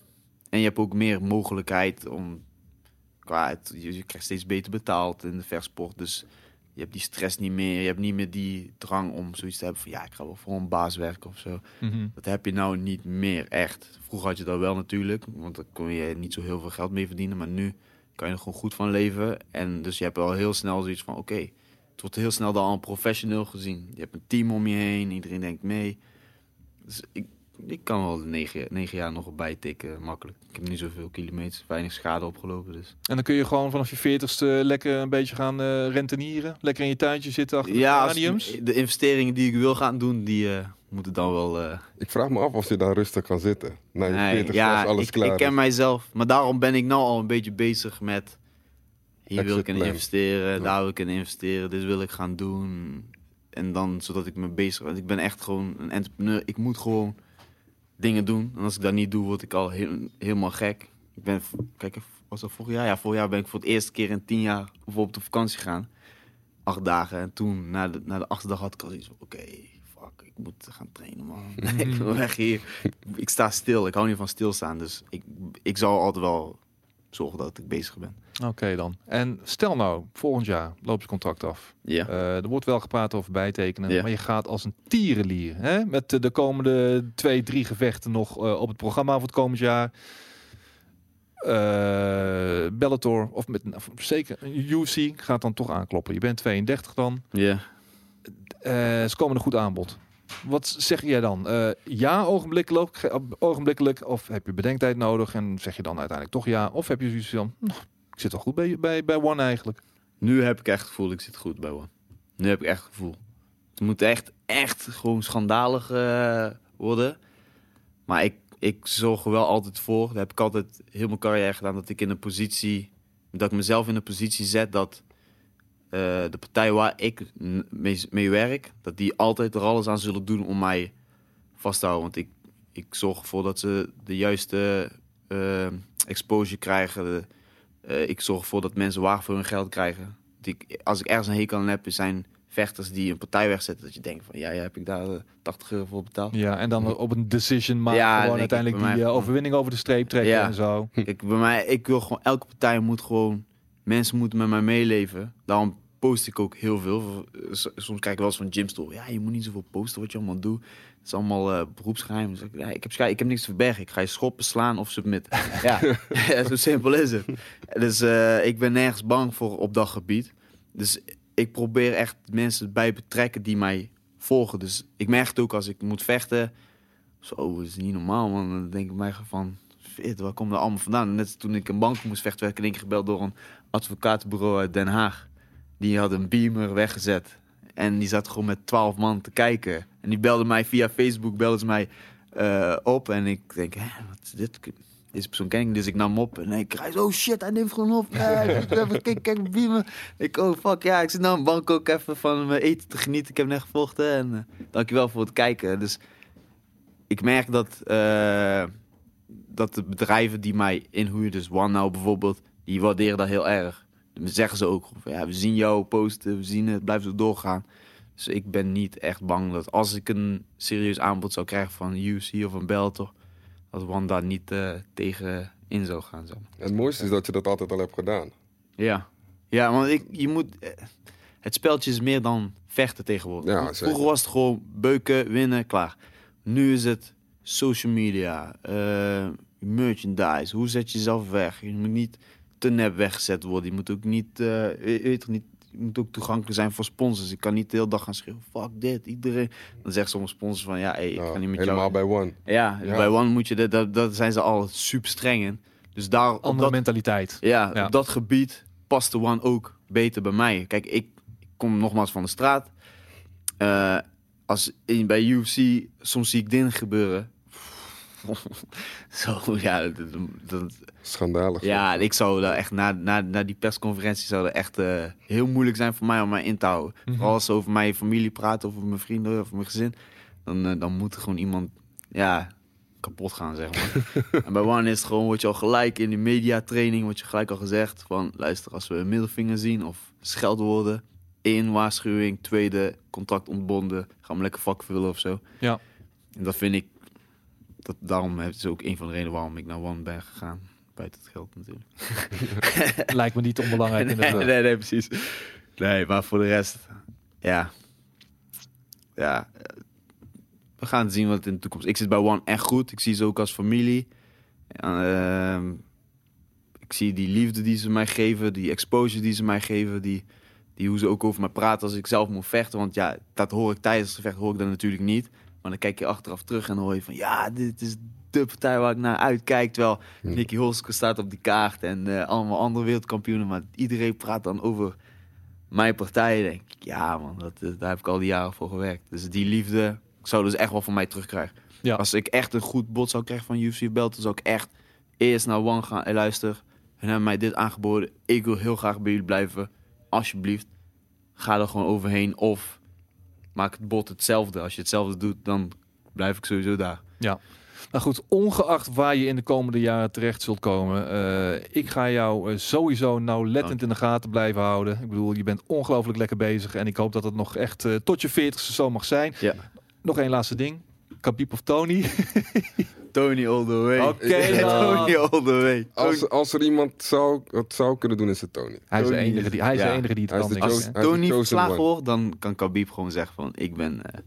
[0.51, 2.45] En je hebt ook meer mogelijkheid om
[3.19, 5.99] qua het, je, je krijgt steeds beter betaald in de vechtsport.
[5.99, 6.25] Dus
[6.73, 7.81] je hebt die stress niet meer.
[7.81, 10.37] Je hebt niet meer die drang om zoiets te hebben van ja, ik ga wel
[10.37, 11.61] voor een baas werken of zo.
[11.81, 12.09] Mhm.
[12.15, 13.99] Dat heb je nou niet meer echt.
[14.01, 16.91] Vroeger had je dat wel natuurlijk, want dan kon je niet zo heel veel geld
[16.91, 17.37] mee verdienen.
[17.37, 17.75] Maar nu
[18.15, 19.39] kan je er gewoon goed van leven.
[19.51, 21.49] En dus je hebt wel heel snel zoiets van oké,
[21.93, 23.91] het wordt heel snel dan al professioneel gezien.
[23.95, 25.99] Je hebt een team om je heen, iedereen denkt mee.
[26.85, 27.27] Dus ik,
[27.67, 30.39] ik kan wel de negen, negen jaar nog erbij tikken, makkelijk.
[30.51, 32.73] Ik heb niet zoveel kilometers, weinig schade opgelopen.
[32.73, 32.97] Dus.
[33.09, 36.57] En dan kun je gewoon vanaf je veertigste lekker een beetje gaan eh, rentenieren.
[36.61, 40.25] Lekker in je tuintje zitten achter Ja, de de investeringen die ik wil gaan doen,
[40.25, 41.61] die eh, moeten dan wel...
[41.63, 43.77] eh, Ik vraag me af of je daar rustig kan zitten.
[43.93, 45.55] Na je nee, 40 ja, als alles ik, klaar ik ken is.
[45.55, 46.09] mijzelf.
[46.13, 48.39] Maar daarom ben ik nou al een beetje bezig met...
[49.27, 49.87] Hier wil ik in plan.
[49.87, 50.59] investeren, Ja.
[50.59, 53.05] daar wil ik in investeren, dit wil ik gaan doen.
[53.51, 54.83] En dan zodat ik me bezig...
[54.85, 56.43] Want ik ben echt gewoon een entrepreneur.
[56.45, 57.15] Ik moet gewoon
[57.97, 58.53] dingen doen.
[58.57, 60.89] En als ik dat niet doe, word ik al heel- helemaal gek.
[61.15, 61.43] Ik ben...
[61.77, 61.97] Kijk,
[62.29, 62.87] was dat vorig jaar?
[62.87, 65.59] Ja, vorig jaar ben ik voor het eerste keer in tien jaar bijvoorbeeld op vakantie
[65.59, 65.89] gegaan.
[66.63, 67.19] Acht dagen.
[67.19, 69.17] En toen, na de, na de achtste dag, had ik al iets van...
[69.19, 69.45] Oké,
[69.99, 71.43] fuck, ik moet gaan trainen, man.
[71.79, 72.61] ik wil weg hier.
[73.15, 73.87] Ik sta stil.
[73.87, 74.79] Ik hou niet van stilstaan.
[74.79, 75.23] Dus ik,
[75.63, 76.59] ik zal altijd wel
[77.15, 78.15] zorgen dat ik bezig ben.
[78.45, 78.95] Oké dan.
[79.07, 81.75] En stel nou, volgend jaar loopt je contract af.
[81.83, 82.09] Ja.
[82.09, 84.03] Eh, er wordt wel gepraat over bijtekenen, Ja.
[84.03, 85.55] maar je gaat als een tierenlier.
[85.57, 85.85] Hè?
[85.85, 89.93] Met de komende twee, drie gevechten nog eh, op het programma voor het komend jaar.
[91.35, 96.15] Eh, Bellator, of met nou, zeker UFC gaat dan toch aankloppen.
[96.15, 97.23] Je bent 32 dan.
[97.31, 97.59] Ja.
[98.61, 98.73] Eh,
[99.05, 99.99] ze komen een goed aanbod.
[100.47, 101.49] Wat zeg jij dan?
[101.49, 106.37] Eh, ja, ogenblikkelijk, ge- ogenblikkelijk, of heb je bedenktijd nodig en zeg je dan uiteindelijk
[106.37, 106.71] toch ja?
[106.73, 107.81] Of heb je zoiets van, "Nou,
[108.15, 109.81] ik zit al goed bij, bij, bij One eigenlijk.
[110.19, 111.89] Nu heb ik echt het gevoel, ik zit goed bij One.
[112.37, 113.15] Nu heb ik echt het gevoel.
[113.71, 116.47] Het moet echt, echt gewoon schandalig eh,
[116.77, 117.17] worden.
[118.05, 120.07] Maar ik, ik zorg er wel altijd voor.
[120.09, 121.75] Dat heb ik altijd heel mijn carrière gedaan.
[121.75, 122.91] Dat ik in een positie,
[123.31, 125.03] dat ik mezelf in een positie zet dat
[126.31, 127.23] de partij waar ik
[127.71, 130.93] mee, mee werk, dat die altijd er alles aan zullen doen om mij
[131.55, 132.11] vast te houden.
[132.13, 132.29] Want ik,
[132.73, 134.91] ik zorg ervoor dat ze de juiste
[135.29, 135.67] eh,
[136.07, 137.27] exposure krijgen.
[137.81, 140.17] Eh, ik zorg ervoor dat mensen waar voor hun geld krijgen.
[140.43, 143.85] Ik, als ik ergens een hekel aan heb, zijn vechters die een partij wegzetten.
[143.85, 146.35] Dat je denkt van, ja, ja heb ik daar eh, 80 euro voor betaald?
[146.35, 149.71] Ja, en dan op een decision maken, Ja, gewoon uiteindelijk die mij eh, overwinning over
[149.71, 150.47] de streep trekken Ja.
[150.47, 150.89] en zo.
[150.93, 153.45] Ik, bij mij, ik wil gewoon, elke partij moet gewoon,
[153.83, 155.35] mensen moeten met mij meeleven.
[155.45, 157.25] Daarom post ik ook heel veel.
[157.51, 158.95] S- Soms krijg ik wel eens van Jim Store.
[158.95, 160.61] Ja, je moet niet zoveel posten wat je allemaal doet.
[160.99, 162.31] Het is allemaal eh, beroepsgeheim.
[162.31, 163.83] Dus ik, ja, ik, heb, scha- ik heb niks te verbergen.
[163.83, 165.39] Ik ga je schoppen, slaan of submitten.
[165.63, 165.81] ja,
[166.49, 167.25] zo simpel is het.
[167.73, 170.33] Dus eh, ik ben nergens bang voor op dat gebied.
[170.73, 171.01] Dus
[171.35, 174.59] ik probeer echt mensen bij betrekken die mij volgen.
[174.59, 176.53] Dus ik merk het ook als ik moet vechten.
[177.21, 178.49] Zo, dat is niet normaal, man.
[178.49, 179.57] Dan denk ik mij van,
[179.95, 181.15] shit, waar komt dat allemaal vandaan?
[181.15, 183.35] Net toen ik een bank moest vechten, werd ik in één gebeld door een
[183.71, 185.29] advocatenbureau uit Den Haag.
[185.79, 187.37] Die had een beamer weggezet.
[187.75, 189.87] En die zat gewoon met twaalf man te kijken.
[190.01, 191.89] En die belde mij via Facebook, belde ze mij
[192.33, 193.09] eh, op.
[193.09, 194.59] En ik denk, hè, wat is dit?
[195.15, 197.51] deze persoon ken ik, dus ik nam hem op en ik krijg oh shit, hij
[197.51, 198.07] neemt gewoon op.
[198.15, 199.85] Ja, kijk, kijk, kijk, me.
[200.17, 203.31] Ik, oh fuck, ja, ik zit nou in Bangkok even van mijn eten te genieten.
[203.31, 205.79] Ik heb net gevochten en eh, dankjewel voor het kijken.
[205.79, 205.99] Dus
[207.07, 208.65] ik merk dat, eh,
[209.47, 213.84] dat de bedrijven die mij inhuren, dus OneNow bijvoorbeeld, die waarderen dat heel erg.
[214.25, 217.65] Zeggen ze ook, ja, we zien jou posten, we zien het, blijf zo doorgaan.
[218.15, 221.97] Dus ik ben niet echt bang dat als ik een serieus aanbod zou krijgen van
[221.97, 223.13] UFC of een Bellator,
[223.71, 226.25] dat daar niet eh, tegen in zou gaan.
[226.29, 226.67] Maar.
[226.67, 228.31] Het mooiste is dat je dat altijd al hebt gedaan.
[228.75, 229.09] Ja,
[229.49, 230.71] ja want ik, je moet, eh,
[231.41, 233.55] het speltje is meer dan vechten tegenwoordig.
[233.55, 235.97] Ja, Vroeger was het gewoon beuken, winnen, klaar.
[236.43, 239.29] Nu is het social media, eh,
[239.59, 240.57] merchandise.
[240.57, 241.61] Hoe zet je jezelf weg?
[241.61, 242.19] Je moet niet
[242.65, 243.69] te nep weggezet worden.
[243.71, 246.85] Je moet ook niet, eh, je weet toch niet, je moet ook toegankelijk zijn voor
[246.85, 247.31] sponsors.
[247.33, 249.51] Ik kan niet de hele dag gaan schreeuwen, fuck dit, iedereen.
[249.83, 251.93] Dan zegt sommige sponsors van, ja, hey, ik Nou, ga niet met helemaal jou.
[251.93, 252.33] bij One.
[252.45, 252.97] Ja, dus Ja.
[252.97, 255.61] bij One moet je, dat, dat, dat zijn ze al super streng in.
[255.93, 257.37] Dus daar, op Andere dat, mentaliteit.
[257.41, 257.85] ja, Ja.
[257.87, 260.65] op dat gebied past de One ook beter bij mij.
[260.69, 261.07] Kijk, ik,
[261.41, 262.71] ik kom nogmaals van de straat.
[263.57, 263.99] Eh,
[264.47, 267.31] als in, bij UFC, soms zie ik dingen gebeuren.
[269.11, 270.07] Zo, ja, dat,
[270.47, 271.63] dat- Schandalig.
[271.63, 275.47] ja, ik zou daar echt, na, na, na die persconferentie zou dat echt eh, heel
[275.47, 276.95] moeilijk zijn voor mij om mij in te houden.
[277.05, 277.17] Mhm.
[277.17, 279.95] Vooral als ze over mijn familie praten, over mijn vrienden, over mijn gezin.
[280.45, 281.71] Dan, eh, dan moet er gewoon iemand,
[282.09, 282.49] ja,
[283.01, 284.15] kapot gaan, zeg maar.
[284.47, 287.25] en bij One is het gewoon, wordt je al gelijk in die mediatraining, wordt je
[287.25, 291.03] gelijk al gezegd van, luister, als we een middelvinger zien of scheldwoorden,
[291.43, 295.41] één waarschuwing, tweede, contact ontbonden, gaan we lekker vak vullen of zo.
[295.61, 295.81] Ja.
[296.39, 296.87] En dat vind ik,
[297.85, 300.61] dat, daarom is het ook een van de redenen waarom ik naar One ben gegaan.
[300.95, 301.87] Buiten het geld natuurlijk.
[303.21, 304.47] Lijkt me niet onbelangrijk nee, inderdaad.
[304.47, 305.09] nee, nee, precies.
[305.77, 306.79] Nee, maar voor de rest,
[307.39, 307.71] ja.
[309.15, 309.83] Ja, eh,
[310.79, 311.87] we gaan zien wat in de toekomst.
[311.87, 312.93] Ik zit bij One echt goed.
[312.93, 314.09] Ik zie ze ook als familie.
[314.69, 315.71] Ehm,
[316.79, 320.25] ik zie die liefde die ze mij geven, die exposure die ze mij geven, die,
[320.75, 322.79] die hoe ze ook over me praten als ik zelf moet vechten.
[322.79, 325.31] Want ja, dat hoor ik tijdens het gevecht hoor ik dat natuurlijk niet.
[325.65, 327.97] Maar dan kijk je achteraf terug en hoor je van ja, dit is
[328.31, 329.73] de partij waar ik naar uitkijk.
[329.73, 329.99] Terwijl.
[330.23, 333.47] Nicky Holske staat op die kaart en eh, allemaal andere wereldkampioenen.
[333.47, 334.97] Maar iedereen praat dan over
[335.69, 336.43] mijn partij.
[336.43, 339.11] Denk ik, ja man, dat, is- daar heb ik al die jaren voor gewerkt.
[339.11, 341.57] Dus die liefde ik zou dus echt wel van mij terugkrijgen.
[341.83, 341.95] Ja.
[341.95, 344.69] Als ik echt een goed bod zou krijgen van UFC Belt, dan zou ik echt
[345.17, 346.03] eerst naar One gaan.
[346.05, 346.63] En luister,
[346.97, 348.11] hun hebben mij dit aangeboden.
[348.25, 349.71] Ik wil heel graag bij jullie blijven.
[350.09, 350.67] Alsjeblieft,
[351.35, 352.37] ga er gewoon overheen.
[352.37, 352.81] Of
[353.55, 354.61] maak het bod hetzelfde.
[354.61, 355.73] Als je hetzelfde doet, dan
[356.13, 357.01] blijf ik sowieso daar.
[357.95, 362.11] Nou goed, ongeacht waar je in de komende jaren terecht zult komen, eh, ik ga
[362.11, 364.99] jou eh, sowieso nauwlettend in de gaten blijven houden.
[365.03, 367.95] Ik bedoel, je bent ongelooflijk lekker bezig en ik hoop dat het nog echt eh,
[368.05, 369.35] tot je veertigste zo mag zijn.
[369.41, 369.55] Ja.
[370.03, 370.81] Nog één laatste ding.
[371.21, 372.05] Khabib of Tony?
[373.15, 374.01] Tony all the way.
[374.01, 374.59] Oké.
[374.61, 375.89] Tony all the way.
[375.95, 378.79] Als, als er iemand zou, het zou kunnen doen, is het Tony.
[378.89, 379.93] Hij is de enige die, hij is de ja.
[379.95, 380.69] enige die het Hij kan.
[380.69, 384.21] de is Tony verslagen wordt, dan kan Khabib gewoon zeggen van ik ben eh,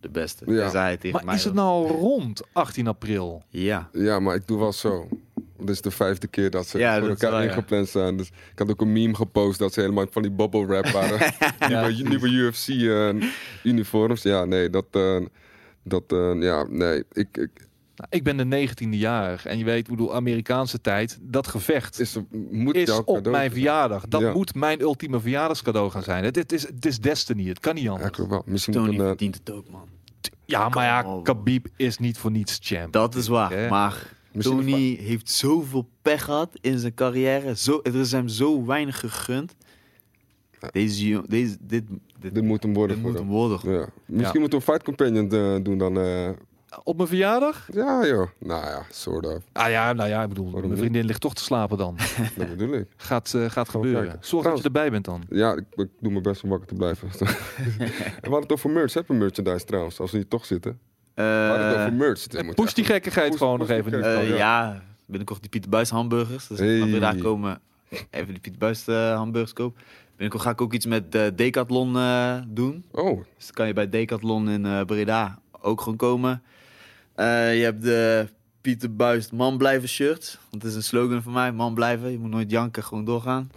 [0.00, 0.44] de beste.
[0.46, 0.64] Ja.
[0.64, 0.70] Ja.
[0.70, 3.42] hij tegen Maar mij is het nou rond 18 april?
[3.48, 3.88] Ja.
[3.92, 5.08] Ja, maar ik doe wel zo.
[5.58, 7.50] Dit is de vijfde keer dat ze Ja, voor elkaar ja.
[7.50, 8.16] ingepland zijn.
[8.16, 11.32] Dus ik had ook een meme gepost dat ze helemaal van die bubble wrap waren.
[11.68, 13.30] nieuwe, nieuwe UFC eh,
[13.62, 14.22] uniforms.
[14.22, 14.86] Ja, nee, dat...
[14.90, 15.16] eh,
[15.88, 17.04] dat eh, ja, nee.
[17.12, 17.50] Ik, ik,
[17.98, 22.00] Nou, ik ben de 19e jarig en je weet, ik bedoel, Amerikaanse tijd, dat gevecht
[22.00, 22.16] is,
[22.50, 24.08] moet is op cadeau mijn verjaardag.
[24.08, 24.32] Dat Ja.
[24.32, 26.24] moet mijn ultieme verjaardagscadeau gaan zijn.
[26.24, 28.18] Het, het, is, het is destiny, het kan niet anders.
[28.28, 28.42] Wel.
[28.46, 29.88] Misschien Tony moet een, eh, verdient het ook, man.
[30.44, 31.20] Ja, maar ja.
[31.22, 32.92] Khabib is niet voor niets champ.
[32.92, 33.50] Dat is waar.
[33.52, 33.68] Hè?
[33.68, 37.56] Maar Misschien Tony heeft zoveel pech gehad in zijn carrière.
[37.56, 39.54] Zo, er is hem zo weinig gegund.
[40.70, 41.84] Deze, deze, dit,
[42.20, 43.26] dit, dit moet hem worden dit moet hem.
[43.28, 43.72] worden.
[43.72, 43.88] Ja.
[44.06, 45.98] Misschien moeten we Fight Companion eh, doen dan.
[46.00, 46.30] eh,
[46.84, 47.68] Op mijn verjaardag?
[47.72, 48.28] ja, joh.
[48.38, 49.42] Nou ja, soort of.
[49.52, 50.80] Ah ja, nou ja, ik bedoel, Waarom mijn niet?
[50.80, 51.96] vriendin ligt toch te slapen dan.
[52.36, 52.86] Dat bedoel ik.
[52.96, 54.16] Gaat, eh, gaat gebeuren.
[54.20, 55.22] Zorg dat je erbij bent dan.
[55.28, 57.08] Ja, ik, ik doe mijn best om wakker te blijven.
[57.18, 57.26] en
[57.78, 58.94] we hadden het over merch.
[58.94, 60.00] Heb je merchandise trouwens?
[60.00, 60.78] Als we hier toch zitten.
[61.14, 62.26] We hadden het Eh, over merch.
[62.26, 64.02] Dit moet Push die gekkigheid Push- gewoon push nog even.
[64.02, 64.82] eh, Oh, ja.
[65.06, 66.46] binnenkort die Pieter Buis hamburgers.
[66.46, 66.82] Dus Hey.
[66.90, 67.60] we daar komen,
[68.10, 69.80] even die Pieter Buis eh, hamburgers kopen.
[70.10, 72.84] Binnenkort ga ik ook iets met eh, Decathlon eh, doen.
[72.90, 76.42] Oh, Dus dan kan je bij Decathlon in eh, Breda ook gewoon komen.
[77.18, 78.28] Eh, je hebt de
[78.60, 80.38] Pieter Buist man blijven shirt.
[80.50, 82.10] Want het is een slogan van mij, man blijven.
[82.10, 83.50] Je moet nooit janken, gewoon doorgaan.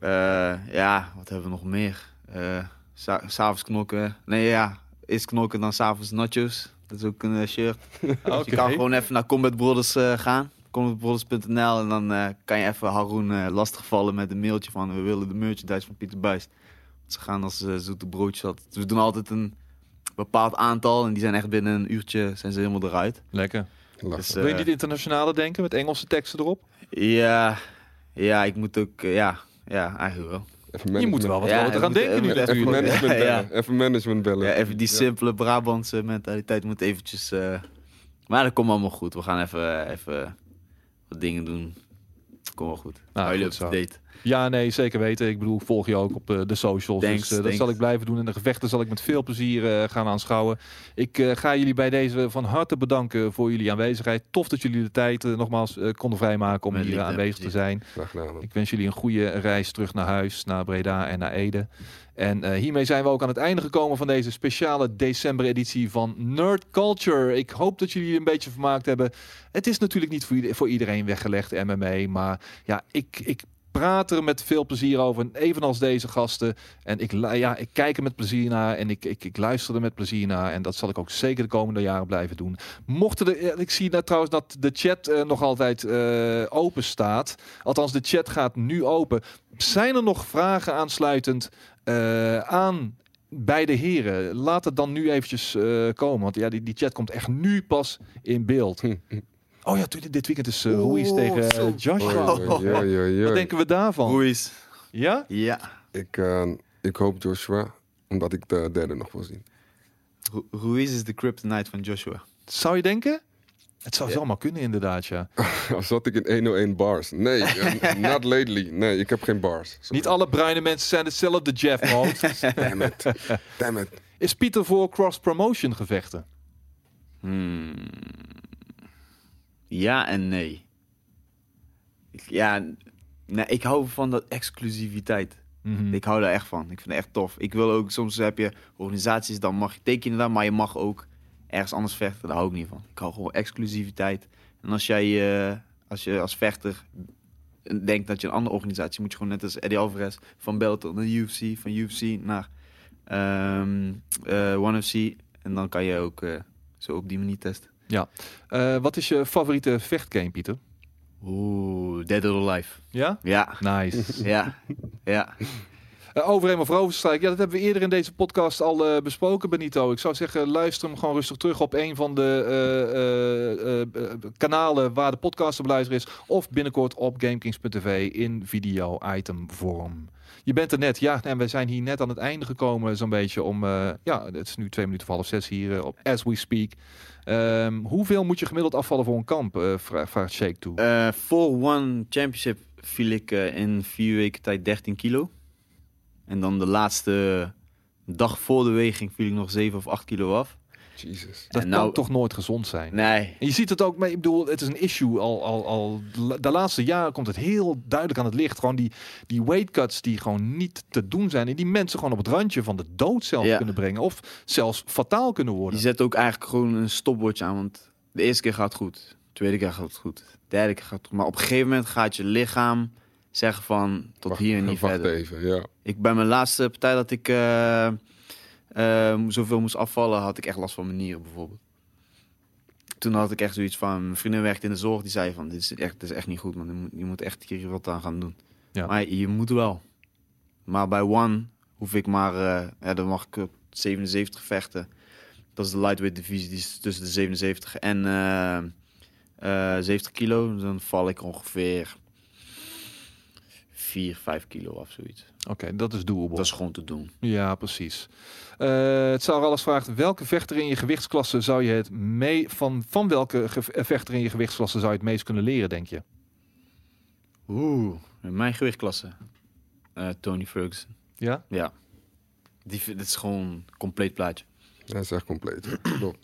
[0.00, 2.06] Eh, ja, wat hebben we nog meer?
[2.32, 2.64] Eh,
[2.94, 4.16] sa- S'avonds knokken.
[4.26, 6.72] Nee, ja, is knokken dan s'avonds nachos.
[6.86, 7.78] Dat is ook een shirt.
[8.24, 10.50] Dus je kan gewoon even naar Combat Brothers gaan.
[10.70, 14.94] combatbrothers.nl en dan kan je even Haroon lastigvallen met een mailtje van...
[14.94, 16.48] we willen de merchandise van Pieter Buist.
[17.00, 18.44] Want ze gaan als zoete broodjes.
[18.44, 18.66] altijd.
[18.74, 19.54] We doen altijd een
[20.24, 23.22] bepaald aantal en die zijn echt binnen een uurtje zijn ze helemaal eruit.
[23.30, 23.66] Lekker.
[24.16, 26.64] Dus, Wil je eh, niet internationale denken met Engelse teksten erop?
[26.90, 27.58] Ja,
[28.12, 30.44] ja, ik moet ook, eh, ja, ja, eigenlijk wel.
[30.70, 32.70] Even Je moet wel wat Ja, groter we gaan moeten- denken nu Even natuurlijk.
[32.86, 33.42] management Ja, ja.
[33.42, 33.58] bellen.
[33.58, 34.46] Even management bellen.
[34.46, 34.94] Ja, even die Ja.
[34.94, 37.32] simpele Brabantse mentaliteit moet eventjes...
[37.32, 37.60] eh,
[38.26, 39.14] maar dat komt allemaal goed.
[39.14, 40.36] We gaan even, even
[41.08, 41.74] wat dingen doen.
[42.54, 43.00] Komt wel goed.
[43.12, 43.98] Nou, Hou jullie date.
[44.22, 45.28] Ja, nee, zeker weten.
[45.28, 47.04] Ik bedoel, ik volg je ook op de, de socials.
[47.04, 48.18] Thanks, dus eh, dat zal ik blijven doen.
[48.18, 50.58] En de gevechten zal ik met veel plezier eh, gaan aanschouwen.
[50.94, 54.22] Ik eh, ga jullie bij deze van harte bedanken voor jullie aanwezigheid.
[54.30, 57.50] Tof dat jullie de tijd eh, nogmaals eh, konden vrijmaken om Met hier aanwezig te
[57.50, 57.82] zijn.
[57.92, 58.42] Graag gedaan.
[58.42, 61.68] Ik wens jullie een goede reis terug naar huis, naar Breda en naar Ede.
[62.14, 66.14] En eh, hiermee zijn we ook aan het einde gekomen van deze speciale december-editie van
[66.16, 67.36] Nerd Culture.
[67.36, 69.10] Ik hoop dat jullie een beetje vermaakt hebben.
[69.52, 72.08] Het is natuurlijk niet voor iedereen weggelegd, MMA.
[72.08, 76.54] Maar ja, ik, ik praat er met veel plezier over, evenals deze gasten.
[76.82, 79.80] En ik, ja, ik kijk er met plezier naar en ik, ik, ik luister er
[79.80, 80.52] met plezier naar.
[80.52, 82.56] En dat zal ik ook zeker de komende jaren blijven doen.
[82.86, 87.34] Mochten er, ik zie net trouwens dat de chat eh, nog altijd eh, open staat.
[87.62, 89.20] Althans, de chat gaat nu open.
[89.56, 91.50] Zijn er nog vragen aansluitend
[91.84, 92.96] eh, aan
[93.28, 94.34] beide heren?
[94.34, 95.56] Laat het dan nu eventjes
[95.94, 96.20] komen.
[96.20, 98.82] Want ja, die, die chat komt echt nu pas in beeld.
[99.70, 101.72] Oh ja, dit weekend is uh, Ruiz Oh, tegen eh, zo.
[101.76, 102.24] Joshua.
[102.24, 104.10] Wat denken we daarvan?
[104.10, 104.50] Ruiz.
[104.90, 105.24] Ja?
[105.28, 105.60] Ja.
[105.90, 107.74] Ik, eh, ik hoop Joshua,
[108.08, 109.44] omdat ik de derde nog wil zien.
[110.32, 112.22] Ru- Ruiz is de kryptonite van Joshua.
[112.44, 113.20] Zou je denken?
[113.82, 115.28] Het zou zomaar kunnen inderdaad, ja.
[115.74, 117.10] Al zat ik in 101 bars.
[117.10, 118.68] Nee, eh, not lately.
[118.72, 119.70] Nee, ik heb geen bars.
[119.70, 119.86] Sorry.
[119.96, 122.14] Niet alle bruine mensen zijn hetzelfde Jeff mode.
[122.54, 123.04] Damn it.
[123.58, 123.88] Damn it.
[124.18, 126.26] is Pieter voor cross-promotion gevechten?
[127.20, 127.74] Hmm.
[129.70, 130.64] Ja en nee.
[132.10, 132.64] Ik- Ja,
[133.26, 135.38] nee, ik hou van dat exclusiviteit.
[135.62, 135.94] Mhm.
[135.94, 136.62] Ik hou daar echt van.
[136.62, 137.34] Ik vind het echt tof.
[137.38, 140.76] Ik wil ook, soms heb je organisaties, dan mag je tekenen daar, maar je mag
[140.76, 141.06] ook
[141.46, 142.28] ergens anders vechten.
[142.28, 142.82] Daar hou ik niet van.
[142.90, 144.28] Ik hou gewoon exclusiviteit.
[144.62, 145.06] En als jij,
[145.50, 145.56] eh,
[145.88, 146.84] als je als vechter
[147.84, 150.94] denkt dat je een andere organisatie moet je gewoon net als Eddie Alvarez van Bellator
[150.94, 152.48] naar UFC, van UFC naar
[153.04, 154.94] eh, One FC.
[155.42, 156.40] En dan kan je ook eh,
[156.78, 157.70] zo op die manier testen.
[158.48, 160.56] Eh, wat is je favoriete vechtgame, Pieter?
[161.24, 162.68] Oeh, Dead or Alive.
[162.90, 163.18] Ja?
[163.22, 164.22] Ja, Nice.
[164.24, 164.54] ja,
[165.04, 165.34] ja.
[166.14, 167.22] Uh, overheen of overstrijk.
[167.22, 169.92] Ja, dat hebben we eerder in deze podcast al eh, besproken, Benito.
[169.92, 174.94] Ik zou zeggen, luister hem gewoon rustig terug op een van de eh, eh, kanalen
[174.94, 176.06] waar de podcast te beluisteren is.
[176.26, 180.08] Of binnenkort op GameKings.tv in video-item vorm.
[180.44, 183.10] Je bent er net, ja, en we zijn hier net aan het einde gekomen, zo'n
[183.10, 183.64] beetje om,
[184.04, 186.70] ja, het is nu twee minuten half zes hier op As We Speak.
[187.24, 189.62] Ehm, hoeveel moet je gemiddeld afvallen voor een kamp?
[189.76, 191.12] vra- vraagt Shake toe.
[191.14, 195.30] Voor One Championship viel ik in vier weken tijd 13 kilo.
[196.30, 197.52] En dan de laatste
[198.06, 200.58] dag voor de weging viel ik nog 7 of 8 kilo af.
[200.94, 201.46] Jesus.
[201.48, 202.94] dat en kan nou- toch nooit gezond zijn?
[202.94, 205.66] Nee, En je ziet het ook, maar ik bedoel, het is een issue al, al,
[205.66, 206.00] al
[206.40, 208.58] de laatste jaren komt het heel duidelijk aan het licht.
[208.58, 208.92] Gewoon die,
[209.26, 211.48] die weight cuts die gewoon niet te doen zijn.
[211.48, 213.56] En die mensen gewoon op het randje van de dood zelf Ja.
[213.56, 214.00] kunnen brengen.
[214.00, 215.80] Of zelfs fataal kunnen je worden.
[215.80, 217.54] zet ook eigenlijk gewoon een stopwatch aan.
[217.54, 218.94] Want de eerste keer gaat het goed.
[218.96, 220.16] De tweede keer gaat het goed.
[220.16, 221.16] De derde keer gaat het goed.
[221.16, 222.92] Maar op een gegeven moment gaat je lichaam
[223.30, 225.12] zeggen van tot Wacht- hier en niet wacht verder.
[225.14, 225.64] even, ja.
[225.82, 230.56] Ik bij mijn laatste partij dat ik eh, eh, zoveel moest afvallen, had ik echt
[230.56, 231.60] last van mijn nieren bijvoorbeeld.
[232.98, 235.48] Toen had ik echt zoiets van, mijn vriendin werkte in de zorg, die zei van,
[235.48, 236.66] dit is echt, dit is echt niet goed, man.
[236.66, 238.36] Je moet, je moet echt hier wat aan gaan doen.
[238.72, 238.86] Ja.
[238.86, 239.82] Maar je moet wel.
[240.64, 241.44] Maar bij One
[241.76, 244.88] hoef ik maar, eh, ja, dan mag ik op 77 vechten.
[245.54, 248.56] Dat is de lightweight divisie, die is tussen de 77 en eh,
[249.76, 250.56] eh, 70 kilo.
[250.56, 251.96] Dan val ik ongeveer
[253.90, 255.24] 4, 5 kilo af, zoiets.
[255.48, 256.36] Oké, dat is doable.
[256.36, 257.10] Dat is gewoon te doen.
[257.20, 258.08] Ja, precies.
[258.58, 262.84] Eh, het zou alles vraagt, welke vechter in je gewichtsklasse zou je het mee van,
[262.88, 266.02] van welke eh, vechter in je gewichtsklasse zou je het meest kunnen leren, denk je?
[267.48, 269.12] Oeh, in mijn gewichtklasse.
[269.92, 270.94] Eh, Tony Ferguson.
[271.16, 271.44] Ja?
[271.48, 271.72] Ja.
[272.64, 274.44] Die, dit is gewoon een compleet plaatje.
[274.86, 275.78] Hij is echt compleet.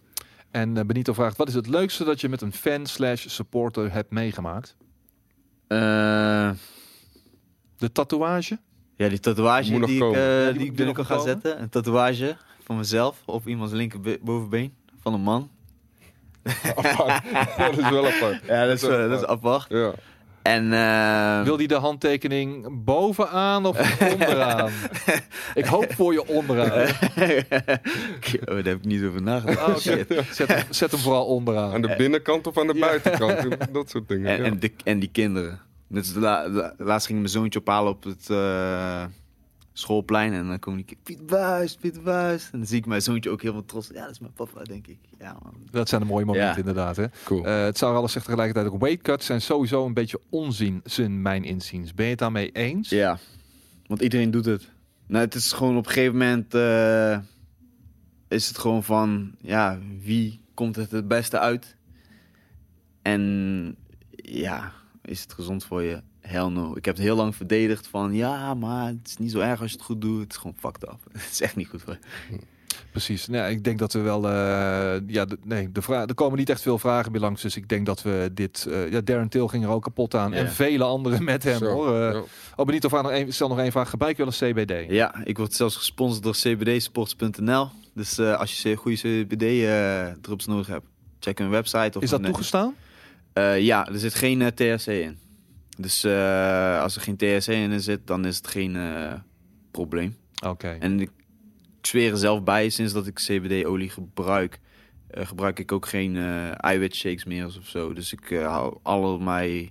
[0.51, 3.93] En eh, Benito vraagt, wat is het leukste dat je met een fan slash supporter
[3.93, 4.77] hebt meegemaakt?
[5.67, 6.51] Eh,
[7.79, 8.59] De tatoeage?
[8.97, 10.19] ja, die tatoeage Moet nog die ik, komen.
[10.21, 11.41] eh, Ja, die die moet ik binnenkort ga nog komen.
[11.43, 11.63] zetten.
[11.63, 14.75] Een tatoeage van mezelf op iemands linkerbovenbeen.
[15.03, 15.51] Van een man.
[16.77, 17.23] Apart.
[17.57, 18.41] dat is wel apart.
[18.47, 19.67] Ja, dat is, wel- dat is apart.
[19.69, 19.93] Ja.
[20.43, 24.71] En eh, Wil die de handtekening bovenaan of onderaan?
[25.55, 26.87] ik hoop voor je onderaan.
[28.41, 29.59] oh, daar heb ik niet over nagedacht.
[29.59, 29.79] Ah, oké.
[29.81, 30.15] Shit.
[30.31, 31.73] Zet, hem, zet hem vooral onderaan.
[31.75, 32.81] Aan de binnenkant of aan de Ja.
[32.87, 33.73] buitenkant.
[33.75, 34.31] Dat soort dingen.
[34.31, 34.45] En, ja.
[34.45, 35.61] en, de, en die kinderen.
[35.87, 39.05] Net als de la- la- laatst ging mijn zoontje ophalen op het, eh,
[39.73, 42.45] schoolplein en dan kom ik Piet Buis, Piet Buis.
[42.53, 43.89] En dan zie ik mijn zoontje ook helemaal trots.
[43.95, 44.99] Ja, dat is mijn papa, denk ik.
[45.19, 45.55] Ja, man.
[45.71, 46.57] Dat zijn de mooie momenten Ja.
[46.57, 46.97] inderdaad.
[46.97, 47.05] Hè?
[47.25, 47.45] Cool.
[47.47, 51.23] Eh, het zou alles zegt tegelijkertijd ook weight cuts zijn sowieso een beetje onzin, zijn
[51.23, 51.95] mijn inziens.
[51.95, 52.89] Ben je het daarmee eens?
[52.89, 53.19] Ja,
[53.87, 54.71] want iedereen doet het.
[55.07, 57.19] Nou, het is gewoon op een gegeven moment eh,
[58.29, 61.77] is het gewoon van ja, wie komt het het beste uit?
[63.03, 63.77] En
[64.17, 64.73] ja,
[65.07, 66.01] is het gezond voor je?
[66.21, 66.77] Hell no.
[66.77, 69.71] Ik heb het heel lang verdedigd van ja, maar het is niet zo erg als
[69.71, 70.21] je het goed doet.
[70.21, 70.99] Het is gewoon fucked up.
[71.13, 71.99] Het is echt niet goed voor
[72.31, 72.39] je.
[72.91, 73.27] Precies.
[73.27, 74.29] Nee, ik denk dat we wel.
[74.29, 77.43] eh, ja, de, nee, de vraag, er komen niet echt veel vragen meer langs.
[77.43, 78.67] Dus ik denk dat we dit.
[78.71, 80.31] eh, ja, Darren Till ging er ook kapot aan.
[80.31, 80.37] Ja.
[80.37, 82.01] En vele anderen met hem Zo, hoor.
[82.01, 82.23] Eh, ja.
[82.57, 83.91] Oh, nog één, stel nog één vraag.
[83.91, 84.91] Gebruik je wel een CBD?
[84.93, 87.69] Ja, ik word zelfs gesponsord door cbdsports.nl.
[87.95, 90.87] Dus eh, als je goede CBD-drups nodig hebt,
[91.21, 91.97] check hun website.
[91.99, 92.75] Of Is dat toegestaan?
[93.37, 95.19] Eh, ja, er zit geen eh, THC in.
[95.79, 98.77] Dus eh, als er geen THC in zit, dan is het geen
[99.71, 100.17] probleem.
[100.47, 100.77] Oké.
[100.81, 101.11] En ik
[101.81, 104.61] zweer er zelf bij, sinds dat ik CBD-olie gebruik,
[105.11, 107.93] gebruik ik ook geen eh eiwitshakes meer of zo.
[107.93, 109.71] Dus ik haal al mijn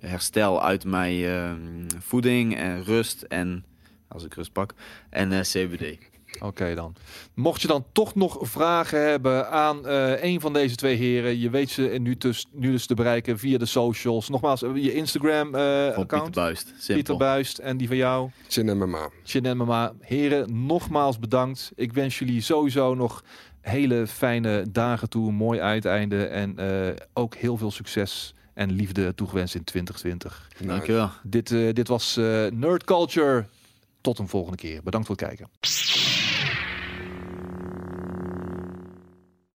[0.00, 3.64] herstel uit mijn ehm, voeding en rust en,
[4.08, 4.74] als ik rust pak,
[5.10, 5.98] en CBD.
[6.40, 6.94] Oké dan.
[7.34, 11.50] Mocht je dan toch nog vragen hebben aan eh, een van deze twee heren, je
[11.50, 14.28] weet ze nu dus, nu dus te bereiken via de socials.
[14.28, 16.34] Nogmaals, eh, je Instagram eh Van Pieter account.
[16.34, 16.66] Buist.
[16.66, 16.94] Simpel.
[16.94, 18.30] Pieter Buist en die van jou.
[18.48, 19.10] Chin MMA.
[19.24, 19.92] Shin en Mama.
[20.00, 21.72] Heren, nogmaals bedankt.
[21.74, 23.22] Ik wens jullie sowieso nog
[23.60, 25.28] hele fijne dagen toe.
[25.28, 26.26] Een mooi uiteinde.
[26.26, 30.48] En eh, ook heel veel succes en liefde toegewenst in 2020.
[30.52, 30.66] Nice.
[30.66, 31.10] Dankjewel.
[31.22, 33.46] Dit, eh, dit was eh, Nerd Culture.
[34.00, 34.82] Tot een volgende keer.
[34.82, 35.48] Bedankt voor het kijken.